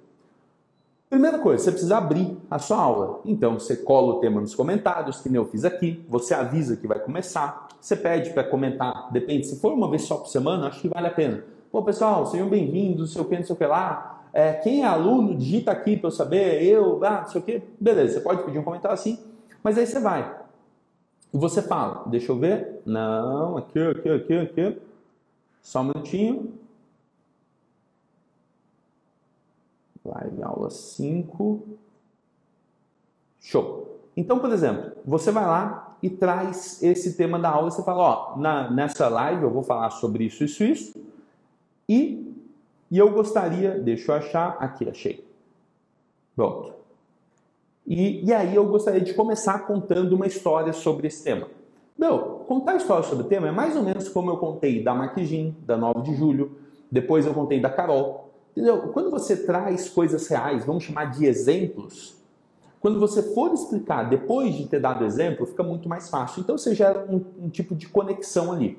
Primeira 1.11 1.39
coisa, 1.39 1.61
você 1.61 1.71
precisa 1.71 1.97
abrir 1.97 2.37
a 2.49 2.57
sua 2.57 2.77
aula. 2.77 3.19
Então, 3.25 3.59
você 3.59 3.75
cola 3.75 4.13
o 4.13 4.19
tema 4.21 4.39
nos 4.39 4.55
comentários, 4.55 5.19
que 5.19 5.27
nem 5.27 5.35
eu 5.35 5.45
fiz 5.45 5.65
aqui, 5.65 6.01
você 6.07 6.33
avisa 6.33 6.77
que 6.77 6.87
vai 6.87 6.99
começar, 6.99 7.67
você 7.81 7.97
pede 7.97 8.29
para 8.29 8.45
comentar, 8.45 9.11
depende, 9.11 9.45
se 9.45 9.59
for 9.59 9.73
uma 9.73 9.89
vez 9.89 10.03
só 10.03 10.15
por 10.15 10.27
semana, 10.27 10.67
acho 10.69 10.79
que 10.79 10.87
vale 10.87 11.07
a 11.07 11.11
pena. 11.11 11.43
Pô, 11.69 11.83
pessoal, 11.83 12.25
sejam 12.27 12.47
bem-vindos, 12.47 12.99
não 12.99 13.07
sei 13.07 13.21
o 13.23 13.25
que, 13.25 13.35
não 13.35 13.43
sei 13.43 13.53
o 13.53 13.57
que 13.57 13.65
lá. 13.65 14.23
É, 14.31 14.53
quem 14.53 14.83
é 14.83 14.85
aluno, 14.85 15.35
digita 15.35 15.69
aqui 15.69 15.97
para 15.97 16.07
eu 16.07 16.11
saber, 16.11 16.63
eu, 16.63 17.03
ah, 17.03 17.23
não 17.23 17.27
sei 17.27 17.41
o 17.41 17.43
que. 17.43 17.61
Beleza, 17.77 18.13
você 18.13 18.21
pode 18.21 18.43
pedir 18.43 18.59
um 18.59 18.63
comentário 18.63 18.93
assim, 18.93 19.19
mas 19.61 19.77
aí 19.77 19.85
você 19.85 19.99
vai. 19.99 20.33
E 21.33 21.37
você 21.37 21.61
fala, 21.61 22.05
deixa 22.05 22.31
eu 22.31 22.37
ver. 22.37 22.81
Não, 22.85 23.57
aqui, 23.57 23.79
aqui, 23.79 24.09
aqui, 24.09 24.37
aqui. 24.37 24.81
Só 25.61 25.81
um 25.81 25.91
minutinho. 25.93 26.53
Live 30.03 30.43
aula 30.43 30.69
5. 30.69 31.61
Show. 33.39 33.99
Então, 34.15 34.39
por 34.39 34.51
exemplo, 34.51 34.91
você 35.05 35.31
vai 35.31 35.45
lá 35.45 35.95
e 36.01 36.09
traz 36.09 36.81
esse 36.81 37.15
tema 37.15 37.39
da 37.39 37.49
aula 37.49 37.69
e 37.69 37.71
você 37.71 37.83
fala, 37.83 38.03
ó, 38.03 38.37
na, 38.37 38.69
nessa 38.69 39.07
live 39.07 39.43
eu 39.43 39.51
vou 39.51 39.63
falar 39.63 39.89
sobre 39.91 40.25
isso, 40.25 40.43
isso, 40.43 40.63
isso. 40.63 41.03
E, 41.87 42.33
e 42.89 42.97
eu 42.97 43.11
gostaria, 43.11 43.79
deixa 43.79 44.11
eu 44.11 44.15
achar, 44.15 44.57
aqui, 44.59 44.89
achei. 44.89 45.25
Pronto. 46.35 46.73
E, 47.85 48.25
e 48.25 48.33
aí 48.33 48.55
eu 48.55 48.65
gostaria 48.67 49.01
de 49.01 49.13
começar 49.13 49.59
contando 49.59 50.13
uma 50.13 50.27
história 50.27 50.73
sobre 50.73 51.07
esse 51.07 51.23
tema. 51.23 51.47
Meu, 51.97 52.43
contar 52.47 52.77
história 52.77 53.03
sobre 53.03 53.25
o 53.25 53.27
tema 53.27 53.47
é 53.47 53.51
mais 53.51 53.75
ou 53.75 53.83
menos 53.83 54.09
como 54.09 54.31
eu 54.31 54.37
contei 54.37 54.83
da 54.83 54.93
Marquijin, 54.93 55.55
da 55.65 55.77
9 55.77 56.01
de 56.01 56.15
julho, 56.15 56.57
depois 56.91 57.25
eu 57.25 57.33
contei 57.33 57.59
da 57.59 57.69
Carol, 57.69 58.20
Entendeu? 58.51 58.89
Quando 58.89 59.09
você 59.09 59.35
traz 59.35 59.89
coisas 59.89 60.27
reais, 60.27 60.65
vamos 60.65 60.83
chamar 60.83 61.05
de 61.05 61.25
exemplos, 61.25 62.15
quando 62.81 62.99
você 62.99 63.21
for 63.21 63.53
explicar 63.53 64.09
depois 64.09 64.55
de 64.55 64.67
ter 64.67 64.79
dado 64.79 65.05
exemplo, 65.05 65.45
fica 65.45 65.61
muito 65.61 65.87
mais 65.87 66.09
fácil. 66.09 66.41
Então 66.41 66.57
você 66.57 66.73
gera 66.73 67.05
um, 67.07 67.45
um 67.45 67.49
tipo 67.49 67.75
de 67.75 67.87
conexão 67.87 68.51
ali. 68.51 68.77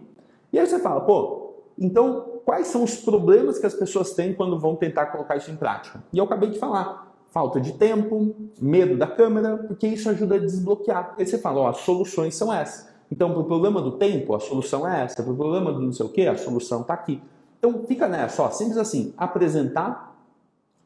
E 0.53 0.59
aí 0.59 0.67
você 0.67 0.81
fala, 0.81 1.01
pô, 1.01 1.55
então 1.79 2.41
quais 2.45 2.67
são 2.67 2.83
os 2.83 2.97
problemas 2.97 3.59
que 3.59 3.67
as 3.67 3.75
pessoas 3.75 4.13
têm 4.13 4.35
quando 4.35 4.59
vão 4.59 4.75
tentar 4.75 5.07
colocar 5.07 5.37
isso 5.37 5.51
em 5.51 5.57
prática? 5.57 6.03
E 6.13 6.19
eu 6.19 6.25
acabei 6.25 6.51
de 6.51 6.59
falar. 6.59 7.11
Falta 7.29 7.59
de 7.59 7.73
tempo, 7.73 8.35
medo 8.61 8.95
da 8.99 9.07
câmera, 9.07 9.57
porque 9.57 9.87
isso 9.87 10.11
ajuda 10.11 10.35
a 10.35 10.39
desbloquear. 10.39 11.15
Aí 11.17 11.25
você 11.25 11.39
fala, 11.39 11.61
ó, 11.61 11.69
as 11.69 11.79
soluções 11.79 12.35
são 12.35 12.53
essas. 12.53 12.93
Então, 13.11 13.31
para 13.31 13.41
o 13.41 13.45
problema 13.45 13.81
do 13.81 13.93
tempo, 13.93 14.35
a 14.35 14.41
solução 14.41 14.87
é 14.87 15.05
essa. 15.05 15.23
Para 15.23 15.33
o 15.33 15.37
problema 15.37 15.73
do 15.73 15.81
não 15.81 15.93
sei 15.93 16.05
o 16.05 16.09
que, 16.11 16.27
a 16.27 16.37
solução 16.37 16.83
está 16.83 16.93
aqui. 16.93 17.23
Então 17.65 17.85
fica 17.87 18.09
nessa, 18.09 18.43
ó, 18.43 18.51
simples 18.51 18.77
assim, 18.77 19.15
apresentar, 19.17 20.17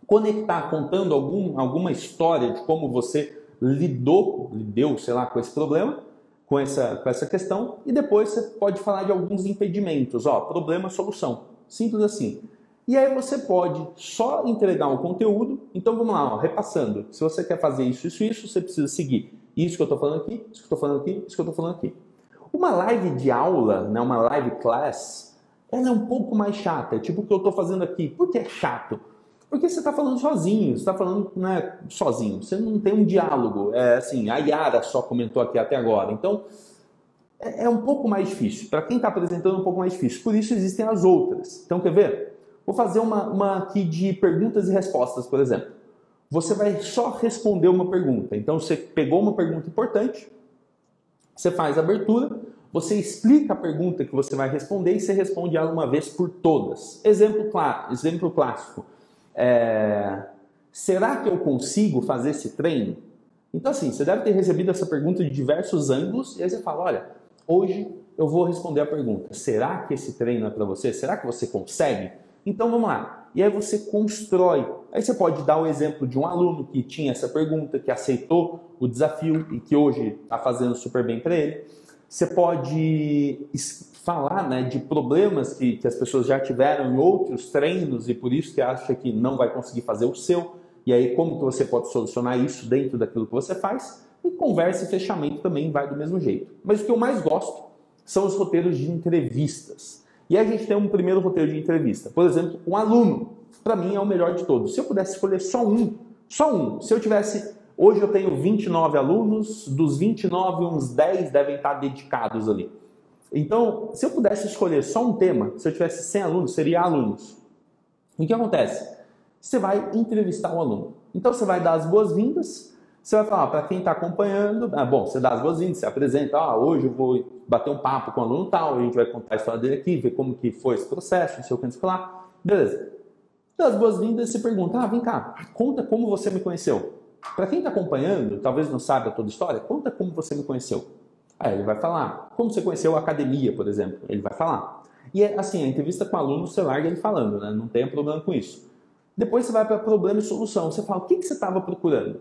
conectar 0.07 0.69
contando 0.69 1.15
algum, 1.15 1.59
alguma 1.59 1.91
história 1.91 2.53
de 2.53 2.61
como 2.65 2.91
você 2.91 3.43
lidou, 3.63 4.51
lidou, 4.53 4.99
sei 4.99 5.15
lá, 5.15 5.25
com 5.25 5.41
esse 5.41 5.53
problema, 5.53 6.01
com 6.47 6.59
essa, 6.59 6.97
com 6.97 7.09
essa 7.09 7.25
questão, 7.25 7.79
e 7.87 7.93
depois 7.93 8.29
você 8.29 8.43
pode 8.43 8.79
falar 8.81 9.05
de 9.05 9.11
alguns 9.11 9.47
impedimentos, 9.47 10.27
ó, 10.27 10.41
problema, 10.43 10.91
solução. 10.91 11.45
Simples 11.67 12.03
assim. 12.03 12.43
E 12.87 12.95
aí 12.95 13.15
você 13.15 13.39
pode 13.39 13.85
só 13.97 14.45
entregar 14.47 14.89
o 14.89 14.99
conteúdo. 14.99 15.59
Então 15.75 15.97
vamos 15.97 16.13
lá, 16.13 16.35
ó, 16.35 16.37
repassando. 16.37 17.07
Se 17.11 17.21
você 17.21 17.43
quer 17.43 17.59
fazer 17.59 17.85
isso, 17.85 18.07
isso, 18.07 18.23
isso, 18.23 18.47
você 18.47 18.61
precisa 18.61 18.87
seguir 18.87 19.33
isso 19.57 19.77
que 19.77 19.83
eu 19.83 19.87
estou 19.87 19.99
falando 19.99 20.21
aqui, 20.21 20.45
isso 20.53 20.63
que 20.63 20.73
eu 20.73 20.77
estou 20.77 20.79
falando 20.79 21.01
aqui, 21.01 21.25
isso 21.27 21.35
que 21.35 21.41
eu 21.41 21.49
estou 21.49 21.55
falando 21.55 21.77
aqui. 21.77 21.95
Uma 22.53 22.71
live 22.71 23.11
de 23.17 23.31
aula, 23.31 23.89
né, 23.89 23.99
uma 23.99 24.19
live 24.19 24.51
class, 24.61 25.26
ela 25.71 25.89
é 25.89 25.91
um 25.91 26.07
pouco 26.07 26.35
mais 26.35 26.57
chata, 26.57 26.97
é 26.97 26.99
tipo 26.99 27.23
o 27.23 27.27
que 27.27 27.33
eu 27.33 27.39
estou 27.39 27.53
fazendo 27.53 27.83
aqui. 27.83 28.09
Por 28.09 28.31
que 28.31 28.39
é 28.39 28.45
chato? 28.45 29.01
Porque 29.49 29.69
você 29.69 29.79
está 29.79 29.93
falando 29.93 30.19
sozinho, 30.19 30.73
você 30.73 30.81
está 30.81 30.95
falando 30.95 31.31
né, 31.37 31.79
sozinho, 31.89 32.43
você 32.43 32.57
não 32.57 32.79
tem 32.79 32.93
um 32.93 33.05
diálogo. 33.05 33.73
É 33.75 33.97
assim, 33.97 34.29
a 34.29 34.37
Yara 34.39 34.83
só 34.83 35.03
comentou 35.03 35.43
aqui 35.43 35.59
até 35.59 35.77
agora. 35.77 36.13
Então, 36.13 36.45
é, 37.39 37.65
é 37.65 37.69
um 37.69 37.83
pouco 37.83 38.09
mais 38.09 38.29
difícil. 38.29 38.69
Para 38.69 38.83
quem 38.83 38.97
está 38.97 39.09
apresentando, 39.09 39.57
é 39.57 39.59
um 39.59 39.65
pouco 39.65 39.79
mais 39.79 39.93
difícil. 39.93 40.23
Por 40.23 40.35
isso 40.35 40.53
existem 40.53 40.87
as 40.87 41.05
outras. 41.05 41.63
Então, 41.65 41.81
quer 41.81 41.93
ver? 41.93 42.39
Vou 42.65 42.75
fazer 42.75 42.99
uma, 42.99 43.29
uma 43.29 43.59
aqui 43.59 43.85
de 43.85 44.13
perguntas 44.13 44.69
e 44.69 44.73
respostas, 44.73 45.27
por 45.27 45.39
exemplo. 45.39 45.69
Você 46.29 46.55
vai 46.55 46.81
só 46.83 47.11
responder 47.11 47.69
uma 47.69 47.89
pergunta. 47.89 48.37
Então, 48.37 48.59
você 48.59 48.77
pegou 48.77 49.21
uma 49.21 49.35
pergunta 49.35 49.69
importante, 49.69 50.29
você 51.37 51.53
faz 51.53 51.79
a 51.79 51.81
abertura, 51.81 52.37
você 52.73 52.97
explica 52.97 53.53
a 53.53 53.57
pergunta 53.57 54.05
que 54.05 54.15
você 54.15 54.35
vai 54.37 54.51
responder 54.51 54.95
e 54.95 55.01
você 55.01 55.13
responde 55.13 55.57
ela 55.57 55.73
uma 55.73 55.89
vez 55.89 56.09
por 56.09 56.29
todas. 56.29 57.01
Exemplo, 57.05 57.51
claro, 57.51 57.93
exemplo 57.93 58.31
clássico. 58.31 58.85
É, 59.35 60.23
será 60.73 61.17
que 61.17 61.29
eu 61.29 61.39
consigo 61.39 62.03
fazer 62.03 62.31
esse 62.31 62.51
treino? 62.51 62.97
Então, 63.53 63.71
assim, 63.71 63.91
você 63.91 64.05
deve 64.05 64.23
ter 64.23 64.33
recebido 64.33 64.71
essa 64.71 64.85
pergunta 64.85 65.25
de 65.25 65.31
diversos 65.31 65.89
ângulos 65.91 66.39
e 66.39 66.43
aí 66.43 66.51
você 66.51 66.61
fala: 66.61 66.83
olha, 66.83 67.07
hoje 67.47 67.89
eu 68.19 68.29
vou 68.29 68.45
responder 68.45 68.81
a 68.81 68.87
pergunta: 68.87 69.33
será 69.33 69.79
que 69.79 69.95
esse 69.95 70.15
treino 70.15 70.47
é 70.47 70.51
para 70.51 70.65
você? 70.65 70.93
Será 70.93 71.17
que 71.17 71.27
você 71.27 71.47
consegue? 71.47 72.13
Então 72.45 72.71
vamos 72.71 72.89
lá. 72.89 73.29
E 73.35 73.43
aí 73.43 73.51
você 73.51 73.79
constrói. 73.91 74.67
Aí 74.93 75.03
você 75.03 75.13
pode 75.13 75.43
dar 75.43 75.59
o 75.59 75.67
exemplo 75.67 76.07
de 76.07 76.19
um 76.19 76.27
aluno 76.27 76.65
que 76.65 76.83
tinha 76.83 77.13
essa 77.13 77.29
pergunta, 77.29 77.79
que 77.79 77.91
aceitou 77.91 78.71
o 78.79 78.87
desafio 78.87 79.47
e 79.53 79.61
que 79.61 79.77
hoje 79.77 80.19
está 80.23 80.39
fazendo 80.39 80.75
super 80.75 81.05
bem 81.05 81.21
para 81.21 81.35
ele. 81.35 81.65
Você 82.09 82.27
pode 82.27 83.47
falar 84.05 84.49
né, 84.49 84.63
de 84.63 84.79
problemas 84.79 85.55
que, 85.55 85.79
que 85.79 85.87
as 85.87 85.97
pessoas 85.97 86.27
já 86.27 86.39
tiveram 86.39 86.95
em 86.95 86.97
outros 86.97 87.51
treinos 87.51 88.09
e 88.09 88.15
por 88.15 88.33
isso 88.33 88.55
que 88.55 88.61
acha 88.61 88.95
que 88.95 89.13
não 89.13 89.37
vai 89.37 89.53
conseguir 89.53 89.81
fazer 89.81 90.05
o 90.05 90.15
seu. 90.15 90.57
E 90.87 90.93
aí, 90.93 91.17
como 91.17 91.39
que 91.39 91.45
você 91.45 91.65
pode 91.65 91.91
solucionar 91.91 92.39
isso 92.39 92.69
dentro 92.69 92.97
daquilo 92.97 93.27
que 93.27 93.33
você 93.33 93.55
faz? 93.57 94.07
E 94.23 94.31
conversa 94.31 94.85
e 94.85 94.89
fechamento 94.89 95.43
também 95.43 95.73
vai 95.73 95.89
do 95.89 95.97
mesmo 95.97 96.21
jeito. 96.21 96.53
Mas 96.65 96.81
o 96.81 96.85
que 96.85 96.91
eu 96.91 96.97
mais 96.97 97.21
gosto 97.21 97.65
são 98.05 98.25
os 98.25 98.37
roteiros 98.37 98.79
de 98.79 98.89
entrevistas. 98.89 100.05
E 100.31 100.39
a 100.39 100.45
gente 100.45 100.67
tem 100.67 100.77
um 100.77 100.89
primeiro 100.89 101.19
roteiro 101.21 101.51
de 101.51 101.59
entrevista. 101.59 102.09
Por 102.11 102.25
exemplo, 102.25 102.61
um 102.65 102.77
aluno. 102.77 103.33
Para 103.65 103.75
mim 103.75 103.97
é 103.97 104.01
o 104.01 104.07
melhor 104.07 104.37
de 104.37 104.45
todos. 104.45 104.75
Se 104.75 104.81
eu 104.81 104.85
pudesse 104.85 105.15
escolher 105.15 105.41
só 105.41 105.67
um, 105.67 105.95
só 106.29 106.55
um. 106.55 106.81
Se 106.81 106.95
eu 106.95 107.01
tivesse 107.01 107.56
Hoje 107.79 108.01
eu 108.01 108.09
tenho 108.09 108.35
29 108.35 108.97
alunos, 108.97 109.69
dos 109.69 109.99
29, 109.99 110.65
uns 110.65 110.95
10 110.95 111.31
devem 111.31 111.57
estar 111.57 111.75
dedicados 111.75 112.49
ali. 112.49 112.71
Então, 113.31 113.91
se 113.93 114.07
eu 114.07 114.11
pudesse 114.11 114.47
escolher 114.47 114.83
só 114.83 115.05
um 115.05 115.13
tema, 115.13 115.53
se 115.59 115.69
eu 115.69 115.73
tivesse 115.73 116.11
100 116.11 116.23
alunos, 116.23 116.55
seria 116.55 116.81
alunos. 116.81 117.37
O 118.17 118.27
que 118.27 118.33
acontece? 118.33 118.97
Você 119.39 119.59
vai 119.59 119.91
entrevistar 119.93 120.55
o 120.55 120.61
aluno. 120.61 120.95
Então, 121.15 121.35
você 121.35 121.45
vai 121.45 121.61
dar 121.61 121.75
as 121.75 121.85
boas-vindas, 121.85 122.75
você 123.03 123.17
vai 123.17 123.27
falar 123.27 123.49
para 123.49 123.63
quem 123.65 123.79
está 123.81 123.91
acompanhando, 123.91 124.71
ah, 124.73 124.85
bom, 124.85 125.07
você 125.07 125.21
dá 125.21 125.31
as 125.31 125.43
boas-vindas, 125.43 125.77
você 125.77 125.87
apresenta, 125.87 126.39
ah, 126.39 126.57
hoje 126.57 126.87
eu 126.87 126.93
vou 126.93 127.25
bater 127.47 127.71
um 127.71 127.79
papo 127.79 128.13
com 128.13 128.23
o 128.23 128.25
aluno 128.25 128.47
tal, 128.47 128.79
a 128.79 128.81
gente 128.81 128.95
vai 128.95 129.05
contar 129.05 129.35
a 129.35 129.37
história 129.37 129.61
dele 129.61 129.75
aqui, 129.75 129.97
ver 129.97 130.13
como 130.13 130.35
que 130.35 130.51
foi 130.51 130.77
esse 130.77 130.87
processo, 130.87 131.37
não 131.37 131.45
sei 131.45 131.55
o 131.55 131.59
que, 131.59 131.65
não 131.67 131.71
sei 131.71 131.79
o 131.79 131.81
que 131.81 131.87
lá. 131.87 132.27
Beleza. 132.43 132.93
Dá 133.57 133.67
as 133.67 133.75
boas-vindas, 133.77 134.31
você 134.31 134.39
pergunta, 134.39 134.79
ah, 134.79 134.87
vem 134.87 135.01
cá, 135.01 135.35
conta 135.53 135.83
como 135.83 136.09
você 136.09 136.31
me 136.31 136.41
conheceu. 136.41 136.96
Para 137.35 137.47
quem 137.47 137.59
está 137.59 137.71
acompanhando, 137.71 138.39
talvez 138.41 138.71
não 138.71 138.79
saiba 138.79 139.11
toda 139.11 139.29
a 139.29 139.31
história, 139.31 139.61
conta 139.61 139.91
como 139.91 140.11
você 140.13 140.35
me 140.35 140.43
conheceu. 140.43 140.87
Aí 141.39 141.55
ele 141.55 141.65
vai 141.65 141.79
falar, 141.79 142.31
como 142.37 142.51
você 142.51 142.63
conheceu 142.63 142.97
a 142.97 143.01
academia, 143.01 143.55
por 143.55 143.69
exemplo, 143.69 143.99
ele 144.09 144.23
vai 144.23 144.33
falar. 144.33 144.83
E 145.13 145.23
é 145.23 145.39
assim, 145.39 145.65
a 145.65 145.67
entrevista 145.67 146.05
com 146.05 146.17
o 146.17 146.21
aluno, 146.21 146.47
você 146.47 146.63
larga 146.63 146.87
ele 146.87 146.97
falando, 146.97 147.39
né? 147.39 147.51
não 147.51 147.69
tem 147.69 147.87
problema 147.91 148.21
com 148.21 148.33
isso. 148.33 148.67
Depois 149.17 149.47
você 149.47 149.53
vai 149.53 149.67
para 149.67 149.79
problema 149.79 150.19
e 150.19 150.23
solução. 150.23 150.71
Você 150.71 150.83
fala, 150.83 151.01
o 151.01 151.07
que, 151.07 151.17
que 151.17 151.23
você 151.23 151.35
estava 151.35 151.61
procurando? 151.61 152.21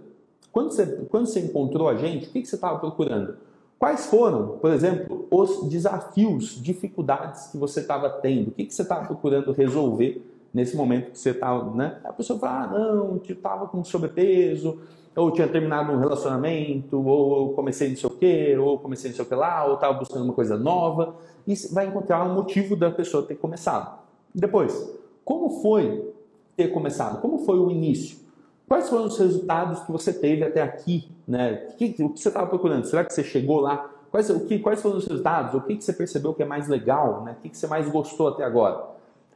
Quando 0.51 0.71
você, 0.71 0.85
quando 1.09 1.25
você 1.25 1.41
encontrou 1.41 1.89
a 1.89 1.95
gente, 1.95 2.27
o 2.27 2.31
que, 2.31 2.41
que 2.41 2.47
você 2.47 2.55
estava 2.55 2.79
procurando? 2.79 3.35
Quais 3.77 4.05
foram, 4.05 4.57
por 4.59 4.71
exemplo, 4.71 5.27
os 5.29 5.67
desafios, 5.67 6.61
dificuldades 6.61 7.47
que 7.47 7.57
você 7.57 7.81
estava 7.81 8.09
tendo? 8.09 8.47
O 8.47 8.51
que, 8.51 8.65
que 8.65 8.73
você 8.73 8.83
estava 8.83 9.05
procurando 9.05 9.51
resolver 9.51 10.25
nesse 10.55 10.73
momento 10.77 11.11
que 11.11 11.19
você 11.19 11.31
estava, 11.31 11.69
né? 11.71 11.99
A 12.05 12.13
pessoa 12.13 12.39
fala, 12.39 12.63
ah, 12.63 12.67
não, 12.67 12.95
eu 13.09 13.21
estava 13.27 13.67
com 13.67 13.83
sobrepeso, 13.83 14.79
ou 15.13 15.29
tinha 15.29 15.49
terminado 15.49 15.91
um 15.91 15.99
relacionamento, 15.99 17.05
ou 17.05 17.53
comecei 17.53 17.89
não 17.89 17.97
sei 17.97 18.09
o 18.09 18.13
quê, 18.13 18.57
ou 18.57 18.79
comecei 18.79 19.09
não 19.09 19.17
sei 19.17 19.25
o 19.25 19.27
que 19.27 19.35
lá, 19.35 19.65
ou 19.65 19.73
estava 19.73 19.91
buscando 19.99 20.23
uma 20.23 20.33
coisa 20.33 20.57
nova, 20.57 21.15
e 21.45 21.53
vai 21.73 21.87
encontrar 21.87 22.23
um 22.23 22.33
motivo 22.33 22.73
da 22.73 22.89
pessoa 22.89 23.23
ter 23.23 23.35
começado. 23.35 23.99
Depois, 24.33 24.97
como 25.25 25.61
foi 25.61 26.13
ter 26.55 26.69
começado? 26.69 27.19
Como 27.19 27.39
foi 27.39 27.59
o 27.59 27.69
início? 27.69 28.17
Quais 28.65 28.89
foram 28.89 29.07
os 29.07 29.17
resultados 29.17 29.81
que 29.81 29.91
você 29.91 30.13
teve 30.13 30.45
até 30.45 30.61
aqui? 30.61 31.11
Né? 31.27 31.67
O, 31.73 31.75
que, 31.75 32.01
o 32.01 32.09
que 32.11 32.19
você 32.21 32.29
estava 32.29 32.47
procurando? 32.47 32.85
Será 32.85 33.03
que 33.03 33.13
você 33.13 33.25
chegou 33.25 33.59
lá? 33.59 33.91
Quais, 34.09 34.29
o 34.29 34.45
que, 34.45 34.57
quais 34.59 34.81
foram 34.81 34.99
os 34.99 35.05
resultados? 35.05 35.53
O 35.53 35.61
que, 35.61 35.75
que 35.75 35.83
você 35.83 35.91
percebeu 35.91 36.33
que 36.33 36.43
é 36.43 36.45
mais 36.45 36.69
legal? 36.69 37.25
Né? 37.25 37.35
O 37.37 37.41
que, 37.41 37.49
que 37.49 37.57
você 37.57 37.67
mais 37.67 37.89
gostou 37.89 38.29
até 38.29 38.45
agora? 38.45 38.94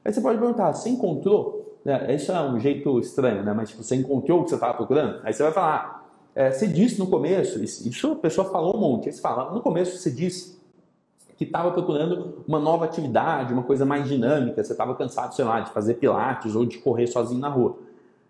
Aí 0.10 0.14
você 0.14 0.22
pode 0.22 0.40
perguntar, 0.40 0.74
você 0.74 0.90
encontrou? 0.90 1.78
É, 1.86 2.16
isso 2.16 2.32
é 2.32 2.42
um 2.42 2.60
jeito 2.60 3.00
estranho, 3.00 3.44
né? 3.44 3.54
Mas 3.54 3.70
tipo, 3.70 3.84
você 3.84 3.96
encontrou 3.96 4.40
o 4.40 4.44
que 4.44 4.50
você 4.50 4.56
estava 4.56 4.74
procurando? 4.74 5.20
Aí 5.24 5.32
você 5.32 5.44
vai 5.44 5.52
falar, 5.52 6.10
é, 6.34 6.50
você 6.50 6.66
disse 6.66 6.98
no 6.98 7.06
começo, 7.06 7.62
isso 7.64 8.14
a 8.14 8.16
pessoa 8.16 8.50
falou 8.50 8.76
um 8.76 8.80
monte, 8.80 9.08
aí 9.08 9.14
você 9.14 9.22
fala, 9.22 9.54
no 9.54 9.62
começo 9.62 9.96
você 9.96 10.10
disse 10.10 10.58
que 11.38 11.44
estava 11.44 11.70
procurando 11.70 12.44
uma 12.48 12.60
nova 12.60 12.86
atividade, 12.86 13.54
uma 13.54 13.62
coisa 13.62 13.86
mais 13.86 14.08
dinâmica, 14.08 14.64
você 14.64 14.72
estava 14.72 14.96
cansado, 14.96 15.36
sei 15.36 15.46
lá, 15.46 15.60
de 15.60 15.70
fazer 15.70 15.94
pilates 15.94 16.56
ou 16.56 16.66
de 16.66 16.80
correr 16.80 17.06
sozinho 17.06 17.40
na 17.40 17.50
rua. 17.50 17.78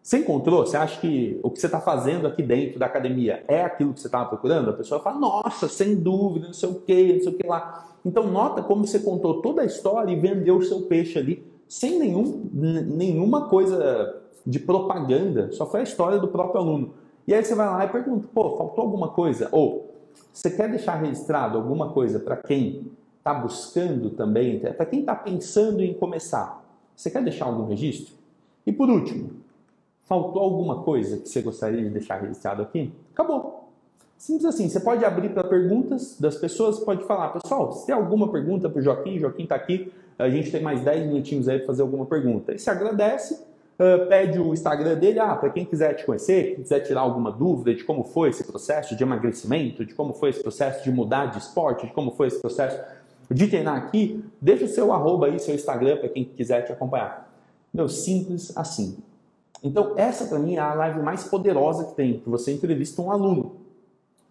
Você 0.03 0.17
encontrou? 0.17 0.65
Você 0.65 0.75
acha 0.75 0.99
que 0.99 1.39
o 1.41 1.49
que 1.49 1.61
você 1.61 1.67
está 1.67 1.79
fazendo 1.79 2.27
aqui 2.27 2.43
dentro 2.43 2.77
da 2.77 2.87
academia 2.87 3.45
é 3.47 3.63
aquilo 3.63 3.93
que 3.93 4.01
você 4.01 4.07
estava 4.07 4.27
procurando? 4.27 4.69
A 4.69 4.73
pessoa 4.73 4.99
fala, 4.99 5.17
nossa, 5.17 5.69
sem 5.69 5.95
dúvida, 5.95 6.47
não 6.47 6.53
sei 6.53 6.67
o 6.67 6.75
que, 6.75 7.13
não 7.13 7.21
sei 7.21 7.29
o 7.29 7.37
que 7.37 7.47
lá. 7.47 7.87
Então 8.03 8.27
nota 8.27 8.61
como 8.61 8.85
você 8.85 8.99
contou 8.99 9.41
toda 9.41 9.61
a 9.61 9.65
história 9.65 10.11
e 10.11 10.19
vendeu 10.19 10.57
o 10.57 10.61
seu 10.61 10.81
peixe 10.81 11.17
ali, 11.17 11.48
sem 11.69 11.99
nenhum, 11.99 12.49
nenhuma 12.51 13.47
coisa 13.47 14.21
de 14.45 14.59
propaganda, 14.59 15.51
só 15.51 15.67
foi 15.67 15.81
a 15.81 15.83
história 15.83 16.17
do 16.17 16.27
próprio 16.27 16.59
aluno. 16.59 16.93
E 17.27 17.33
aí 17.33 17.45
você 17.45 17.53
vai 17.53 17.67
lá 17.67 17.85
e 17.85 17.89
pergunta, 17.89 18.27
pô, 18.33 18.57
faltou 18.57 18.85
alguma 18.85 19.09
coisa? 19.09 19.47
Ou 19.51 19.93
você 20.33 20.49
quer 20.49 20.67
deixar 20.67 20.95
registrado 20.95 21.57
alguma 21.57 21.91
coisa 21.91 22.19
para 22.19 22.35
quem 22.35 22.91
está 23.19 23.35
buscando 23.35 24.09
também, 24.09 24.59
para 24.59 24.85
quem 24.85 25.01
está 25.01 25.13
pensando 25.13 25.83
em 25.83 25.93
começar? 25.93 26.65
Você 26.95 27.11
quer 27.11 27.23
deixar 27.23 27.45
algum 27.45 27.67
registro? 27.67 28.15
E 28.65 28.71
por 28.71 28.89
último, 28.89 29.29
faltou 30.05 30.41
alguma 30.41 30.81
coisa 30.81 31.17
que 31.17 31.29
você 31.29 31.41
gostaria 31.41 31.83
de 31.83 31.89
deixar 31.89 32.19
registrado 32.19 32.63
aqui? 32.63 32.91
Acabou. 33.13 33.69
Simples 34.17 34.45
assim, 34.45 34.67
você 34.67 34.79
pode 34.79 35.05
abrir 35.05 35.29
para 35.29 35.43
perguntas 35.43 36.17
das 36.19 36.35
pessoas, 36.35 36.79
pode 36.79 37.03
falar, 37.05 37.29
pessoal, 37.29 37.71
se 37.73 37.85
tem 37.85 37.93
alguma 37.93 38.31
pergunta 38.31 38.67
para 38.67 38.79
o 38.79 38.81
Joaquim, 38.81 39.19
Joaquim 39.19 39.43
está 39.43 39.55
aqui, 39.55 39.93
a 40.19 40.29
gente 40.29 40.51
tem 40.51 40.61
mais 40.61 40.81
10 40.81 41.07
minutinhos 41.07 41.47
aí 41.47 41.57
para 41.57 41.67
fazer 41.67 41.81
alguma 41.81 42.05
pergunta. 42.05 42.53
E 42.53 42.59
se 42.59 42.69
agradece, 42.69 43.35
uh, 43.79 44.05
pede 44.07 44.37
o 44.37 44.53
Instagram 44.53 44.95
dele, 44.95 45.19
ah, 45.19 45.35
para 45.35 45.49
quem 45.49 45.63
quiser 45.63 45.93
te 45.93 46.05
conhecer, 46.05 46.55
quem 46.55 46.63
quiser 46.63 46.81
tirar 46.81 47.01
alguma 47.01 47.31
dúvida 47.31 47.73
de 47.73 47.85
como 47.85 48.03
foi 48.03 48.29
esse 48.29 48.43
processo 48.43 48.95
de 48.95 49.01
emagrecimento, 49.01 49.85
de 49.85 49.93
como 49.93 50.13
foi 50.13 50.31
esse 50.31 50.41
processo 50.41 50.83
de 50.83 50.91
mudar 50.91 51.27
de 51.27 51.37
esporte, 51.37 51.87
de 51.87 51.93
como 51.93 52.11
foi 52.11 52.27
esse 52.27 52.39
processo 52.39 52.77
de 53.31 53.47
treinar 53.47 53.77
aqui, 53.77 54.23
deixa 54.41 54.65
o 54.65 54.67
seu 54.67 54.91
arroba 54.91 55.27
aí, 55.27 55.39
seu 55.39 55.55
Instagram, 55.55 55.97
para 55.97 56.09
quem 56.09 56.25
quiser 56.25 56.63
te 56.63 56.71
acompanhar. 56.73 57.31
Meu, 57.73 57.87
simples 57.87 58.55
assim. 58.57 58.97
Então, 59.63 59.93
essa 59.95 60.25
para 60.25 60.39
mim 60.39 60.55
é 60.55 60.59
a 60.59 60.73
live 60.73 61.01
mais 61.01 61.23
poderosa 61.23 61.85
que 61.85 61.95
tem, 61.95 62.19
que 62.19 62.29
você 62.29 62.51
entrevista 62.51 63.01
um 63.01 63.11
aluno. 63.11 63.55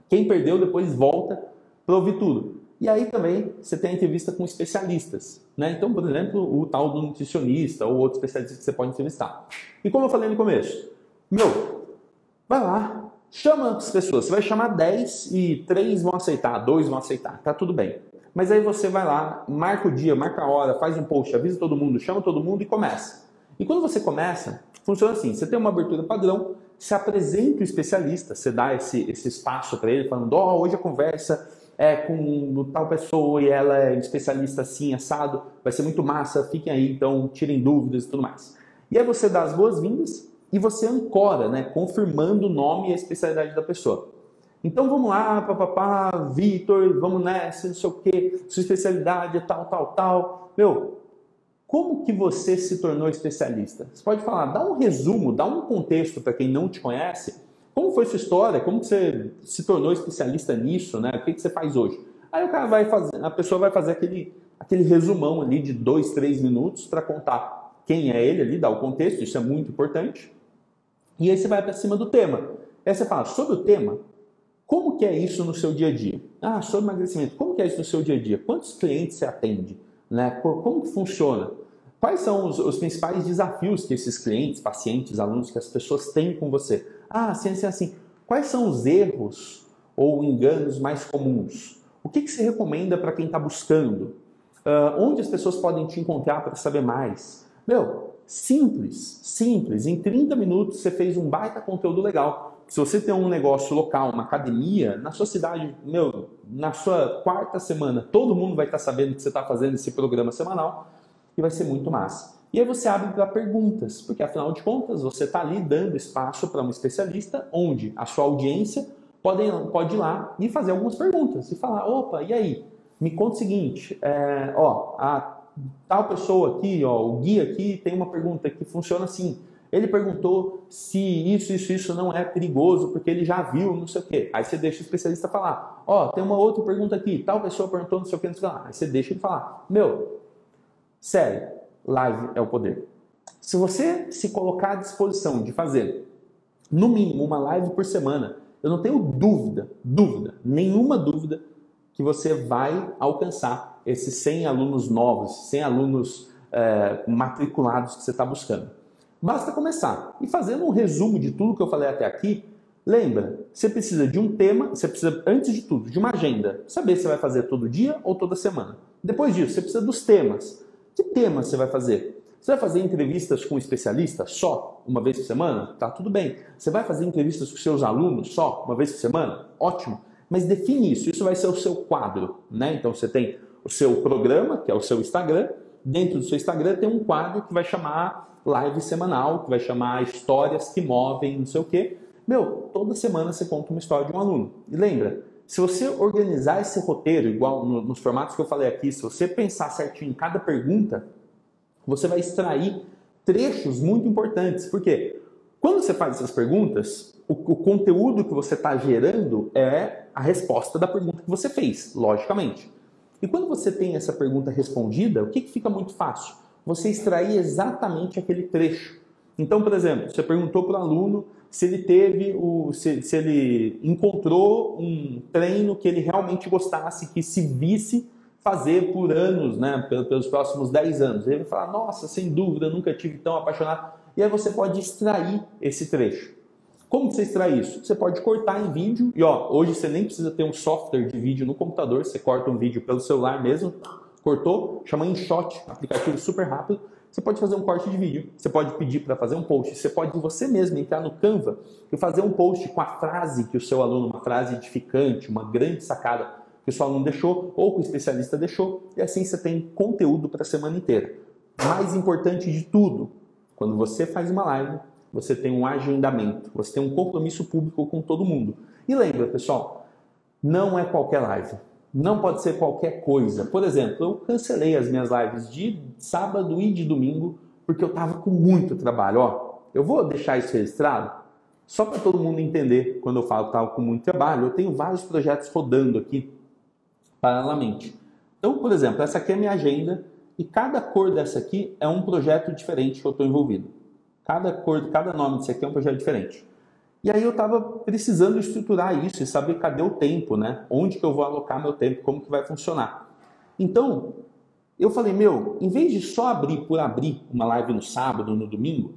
Quem 0.09 0.27
perdeu 0.27 0.59
depois 0.59 0.93
volta 0.93 1.41
para 1.87 1.95
ouvir 1.95 2.19
tudo. 2.19 2.58
E 2.81 2.89
aí 2.89 3.07
também 3.07 3.53
você 3.61 3.77
tem 3.77 3.91
a 3.91 3.95
entrevista 3.95 4.31
com 4.31 4.45
especialistas. 4.45 5.41
Né? 5.57 5.73
Então, 5.73 5.93
por 5.93 6.09
exemplo, 6.09 6.61
o 6.61 6.67
tal 6.67 6.91
do 6.93 7.03
nutricionista 7.03 7.85
ou 7.87 7.97
outro 7.97 8.19
especialista 8.19 8.57
que 8.57 8.65
você 8.65 8.73
pode 8.73 8.93
entrevistar. 8.93 9.47
E 9.85 9.91
como 9.91 10.07
eu 10.07 10.09
falei 10.09 10.29
no 10.29 10.37
começo, 10.37 10.89
meu, 11.31 11.87
vai 12.49 12.61
lá, 12.61 13.11
chama 13.31 13.77
as 13.77 13.91
pessoas. 13.91 14.27
Você 14.27 14.31
vai 14.31 14.43
chamar 14.43 14.69
10 14.69 15.33
e 15.33 15.65
3 15.67 16.03
vão 16.03 16.15
aceitar, 16.15 16.59
2 16.59 16.89
vão 16.89 16.99
aceitar, 16.99 17.41
tá 17.43 17.53
tudo 17.53 17.73
bem. 17.73 17.99
Mas 18.33 18.53
aí 18.53 18.61
você 18.61 18.89
vai 18.89 19.05
lá, 19.05 19.45
marca 19.49 19.89
o 19.89 19.91
dia, 19.91 20.15
marca 20.15 20.43
a 20.43 20.47
hora, 20.47 20.79
faz 20.79 20.97
um 20.97 21.03
post, 21.03 21.35
avisa 21.35 21.59
todo 21.59 21.75
mundo, 21.75 21.99
chama 21.99 22.23
todo 22.23 22.43
mundo 22.43 22.63
e 22.63 22.67
começa. 22.67 23.27
E 23.59 23.67
quando 23.67 23.83
você 23.83 23.99
começa, 23.99 24.63
funciona 24.85 25.15
assim: 25.15 25.35
você 25.35 25.45
tem 25.47 25.59
uma 25.59 25.71
abertura 25.71 26.05
padrão, 26.05 26.55
se 26.79 26.95
apresenta 26.95 27.61
o 27.61 27.65
especialista, 27.65 28.37
você 28.37 28.53
dá 28.53 28.73
esse, 28.75 29.11
esse 29.11 29.27
espaço 29.27 29.79
para 29.79 29.91
ele, 29.91 30.09
falando: 30.09 30.33
Ó, 30.35 30.55
oh, 30.55 30.61
hoje 30.61 30.77
a 30.77 30.79
conversa 30.79 31.51
é 31.79 31.95
com 31.95 32.65
tal 32.73 32.89
pessoa 32.89 33.41
e 33.41 33.49
ela 33.49 33.79
é 33.79 33.97
especialista 33.97 34.63
assim, 34.63 34.93
assado, 34.93 35.43
vai 35.63 35.73
ser 35.73 35.83
muito 35.83 36.03
massa, 36.03 36.43
fiquem 36.51 36.73
aí, 36.73 36.93
então 36.93 37.29
tirem 37.29 37.63
dúvidas 37.63 38.05
e 38.05 38.09
tudo 38.09 38.23
mais. 38.23 38.57
E 38.91 38.99
aí 38.99 39.07
você 39.07 39.29
dá 39.29 39.45
as 39.45 39.55
boas-vindas 39.55 40.29
e 40.53 40.59
você 40.59 40.87
ancora, 40.87 41.49
né, 41.49 41.63
confirmando 41.63 42.47
o 42.47 42.51
nome 42.51 42.89
e 42.89 42.93
a 42.93 42.97
especialidade 42.97 43.55
da 43.55 43.63
pessoa. 43.63 44.09
Então 44.65 44.89
vamos 44.91 45.09
lá, 45.09 45.41
papapá, 45.41 46.11
Vitor, 46.35 46.99
vamos 46.99 47.23
nessa, 47.23 47.69
não 47.69 47.75
sei 47.75 47.89
o 47.89 47.93
que, 47.93 48.45
sua 48.49 48.61
especialidade 48.63 49.37
é 49.37 49.41
tal, 49.41 49.67
tal, 49.67 49.87
tal. 49.93 50.53
Meu, 50.57 50.99
como 51.65 52.05
que 52.05 52.13
você 52.13 52.57
se 52.57 52.79
tornou 52.79 53.09
especialista? 53.09 53.87
Você 53.95 54.03
pode 54.03 54.23
falar, 54.23 54.47
dá 54.47 54.65
um 54.69 54.79
resumo, 54.79 55.33
dá 55.33 55.45
um 55.45 55.61
contexto 55.61 56.21
para 56.21 56.33
quem 56.33 56.49
não 56.49 56.69
te 56.69 56.81
conhece. 56.81 57.47
Como 57.79 57.93
foi 57.93 58.07
sua 58.07 58.17
história? 58.17 58.59
Como 58.59 58.81
que 58.81 58.87
você 58.87 59.31
se 59.45 59.63
tornou 59.63 59.93
especialista 59.93 60.53
nisso, 60.53 60.99
né? 60.99 61.13
O 61.15 61.25
que, 61.25 61.33
que 61.33 61.41
você 61.41 61.49
faz 61.49 61.77
hoje? 61.77 61.97
Aí 62.33 62.45
o 62.45 62.49
cara 62.49 62.67
vai 62.67 62.87
fazer, 62.87 63.25
a 63.25 63.31
pessoa 63.31 63.61
vai 63.61 63.71
fazer 63.71 63.93
aquele, 63.93 64.35
aquele 64.59 64.83
resumão 64.83 65.41
ali 65.41 65.63
de 65.63 65.73
dois, 65.73 66.11
três 66.11 66.43
minutos 66.43 66.87
para 66.87 67.01
contar 67.01 67.81
quem 67.87 68.11
é 68.11 68.21
ele 68.21 68.43
ali, 68.43 68.59
dar 68.59 68.71
o 68.71 68.81
contexto, 68.81 69.23
isso 69.23 69.39
é 69.39 69.41
muito 69.41 69.71
importante. 69.71 70.29
E 71.21 71.31
aí 71.31 71.39
você 71.39 71.47
vai 71.47 71.63
para 71.63 71.73
cima 71.73 71.97
do 71.97 72.07
tema. 72.07 72.51
Aí 72.85 72.93
você 72.93 73.05
fala 73.05 73.25
sobre 73.27 73.55
o 73.55 73.63
tema, 73.63 73.97
como 74.67 74.99
que 74.99 75.05
é 75.05 75.17
isso 75.17 75.45
no 75.45 75.55
seu 75.55 75.73
dia 75.73 75.87
a 75.87 75.95
dia? 75.95 76.21
Ah, 76.43 76.61
sobre 76.61 76.91
emagrecimento, 76.91 77.37
como 77.37 77.55
que 77.55 77.63
é 77.63 77.67
isso 77.69 77.79
no 77.79 77.85
seu 77.85 78.03
dia 78.03 78.17
a 78.17 78.21
dia? 78.21 78.39
Quantos 78.45 78.73
clientes 78.73 79.19
você 79.19 79.25
atende? 79.25 79.79
Né? 80.11 80.31
Como 80.43 80.83
que 80.83 80.89
funciona? 80.89 81.53
Quais 82.01 82.21
são 82.21 82.49
os, 82.49 82.59
os, 82.59 82.77
principais 82.77 83.25
desafios 83.25 83.87
que 83.87 83.95
esses 83.95 84.19
clientes, 84.19 84.61
pacientes, 84.61 85.21
alunos, 85.21 85.53
que 85.53 85.59
as 85.59 85.69
pessoas 85.69 86.13
têm 86.13 86.35
com 86.35 86.51
você? 86.51 86.98
Ah, 87.11 87.35
sim, 87.35 87.51
assim, 87.51 87.67
assim. 87.67 87.95
Quais 88.27 88.47
são 88.47 88.69
os 88.69 88.85
erros 88.85 89.67
ou 89.97 90.23
enganos 90.23 90.79
mais 90.79 91.05
comuns? 91.05 91.79
O 92.03 92.09
que, 92.09 92.23
que 92.23 92.31
se 92.31 92.43
recomenda 92.43 92.97
para 92.97 93.13
quem 93.13 93.27
está 93.27 93.39
buscando? 93.39 94.17
Uh, 94.65 94.99
onde 94.99 95.21
as 95.21 95.29
pessoas 95.29 95.57
podem 95.57 95.87
te 95.87 95.99
encontrar 95.99 96.43
para 96.43 96.55
saber 96.55 96.83
mais? 96.83 97.47
Meu, 97.67 98.15
simples, 98.27 99.21
simples. 99.23 99.87
Em 99.87 100.01
30 100.01 100.37
minutos 100.37 100.81
você 100.81 100.91
fez 100.91 101.17
um 101.17 101.29
baita 101.29 101.61
conteúdo 101.61 102.03
legal. 102.03 102.59
Se 102.67 102.79
você 102.79 103.01
tem 103.01 103.15
um 103.15 103.29
negócio 103.29 103.75
local, 103.75 104.11
uma 104.11 104.25
academia, 104.25 104.99
na 104.99 105.11
sua 105.11 105.25
cidade, 105.25 105.75
meu, 105.85 106.29
na 106.47 106.73
sua 106.73 107.23
quarta 107.25 107.59
semana, 107.59 108.07
todo 108.13 108.35
mundo 108.35 108.55
vai 108.55 108.67
estar 108.67 108.79
sabendo 108.79 109.15
que 109.15 109.23
você 109.23 109.29
está 109.29 109.43
fazendo 109.43 109.75
esse 109.75 109.93
programa 109.93 110.31
semanal 110.31 110.87
e 111.37 111.41
vai 111.41 111.51
ser 111.51 111.65
muito 111.65 111.91
massa. 111.91 112.38
E 112.53 112.59
aí 112.59 112.67
você 112.67 112.89
abre 112.89 113.13
para 113.13 113.27
perguntas, 113.27 114.01
porque 114.01 114.23
afinal 114.23 114.53
de 114.53 114.63
contas 114.63 115.03
você 115.03 115.25
está 115.25 115.41
ali 115.41 115.61
dando 115.61 115.97
espaço 115.97 116.49
para 116.49 116.63
um 116.63 116.71
especialista 116.71 117.47
onde 117.53 117.93
a 117.95 118.07
sua 118.07 118.25
audiência 118.25 118.87
pode, 119.23 119.43
pode 119.71 119.95
ir 119.95 119.99
lá 119.99 120.35
e 120.39 120.49
fazer 120.49 120.71
algumas 120.71 120.95
perguntas 120.95 121.53
e 121.53 121.57
falar, 121.57 121.87
opa, 121.87 122.23
e 122.23 122.33
aí? 122.33 122.65
Me 123.01 123.11
conta 123.13 123.37
o 123.37 123.39
seguinte, 123.39 123.97
é, 124.03 124.53
ó, 124.57 124.97
a 124.99 125.39
tal 125.87 126.09
pessoa 126.09 126.57
aqui, 126.57 126.85
ó, 126.85 127.01
o 127.01 127.19
guia 127.19 127.45
aqui 127.45 127.81
tem 127.83 127.95
uma 127.95 128.07
pergunta 128.07 128.51
que 128.51 128.65
funciona 128.65 129.05
assim. 129.05 129.39
Ele 129.71 129.87
perguntou 129.87 130.65
se 130.71 130.99
isso, 130.99 131.53
isso, 131.53 131.73
isso 131.73 131.95
não 131.95 132.13
é 132.13 132.25
perigoso, 132.25 132.89
porque 132.89 133.11
ele 133.11 133.25
já 133.25 133.43
viu, 133.43 133.77
não 133.77 133.87
sei 133.87 134.01
o 134.01 134.05
quê. 134.05 134.31
Aí 134.33 134.43
você 134.43 134.57
deixa 134.57 134.79
o 134.79 134.83
especialista 134.83 135.29
falar. 135.29 135.83
Ó, 135.87 136.09
tem 136.09 136.25
uma 136.25 136.37
outra 136.37 136.65
pergunta 136.65 136.97
aqui, 136.97 137.19
tal 137.19 137.41
pessoa 137.41 137.69
perguntou 137.69 137.99
não 137.99 138.07
sei 138.07 138.17
o 138.17 138.21
quê, 138.21 138.27
não 138.29 138.35
sei 138.35 138.49
o 138.49 138.53
quê. 138.53 138.59
Aí 138.65 138.73
você 138.73 138.87
deixa 138.87 139.13
ele 139.13 139.21
falar. 139.21 139.67
Meu, 139.69 140.21
sério, 141.01 141.58
live 141.89 142.31
é 142.35 142.41
o 142.41 142.47
poder. 142.47 142.87
Se 143.41 143.57
você 143.57 144.13
se 144.13 144.29
colocar 144.29 144.73
à 144.73 144.75
disposição 144.77 145.43
de 145.43 145.53
fazer, 145.53 146.07
no 146.71 146.89
mínimo, 146.89 147.25
uma 147.25 147.39
live 147.39 147.71
por 147.71 147.85
semana, 147.85 148.37
eu 148.63 148.69
não 148.69 148.83
tenho 148.83 148.99
dúvida, 148.99 149.71
dúvida, 149.83 150.35
nenhuma 150.45 150.99
dúvida, 150.99 151.41
que 151.95 152.03
você 152.03 152.35
vai 152.35 152.93
alcançar 153.01 153.81
esses 153.85 154.15
100 154.17 154.47
alunos 154.47 154.89
novos, 154.89 155.49
100 155.49 155.63
alunos 155.63 156.31
é, 156.53 157.03
matriculados 157.09 157.97
que 157.97 158.03
você 158.03 158.11
está 158.11 158.25
buscando. 158.25 158.71
Basta 159.21 159.51
começar. 159.51 160.17
E 160.21 160.29
fazendo 160.29 160.65
um 160.65 160.71
resumo 160.71 161.19
de 161.19 161.33
tudo 161.33 161.57
que 161.57 161.63
eu 161.63 161.69
falei 161.69 161.89
até 161.89 162.05
aqui, 162.05 162.45
lembra, 162.87 163.41
você 163.53 163.69
precisa 163.69 164.07
de 164.07 164.19
um 164.19 164.37
tema, 164.37 164.69
você 164.69 164.87
precisa, 164.87 165.23
antes 165.27 165.53
de 165.53 165.63
tudo, 165.63 165.91
de 165.91 165.99
uma 165.99 166.11
agenda. 166.11 166.63
Saber 166.69 166.97
se 166.97 167.03
você 167.03 167.09
vai 167.09 167.19
fazer 167.19 167.45
todo 167.45 167.69
dia 167.69 167.99
ou 168.05 168.15
toda 168.15 168.37
semana. 168.37 168.77
Depois 169.03 169.35
disso, 169.35 169.55
você 169.55 169.61
precisa 169.61 169.85
dos 169.85 170.03
temas. 170.05 170.65
Que 170.99 171.05
tema 171.05 171.45
você 171.45 171.57
vai 171.57 171.69
fazer? 171.69 172.25
Você 172.41 172.51
vai 172.51 172.61
fazer 172.61 172.81
entrevistas 172.81 173.45
com 173.45 173.57
especialistas 173.57 174.33
só, 174.33 174.83
uma 174.85 175.01
vez 175.01 175.17
por 175.17 175.27
semana? 175.27 175.77
Tá 175.79 175.89
tudo 175.89 176.11
bem. 176.11 176.39
Você 176.59 176.73
vai 176.73 176.83
fazer 176.83 177.05
entrevistas 177.05 177.53
com 177.53 177.57
seus 177.57 177.85
alunos 177.85 178.35
só, 178.35 178.65
uma 178.67 178.75
vez 178.75 178.91
por 178.91 178.99
semana? 178.99 179.47
Ótimo. 179.61 180.01
Mas 180.29 180.45
define 180.45 180.91
isso, 180.91 181.09
isso 181.09 181.23
vai 181.23 181.37
ser 181.37 181.47
o 181.47 181.55
seu 181.55 181.77
quadro, 181.77 182.39
né? 182.51 182.75
Então 182.75 182.93
você 182.93 183.07
tem 183.07 183.39
o 183.63 183.71
seu 183.71 184.03
programa, 184.03 184.59
que 184.59 184.73
é 184.73 184.75
o 184.75 184.81
seu 184.81 184.99
Instagram, 184.99 185.51
dentro 185.85 186.19
do 186.19 186.25
seu 186.25 186.35
Instagram 186.35 186.75
tem 186.75 186.89
um 186.89 187.05
quadro 187.05 187.43
que 187.43 187.55
vai 187.55 187.63
chamar 187.63 188.41
live 188.45 188.81
semanal, 188.81 189.45
que 189.45 189.51
vai 189.51 189.61
chamar 189.61 190.03
histórias 190.03 190.71
que 190.71 190.81
movem, 190.81 191.39
não 191.39 191.47
sei 191.47 191.61
o 191.61 191.65
quê. 191.65 191.97
Meu, 192.27 192.71
toda 192.75 192.97
semana 192.97 193.33
você 193.33 193.45
conta 193.45 193.71
uma 193.71 193.79
história 193.79 194.05
de 194.05 194.13
um 194.13 194.19
aluno. 194.19 194.53
E 194.69 194.75
lembra, 194.75 195.23
se 195.49 195.63
você 195.63 195.89
organizar 195.89 196.61
esse 196.61 196.79
roteiro, 196.79 197.27
igual 197.27 197.65
nos 197.65 197.99
formatos 198.01 198.37
que 198.37 198.43
eu 198.43 198.45
falei 198.45 198.69
aqui, 198.69 198.93
se 198.93 199.01
você 199.01 199.27
pensar 199.27 199.71
certinho 199.71 200.11
em 200.11 200.15
cada 200.15 200.39
pergunta, 200.39 201.07
você 201.87 202.07
vai 202.07 202.21
extrair 202.21 202.83
trechos 203.25 203.81
muito 203.81 204.07
importantes. 204.07 204.67
Por 204.67 204.83
quê? 204.83 205.23
Quando 205.59 205.83
você 205.83 205.95
faz 205.95 206.17
essas 206.17 206.31
perguntas, 206.31 207.15
o, 207.27 207.33
o 207.33 207.57
conteúdo 207.57 208.25
que 208.25 208.35
você 208.35 208.53
está 208.53 208.77
gerando 208.77 209.51
é 209.55 210.03
a 210.15 210.21
resposta 210.21 210.79
da 210.79 210.87
pergunta 210.87 211.23
que 211.23 211.31
você 211.31 211.49
fez, 211.49 211.95
logicamente. 211.95 212.71
E 213.23 213.27
quando 213.27 213.49
você 213.49 213.73
tem 213.73 213.97
essa 213.97 214.13
pergunta 214.13 214.51
respondida, 214.51 215.23
o 215.23 215.31
que, 215.31 215.41
que 215.41 215.51
fica 215.51 215.71
muito 215.71 215.95
fácil? 215.95 216.35
Você 216.67 216.91
extrair 216.91 217.39
exatamente 217.39 218.19
aquele 218.19 218.43
trecho. 218.43 219.01
Então, 219.39 219.63
por 219.63 219.73
exemplo, 219.73 220.11
você 220.11 220.23
perguntou 220.23 220.65
para 220.65 220.79
o 220.79 220.83
aluno 220.83 221.25
se 221.51 221.67
ele 221.67 221.79
teve 221.79 222.35
o, 222.39 222.73
se, 222.73 223.03
se, 223.03 223.17
ele 223.17 223.81
encontrou 223.83 224.81
um 224.81 225.23
treino 225.33 225.75
que 225.75 225.89
ele 225.89 226.01
realmente 226.01 226.49
gostasse, 226.49 227.13
que 227.13 227.23
se 227.23 227.47
visse 227.47 228.09
fazer 228.41 228.93
por 228.93 229.13
anos, 229.13 229.59
né, 229.59 229.87
pelos 229.89 230.27
próximos 230.27 230.71
10 230.71 231.03
anos. 231.03 231.27
Ele 231.27 231.39
vai 231.39 231.47
falar, 231.47 231.73
nossa, 231.73 232.07
sem 232.07 232.31
dúvida, 232.31 232.71
nunca 232.71 232.95
tive 232.95 233.19
tão 233.19 233.37
apaixonado. 233.37 233.93
E 234.17 234.23
aí 234.23 234.29
você 234.29 234.51
pode 234.51 234.81
extrair 234.81 235.43
esse 235.61 235.91
trecho. 235.91 236.37
Como 236.89 237.11
você 237.11 237.23
extrai 237.23 237.59
isso? 237.59 237.85
Você 237.85 237.95
pode 237.95 238.21
cortar 238.23 238.65
em 238.65 238.73
vídeo 238.73 239.13
e 239.15 239.23
ó, 239.23 239.53
hoje 239.53 239.75
você 239.75 239.89
nem 239.89 240.05
precisa 240.05 240.31
ter 240.31 240.43
um 240.43 240.55
software 240.55 241.07
de 241.07 241.19
vídeo 241.21 241.47
no 241.47 241.55
computador, 241.55 242.05
você 242.05 242.19
corta 242.19 242.51
um 242.51 242.57
vídeo 242.57 242.81
pelo 242.81 242.99
celular 242.99 243.43
mesmo, 243.43 243.75
cortou, 244.23 244.83
chama 244.87 245.05
InShot, 245.05 245.61
aplicativo 245.69 246.17
super 246.17 246.47
rápido. 246.47 246.81
Você 247.19 247.23
pode 247.23 247.41
fazer 247.41 247.57
um 247.57 247.63
corte 247.63 247.91
de 247.91 247.97
vídeo, 247.97 248.31
você 248.37 248.49
pode 248.49 248.75
pedir 248.75 249.01
para 249.01 249.17
fazer 249.17 249.35
um 249.35 249.43
post, 249.43 249.75
você 249.75 249.89
pode 249.89 250.17
você 250.21 250.47
mesmo 250.47 250.79
entrar 250.79 251.01
no 251.01 251.11
Canva 251.11 251.59
e 251.91 251.97
fazer 251.97 252.21
um 252.21 252.31
post 252.31 252.69
com 252.69 252.81
a 252.81 252.87
frase 253.01 253.49
que 253.49 253.57
o 253.57 253.61
seu 253.61 253.83
aluno, 253.83 254.07
uma 254.07 254.21
frase 254.21 254.55
edificante, 254.55 255.29
uma 255.29 255.43
grande 255.51 255.83
sacada 255.83 256.31
que 256.63 256.71
o 256.71 256.73
seu 256.73 256.87
aluno 256.87 257.03
deixou 257.03 257.53
ou 257.57 257.73
que 257.73 257.79
o 257.79 257.83
especialista 257.83 258.39
deixou, 258.39 258.85
e 258.97 259.03
assim 259.03 259.25
você 259.25 259.37
tem 259.37 259.69
conteúdo 259.75 260.29
para 260.29 260.43
a 260.43 260.45
semana 260.45 260.77
inteira. 260.77 261.13
Mais 261.61 261.93
importante 261.97 262.53
de 262.53 262.63
tudo, 262.63 263.11
quando 263.57 263.77
você 263.77 264.07
faz 264.07 264.31
uma 264.31 264.45
live, 264.45 264.79
você 265.13 265.35
tem 265.35 265.51
um 265.51 265.67
agendamento, 265.67 266.53
você 266.55 266.75
tem 266.75 266.83
um 266.85 266.95
compromisso 266.95 267.47
público 267.47 267.85
com 267.87 268.01
todo 268.01 268.25
mundo. 268.25 268.59
E 268.87 268.95
lembra, 268.95 269.27
pessoal, 269.27 269.89
não 270.41 270.79
é 270.79 270.85
qualquer 270.85 271.19
live. 271.19 271.57
Não 271.93 272.21
pode 272.21 272.43
ser 272.43 272.59
qualquer 272.59 273.03
coisa. 273.03 273.47
Por 273.47 273.65
exemplo, 273.65 274.05
eu 274.05 274.15
cancelei 274.15 274.77
as 274.77 274.89
minhas 274.89 275.11
lives 275.11 275.51
de 275.51 275.81
sábado 275.97 276.61
e 276.61 276.73
de 276.73 276.85
domingo 276.85 277.39
porque 277.67 277.85
eu 277.85 277.89
estava 277.89 278.15
com 278.21 278.31
muito 278.31 278.77
trabalho. 278.77 279.21
Ó, 279.21 279.59
eu 279.75 279.85
vou 279.85 280.07
deixar 280.07 280.39
isso 280.39 280.53
registrado 280.53 281.13
só 281.67 281.85
para 281.85 281.99
todo 281.99 282.19
mundo 282.19 282.41
entender 282.41 282.99
quando 283.03 283.21
eu 283.21 283.23
falo 283.23 283.45
que 283.45 283.49
estava 283.51 283.67
com 283.69 283.83
muito 283.83 284.05
trabalho. 284.05 284.47
Eu 284.47 284.51
tenho 284.51 284.75
vários 284.75 285.03
projetos 285.03 285.49
rodando 285.49 285.99
aqui 285.99 286.33
paralelamente. 287.21 287.95
Então, 288.39 288.59
por 288.59 288.73
exemplo, 288.73 289.03
essa 289.03 289.19
aqui 289.19 289.33
é 289.33 289.35
a 289.35 289.39
minha 289.39 289.53
agenda 289.53 290.05
e 290.39 290.45
cada 290.45 290.81
cor 290.81 291.11
dessa 291.13 291.39
aqui 291.39 291.77
é 291.81 291.87
um 291.87 292.03
projeto 292.03 292.55
diferente 292.55 293.01
que 293.01 293.07
eu 293.07 293.11
estou 293.11 293.27
envolvido. 293.27 293.69
Cada 294.25 294.53
cor, 294.53 294.89
cada 294.91 295.13
nome 295.13 295.39
disso 295.39 295.51
aqui 295.51 295.65
é 295.65 295.69
um 295.69 295.73
projeto 295.73 295.99
diferente. 295.99 296.47
E 297.03 297.11
aí 297.11 297.23
eu 297.23 297.31
estava 297.31 297.61
precisando 297.61 298.39
estruturar 298.39 299.05
isso 299.05 299.23
e 299.23 299.27
saber 299.27 299.59
cadê 299.59 299.83
o 299.83 299.91
tempo, 299.91 300.37
né? 300.37 300.65
Onde 300.69 300.99
que 300.99 301.05
eu 301.05 301.15
vou 301.15 301.25
alocar 301.25 301.63
meu 301.63 301.73
tempo, 301.73 302.03
como 302.03 302.21
que 302.21 302.31
vai 302.31 302.45
funcionar. 302.45 303.09
Então, 303.59 304.15
eu 304.79 304.91
falei, 304.91 305.13
meu, 305.13 305.57
em 305.61 305.69
vez 305.69 305.93
de 305.93 306.01
só 306.01 306.29
abrir 306.29 306.67
por 306.67 306.79
abrir 306.81 307.23
uma 307.33 307.45
live 307.45 307.73
no 307.73 307.83
sábado, 307.83 308.35
no 308.35 308.47
domingo, 308.47 308.95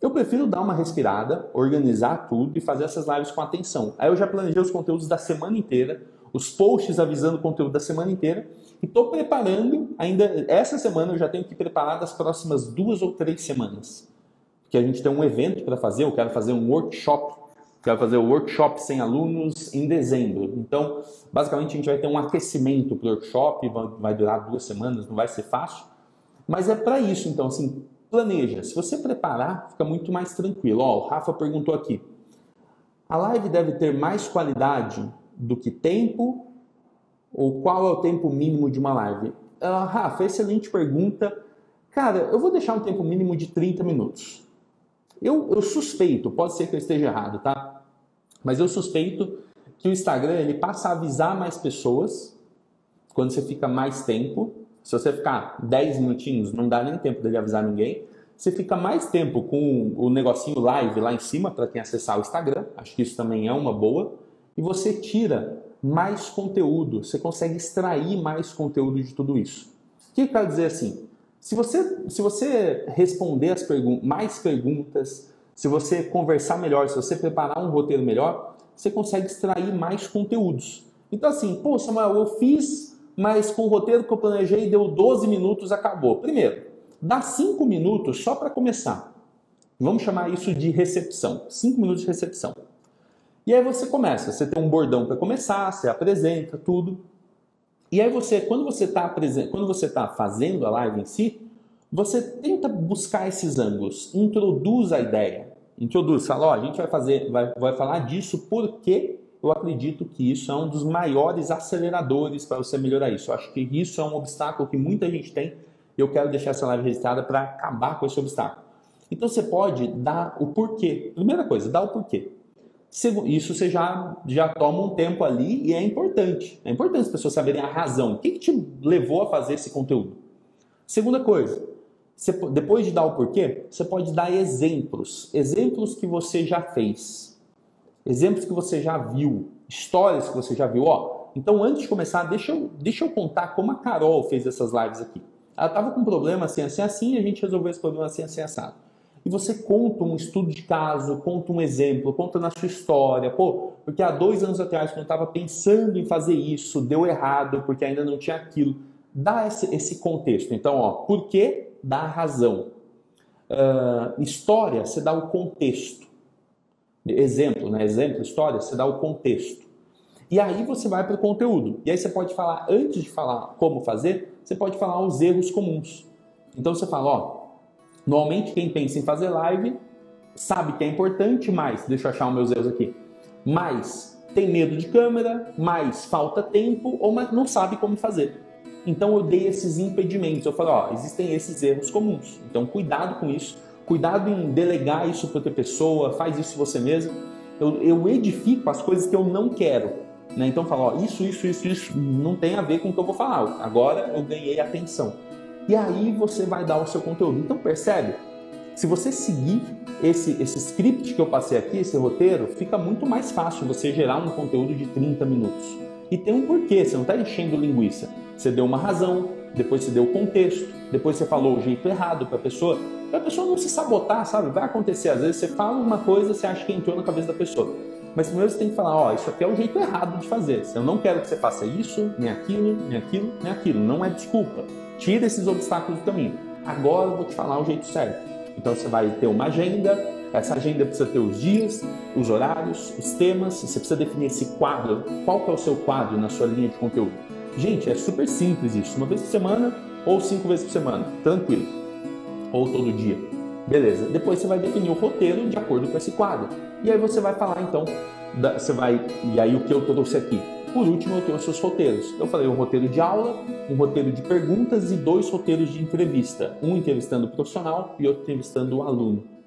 eu 0.00 0.10
prefiro 0.10 0.46
dar 0.46 0.60
uma 0.60 0.74
respirada, 0.74 1.50
organizar 1.52 2.28
tudo 2.28 2.56
e 2.56 2.60
fazer 2.60 2.84
essas 2.84 3.06
lives 3.06 3.30
com 3.30 3.40
atenção. 3.40 3.94
Aí 3.98 4.08
eu 4.08 4.16
já 4.16 4.26
planejei 4.26 4.60
os 4.60 4.70
conteúdos 4.70 5.08
da 5.08 5.18
semana 5.18 5.56
inteira, 5.58 6.02
os 6.32 6.50
posts 6.50 6.98
avisando 6.98 7.36
o 7.36 7.40
conteúdo 7.40 7.72
da 7.72 7.80
semana 7.80 8.10
inteira 8.10 8.48
e 8.82 8.86
estou 8.86 9.10
preparando 9.10 9.90
ainda 9.98 10.44
essa 10.48 10.78
semana 10.78 11.12
eu 11.12 11.18
já 11.18 11.28
tenho 11.28 11.44
que 11.44 11.54
preparar 11.54 11.98
das 11.98 12.12
próximas 12.12 12.68
duas 12.68 13.02
ou 13.02 13.12
três 13.12 13.42
semanas 13.42 14.09
que 14.70 14.78
a 14.78 14.82
gente 14.82 15.02
tem 15.02 15.10
um 15.10 15.22
evento 15.24 15.64
para 15.64 15.76
fazer, 15.76 16.04
eu 16.04 16.12
quero 16.12 16.30
fazer 16.30 16.52
um 16.52 16.70
workshop, 16.70 17.40
quero 17.82 17.98
fazer 17.98 18.16
o 18.16 18.22
um 18.22 18.30
workshop 18.30 18.80
sem 18.80 19.00
alunos 19.00 19.74
em 19.74 19.88
dezembro. 19.88 20.44
Então, 20.56 21.02
basicamente 21.32 21.68
a 21.70 21.76
gente 21.76 21.86
vai 21.86 21.98
ter 21.98 22.06
um 22.06 22.16
aquecimento 22.16 22.94
para 22.94 23.08
o 23.08 23.10
workshop, 23.10 23.70
vai 23.98 24.14
durar 24.14 24.48
duas 24.48 24.62
semanas, 24.62 25.08
não 25.08 25.16
vai 25.16 25.26
ser 25.26 25.42
fácil, 25.42 25.84
mas 26.46 26.68
é 26.68 26.74
para 26.74 27.00
isso, 27.00 27.28
então, 27.28 27.48
assim, 27.48 27.84
planeja. 28.10 28.62
Se 28.62 28.74
você 28.74 28.96
preparar, 28.96 29.68
fica 29.70 29.84
muito 29.84 30.12
mais 30.12 30.34
tranquilo. 30.34 30.80
Ó, 30.80 31.04
o 31.04 31.08
Rafa 31.08 31.32
perguntou 31.32 31.74
aqui, 31.74 32.00
a 33.08 33.16
live 33.16 33.48
deve 33.48 33.72
ter 33.72 33.92
mais 33.92 34.28
qualidade 34.28 35.12
do 35.36 35.56
que 35.56 35.70
tempo? 35.70 36.46
Ou 37.32 37.60
qual 37.60 37.86
é 37.86 37.90
o 37.90 37.96
tempo 37.96 38.30
mínimo 38.30 38.70
de 38.70 38.78
uma 38.78 38.92
live? 38.92 39.28
Uh, 39.28 39.84
Rafa, 39.86 40.24
excelente 40.24 40.70
pergunta. 40.70 41.36
Cara, 41.90 42.18
eu 42.18 42.38
vou 42.38 42.50
deixar 42.50 42.74
um 42.74 42.80
tempo 42.80 43.02
mínimo 43.02 43.36
de 43.36 43.48
30 43.48 43.82
minutos. 43.82 44.48
Eu, 45.20 45.52
eu 45.52 45.62
suspeito, 45.62 46.30
pode 46.30 46.56
ser 46.56 46.68
que 46.68 46.74
eu 46.74 46.78
esteja 46.78 47.06
errado, 47.06 47.40
tá? 47.40 47.82
Mas 48.42 48.58
eu 48.58 48.68
suspeito 48.68 49.38
que 49.78 49.88
o 49.88 49.92
Instagram 49.92 50.34
ele 50.34 50.54
passa 50.54 50.88
a 50.88 50.92
avisar 50.92 51.38
mais 51.38 51.58
pessoas 51.58 52.36
quando 53.12 53.30
você 53.30 53.42
fica 53.42 53.68
mais 53.68 54.04
tempo. 54.04 54.52
Se 54.82 54.92
você 54.92 55.12
ficar 55.12 55.56
10 55.62 56.00
minutinhos, 56.00 56.52
não 56.52 56.68
dá 56.68 56.82
nem 56.82 56.96
tempo 56.98 57.22
dele 57.22 57.36
avisar 57.36 57.62
ninguém. 57.62 58.04
Você 58.36 58.50
fica 58.50 58.76
mais 58.76 59.10
tempo 59.10 59.42
com 59.42 59.92
o 59.96 60.08
negocinho 60.08 60.58
live 60.60 60.98
lá 61.00 61.12
em 61.12 61.18
cima 61.18 61.50
para 61.50 61.66
quem 61.66 61.80
acessar 61.80 62.16
o 62.16 62.22
Instagram. 62.22 62.64
Acho 62.76 62.96
que 62.96 63.02
isso 63.02 63.14
também 63.14 63.46
é 63.46 63.52
uma 63.52 63.72
boa. 63.72 64.14
E 64.56 64.62
você 64.62 64.94
tira 64.94 65.62
mais 65.82 66.28
conteúdo, 66.28 67.04
você 67.04 67.18
consegue 67.18 67.56
extrair 67.56 68.20
mais 68.20 68.52
conteúdo 68.52 69.02
de 69.02 69.14
tudo 69.14 69.36
isso. 69.36 69.70
O 70.10 70.14
que 70.14 70.22
eu 70.22 70.28
quero 70.28 70.46
dizer 70.46 70.66
assim? 70.66 71.09
Se 71.40 71.54
você, 71.54 72.08
se 72.08 72.20
você 72.20 72.84
responder 72.88 73.50
as 73.50 73.62
pergun 73.62 74.00
mais 74.02 74.38
perguntas, 74.38 75.30
se 75.54 75.66
você 75.66 76.02
conversar 76.02 76.58
melhor, 76.58 76.88
se 76.88 76.96
você 76.96 77.16
preparar 77.16 77.64
um 77.64 77.70
roteiro 77.70 78.02
melhor, 78.02 78.56
você 78.76 78.90
consegue 78.90 79.26
extrair 79.26 79.74
mais 79.74 80.06
conteúdos. 80.06 80.84
Então, 81.10 81.30
assim, 81.30 81.60
pô, 81.62 81.78
Samuel, 81.78 82.14
eu 82.14 82.26
fiz, 82.38 82.98
mas 83.16 83.50
com 83.50 83.62
o 83.62 83.68
roteiro 83.68 84.04
que 84.04 84.12
eu 84.12 84.16
planejei 84.18 84.68
deu 84.68 84.88
12 84.88 85.26
minutos, 85.26 85.72
acabou. 85.72 86.16
Primeiro, 86.16 86.62
dá 87.00 87.20
5 87.20 87.64
minutos 87.64 88.22
só 88.22 88.34
para 88.34 88.50
começar. 88.50 89.12
Vamos 89.78 90.02
chamar 90.02 90.30
isso 90.30 90.54
de 90.54 90.70
recepção. 90.70 91.46
5 91.48 91.80
minutos 91.80 92.02
de 92.02 92.06
recepção. 92.06 92.54
E 93.46 93.54
aí 93.54 93.64
você 93.64 93.86
começa, 93.86 94.30
você 94.30 94.46
tem 94.46 94.62
um 94.62 94.68
bordão 94.68 95.06
para 95.06 95.16
começar, 95.16 95.72
você 95.72 95.88
apresenta 95.88 96.58
tudo. 96.58 97.00
E 97.90 98.00
aí 98.00 98.08
você, 98.08 98.40
quando 98.40 98.64
você 98.64 98.84
está 98.84 99.08
quando 99.08 99.66
você 99.66 99.86
está 99.86 100.06
fazendo 100.08 100.64
a 100.64 100.70
live 100.70 101.00
em 101.00 101.04
si, 101.04 101.40
você 101.92 102.22
tenta 102.22 102.68
buscar 102.68 103.26
esses 103.26 103.58
ângulos, 103.58 104.14
introduz 104.14 104.92
a 104.92 105.00
ideia, 105.00 105.48
introduz, 105.78 106.26
fala, 106.26 106.46
ó, 106.46 106.54
a 106.54 106.60
gente 106.60 106.76
vai 106.76 106.86
fazer, 106.86 107.30
vai, 107.30 107.52
vai 107.54 107.76
falar 107.76 108.00
disso 108.06 108.46
porque 108.48 109.18
eu 109.42 109.50
acredito 109.50 110.04
que 110.04 110.30
isso 110.30 110.52
é 110.52 110.54
um 110.54 110.68
dos 110.68 110.84
maiores 110.84 111.50
aceleradores 111.50 112.44
para 112.44 112.58
você 112.58 112.78
melhorar 112.78 113.10
isso. 113.10 113.30
Eu 113.30 113.34
acho 113.34 113.52
que 113.52 113.68
isso 113.72 114.00
é 114.00 114.04
um 114.04 114.14
obstáculo 114.14 114.68
que 114.68 114.76
muita 114.76 115.10
gente 115.10 115.32
tem 115.32 115.54
e 115.98 116.00
eu 116.00 116.08
quero 116.12 116.30
deixar 116.30 116.50
essa 116.50 116.66
live 116.66 116.84
registrada 116.84 117.22
para 117.22 117.42
acabar 117.42 117.98
com 117.98 118.06
esse 118.06 118.20
obstáculo. 118.20 118.62
Então 119.10 119.28
você 119.28 119.42
pode 119.42 119.88
dar 119.88 120.36
o 120.38 120.48
porquê. 120.48 121.10
Primeira 121.14 121.42
coisa, 121.44 121.68
dá 121.68 121.80
o 121.80 121.88
porquê. 121.88 122.30
Isso 122.90 123.54
você 123.54 123.70
já, 123.70 124.16
já 124.26 124.48
toma 124.48 124.84
um 124.84 124.90
tempo 124.90 125.22
ali 125.22 125.68
e 125.68 125.72
é 125.72 125.80
importante. 125.80 126.60
É 126.64 126.70
importante 126.70 127.02
as 127.02 127.08
pessoas 127.08 127.32
saberem 127.32 127.60
a 127.60 127.66
razão. 127.66 128.14
O 128.14 128.18
que, 128.18 128.32
que 128.32 128.38
te 128.40 128.68
levou 128.82 129.22
a 129.22 129.30
fazer 129.30 129.54
esse 129.54 129.70
conteúdo? 129.70 130.16
Segunda 130.86 131.20
coisa, 131.20 131.62
você, 132.16 132.32
depois 132.50 132.84
de 132.84 132.90
dar 132.90 133.04
o 133.04 133.14
porquê, 133.14 133.66
você 133.70 133.84
pode 133.84 134.12
dar 134.12 134.32
exemplos. 134.32 135.30
Exemplos 135.32 135.94
que 135.94 136.06
você 136.06 136.44
já 136.44 136.60
fez. 136.60 137.40
Exemplos 138.04 138.44
que 138.44 138.52
você 138.52 138.82
já 138.82 138.98
viu. 138.98 139.50
Histórias 139.68 140.28
que 140.28 140.34
você 140.34 140.56
já 140.56 140.66
viu. 140.66 140.84
Ó, 140.84 141.28
então, 141.36 141.62
antes 141.62 141.82
de 141.82 141.88
começar, 141.88 142.24
deixa 142.24 142.50
eu, 142.50 142.70
deixa 142.80 143.04
eu 143.04 143.10
contar 143.10 143.54
como 143.54 143.70
a 143.70 143.76
Carol 143.76 144.24
fez 144.24 144.44
essas 144.44 144.72
lives 144.72 145.00
aqui. 145.00 145.22
Ela 145.56 145.68
estava 145.68 145.92
com 145.92 146.00
um 146.00 146.04
problema 146.04 146.46
assim, 146.46 146.62
assim, 146.62 146.82
assim, 146.82 147.14
e 147.14 147.18
a 147.18 147.22
gente 147.22 147.40
resolveu 147.40 147.70
esse 147.70 147.78
problema 147.78 148.06
assim, 148.06 148.24
assim, 148.24 148.40
assado 148.40 148.89
e 149.24 149.28
você 149.28 149.54
conta 149.54 150.02
um 150.02 150.16
estudo 150.16 150.50
de 150.50 150.62
caso, 150.62 151.18
conta 151.18 151.52
um 151.52 151.60
exemplo, 151.60 152.12
conta 152.12 152.38
na 152.38 152.50
sua 152.50 152.66
história. 152.66 153.30
Pô, 153.30 153.72
porque 153.84 154.02
há 154.02 154.10
dois 154.10 154.42
anos 154.42 154.60
atrás, 154.60 154.90
quando 154.90 154.98
eu 154.98 155.02
estava 155.02 155.26
pensando 155.26 155.98
em 155.98 156.06
fazer 156.06 156.34
isso, 156.34 156.80
deu 156.80 157.06
errado, 157.06 157.62
porque 157.66 157.84
ainda 157.84 158.04
não 158.04 158.18
tinha 158.18 158.36
aquilo. 158.36 158.76
Dá 159.12 159.46
esse, 159.46 159.74
esse 159.74 159.98
contexto. 159.98 160.54
Então, 160.54 160.76
ó, 160.76 160.92
por 160.92 161.28
que 161.28 161.68
dá 161.82 161.98
a 161.98 162.06
razão? 162.06 162.68
Uh, 163.50 164.22
história, 164.22 164.86
você 164.86 165.00
dá 165.00 165.12
o 165.12 165.28
contexto. 165.28 166.06
Exemplo, 167.06 167.68
né? 167.68 167.84
Exemplo, 167.84 168.22
história, 168.22 168.60
você 168.60 168.74
dá 168.74 168.86
o 168.86 169.00
contexto. 169.00 169.68
E 170.30 170.38
aí 170.38 170.64
você 170.64 170.88
vai 170.88 171.04
para 171.04 171.16
o 171.16 171.18
conteúdo. 171.18 171.80
E 171.84 171.90
aí 171.90 171.98
você 171.98 172.08
pode 172.08 172.34
falar, 172.34 172.66
antes 172.70 173.02
de 173.02 173.10
falar 173.10 173.54
como 173.58 173.80
fazer, 173.80 174.32
você 174.44 174.54
pode 174.54 174.78
falar 174.78 175.04
os 175.04 175.20
erros 175.20 175.50
comuns. 175.50 176.06
Então 176.56 176.74
você 176.74 176.86
fala, 176.86 177.10
ó, 177.10 177.39
Normalmente 178.10 178.50
quem 178.50 178.68
pensa 178.68 178.98
em 178.98 179.02
fazer 179.02 179.28
live 179.28 179.76
sabe 180.34 180.72
que 180.72 180.82
é 180.82 180.88
importante, 180.88 181.48
mas 181.52 181.86
deixa 181.86 182.08
eu 182.08 182.10
achar 182.10 182.26
os 182.26 182.34
meus 182.34 182.50
erros 182.50 182.66
aqui. 182.66 182.92
Mas 183.44 184.20
tem 184.34 184.50
medo 184.50 184.76
de 184.76 184.88
câmera, 184.88 185.54
mas 185.56 186.06
falta 186.06 186.42
tempo 186.42 186.98
ou 187.00 187.12
não 187.30 187.46
sabe 187.46 187.76
como 187.76 187.96
fazer. 187.96 188.42
Então 188.84 189.16
eu 189.16 189.22
dei 189.22 189.46
esses 189.46 189.78
impedimentos. 189.78 190.44
Eu 190.44 190.52
falei, 190.52 190.72
ó, 190.72 190.92
existem 190.92 191.32
esses 191.32 191.62
erros 191.62 191.88
comuns. 191.88 192.40
Então 192.50 192.66
cuidado 192.66 193.20
com 193.20 193.30
isso. 193.30 193.56
Cuidado 193.86 194.28
em 194.28 194.50
delegar 194.50 195.08
isso 195.08 195.28
para 195.28 195.38
outra 195.38 195.52
pessoa, 195.52 196.12
faz 196.14 196.36
isso 196.36 196.58
você 196.58 196.80
mesmo. 196.80 197.12
Eu, 197.60 197.80
eu 197.80 198.08
edifico 198.08 198.68
as 198.70 198.82
coisas 198.82 199.06
que 199.06 199.14
eu 199.14 199.22
não 199.22 199.50
quero. 199.50 199.92
Né? 200.36 200.48
Então 200.48 200.64
falo, 200.64 200.82
ó, 200.82 200.96
isso, 200.96 201.22
isso, 201.22 201.46
isso, 201.46 201.68
isso 201.68 201.96
não 201.96 202.34
tem 202.34 202.56
a 202.56 202.62
ver 202.62 202.80
com 202.80 202.88
o 202.88 202.92
que 202.92 202.98
eu 202.98 203.04
vou 203.04 203.14
falar. 203.14 203.62
Agora 203.62 204.10
eu 204.16 204.22
ganhei 204.24 204.58
atenção 204.58 205.29
e 205.68 205.76
aí 205.76 206.12
você 206.12 206.44
vai 206.44 206.64
dar 206.64 206.78
o 206.78 206.86
seu 206.86 207.00
conteúdo. 207.00 207.38
Então 207.38 207.56
percebe? 207.56 208.14
Se 208.74 208.86
você 208.86 209.12
seguir 209.12 209.62
esse, 210.02 210.40
esse 210.40 210.58
script 210.58 211.12
que 211.14 211.20
eu 211.20 211.26
passei 211.26 211.58
aqui, 211.58 211.78
esse 211.78 211.96
roteiro, 211.96 212.46
fica 212.46 212.78
muito 212.78 213.04
mais 213.04 213.30
fácil 213.30 213.66
você 213.66 213.92
gerar 213.92 214.16
um 214.16 214.30
conteúdo 214.30 214.74
de 214.74 214.86
30 214.86 215.24
minutos. 215.26 215.76
E 216.10 216.16
tem 216.16 216.32
um 216.32 216.46
porquê, 216.46 216.84
você 216.84 216.94
não 216.94 217.02
está 217.02 217.16
enchendo 217.16 217.56
linguiça. 217.56 218.08
você 218.36 218.50
deu 218.50 218.64
uma 218.64 218.78
razão, 218.78 219.28
depois 219.54 219.84
você 219.84 219.90
deu 219.90 220.04
o 220.04 220.12
contexto, 220.12 220.68
depois 220.90 221.16
você 221.16 221.26
falou 221.26 221.58
o 221.58 221.60
jeito 221.60 221.86
errado 221.88 222.26
para 222.26 222.36
a 222.36 222.40
pessoa, 222.40 222.78
para 223.10 223.20
a 223.20 223.22
pessoa 223.22 223.46
não 223.46 223.58
se 223.58 223.68
sabotar, 223.68 224.24
sabe? 224.24 224.50
Vai 224.50 224.64
acontecer, 224.64 225.10
às 225.10 225.20
vezes 225.20 225.36
você 225.36 225.48
fala 225.48 225.76
uma 225.76 225.98
coisa, 225.98 226.32
você 226.32 226.46
acha 226.46 226.64
que 226.64 226.72
entrou 226.72 226.96
na 226.96 227.02
cabeça 227.02 227.28
da 227.28 227.34
pessoa. 227.34 227.74
Mas 228.16 228.26
primeiro 228.26 228.50
você 228.50 228.58
tem 228.58 228.70
que 228.70 228.74
falar, 228.74 228.96
ó, 228.96 229.12
isso 229.12 229.30
aqui 229.30 229.44
é 229.44 229.46
o 229.46 229.54
jeito 229.54 229.78
errado 229.78 230.18
de 230.18 230.26
fazer. 230.26 230.62
Eu 230.74 230.82
não 230.82 230.98
quero 230.98 231.20
que 231.20 231.28
você 231.28 231.36
faça 231.36 231.64
isso, 231.64 232.12
nem 232.18 232.30
aquilo, 232.30 232.76
nem 232.88 232.98
aquilo, 232.98 233.32
nem 233.42 233.52
aquilo. 233.52 233.78
Não 233.78 234.04
é 234.04 234.08
desculpa. 234.08 234.64
Tira 235.00 235.26
esses 235.26 235.46
obstáculos 235.46 235.98
do 236.00 236.04
caminho. 236.04 236.34
Agora 236.64 237.10
eu 237.10 237.16
vou 237.16 237.24
te 237.24 237.34
falar 237.34 237.58
o 237.58 237.64
jeito 237.64 237.86
certo. 237.86 238.20
Então 238.56 238.74
você 238.74 238.86
vai 238.86 239.08
ter 239.18 239.26
uma 239.26 239.46
agenda, 239.46 239.98
essa 240.30 240.54
agenda 240.54 240.84
precisa 240.84 241.08
ter 241.08 241.18
os 241.18 241.40
dias, 241.40 241.82
os 242.14 242.28
horários, 242.28 242.92
os 242.98 243.12
temas, 243.12 243.54
você 243.54 243.78
precisa 243.78 243.96
definir 243.96 244.26
esse 244.26 244.44
quadro. 244.58 245.02
Qual 245.24 245.40
que 245.40 245.50
é 245.50 245.54
o 245.54 245.58
seu 245.58 245.76
quadro 245.76 246.18
na 246.18 246.28
sua 246.28 246.46
linha 246.46 246.68
de 246.68 246.76
conteúdo? 246.76 247.12
Gente, 247.56 247.88
é 247.88 247.94
super 247.94 248.28
simples 248.28 248.74
isso. 248.74 248.98
Uma 248.98 249.06
vez 249.06 249.22
por 249.22 249.28
semana 249.28 249.74
ou 250.04 250.20
cinco 250.20 250.46
vezes 250.48 250.66
por 250.66 250.72
semana. 250.72 251.06
Tranquilo. 251.22 251.66
Ou 252.52 252.70
todo 252.70 252.92
dia. 252.92 253.16
Beleza. 253.66 254.04
Depois 254.10 254.38
você 254.38 254.46
vai 254.46 254.58
definir 254.58 254.90
o 254.90 254.94
roteiro 254.94 255.48
de 255.48 255.56
acordo 255.56 255.88
com 255.88 255.96
esse 255.96 256.10
quadro. 256.10 256.48
E 256.84 256.92
aí 256.92 256.98
você 256.98 257.22
vai 257.22 257.34
falar 257.34 257.62
então, 257.62 257.86
você 258.52 258.74
vai. 258.74 259.00
E 259.32 259.40
aí 259.40 259.56
o 259.56 259.60
que 259.60 259.72
eu 259.72 259.80
trouxe 259.86 260.18
aqui? 260.18 260.59
Por 260.72 260.86
último, 260.86 261.16
eu 261.16 261.22
trouxe 261.22 261.50
os 261.50 261.60
roteiros. 261.60 262.14
Eu 262.18 262.28
falei 262.28 262.46
um 262.46 262.54
roteiro 262.54 262.88
de 262.88 263.00
aula, 263.00 263.44
um 263.68 263.74
roteiro 263.74 264.12
de 264.12 264.22
perguntas 264.22 264.92
e 264.92 264.96
dois 264.96 265.28
roteiros 265.28 265.72
de 265.72 265.82
entrevista. 265.82 266.56
Um 266.62 266.76
entrevistando 266.76 267.26
o 267.26 267.30
profissional 267.30 267.96
e 267.98 268.06
outro 268.06 268.22
entrevistando 268.22 268.76
o 268.76 268.82
aluno. 268.82 269.39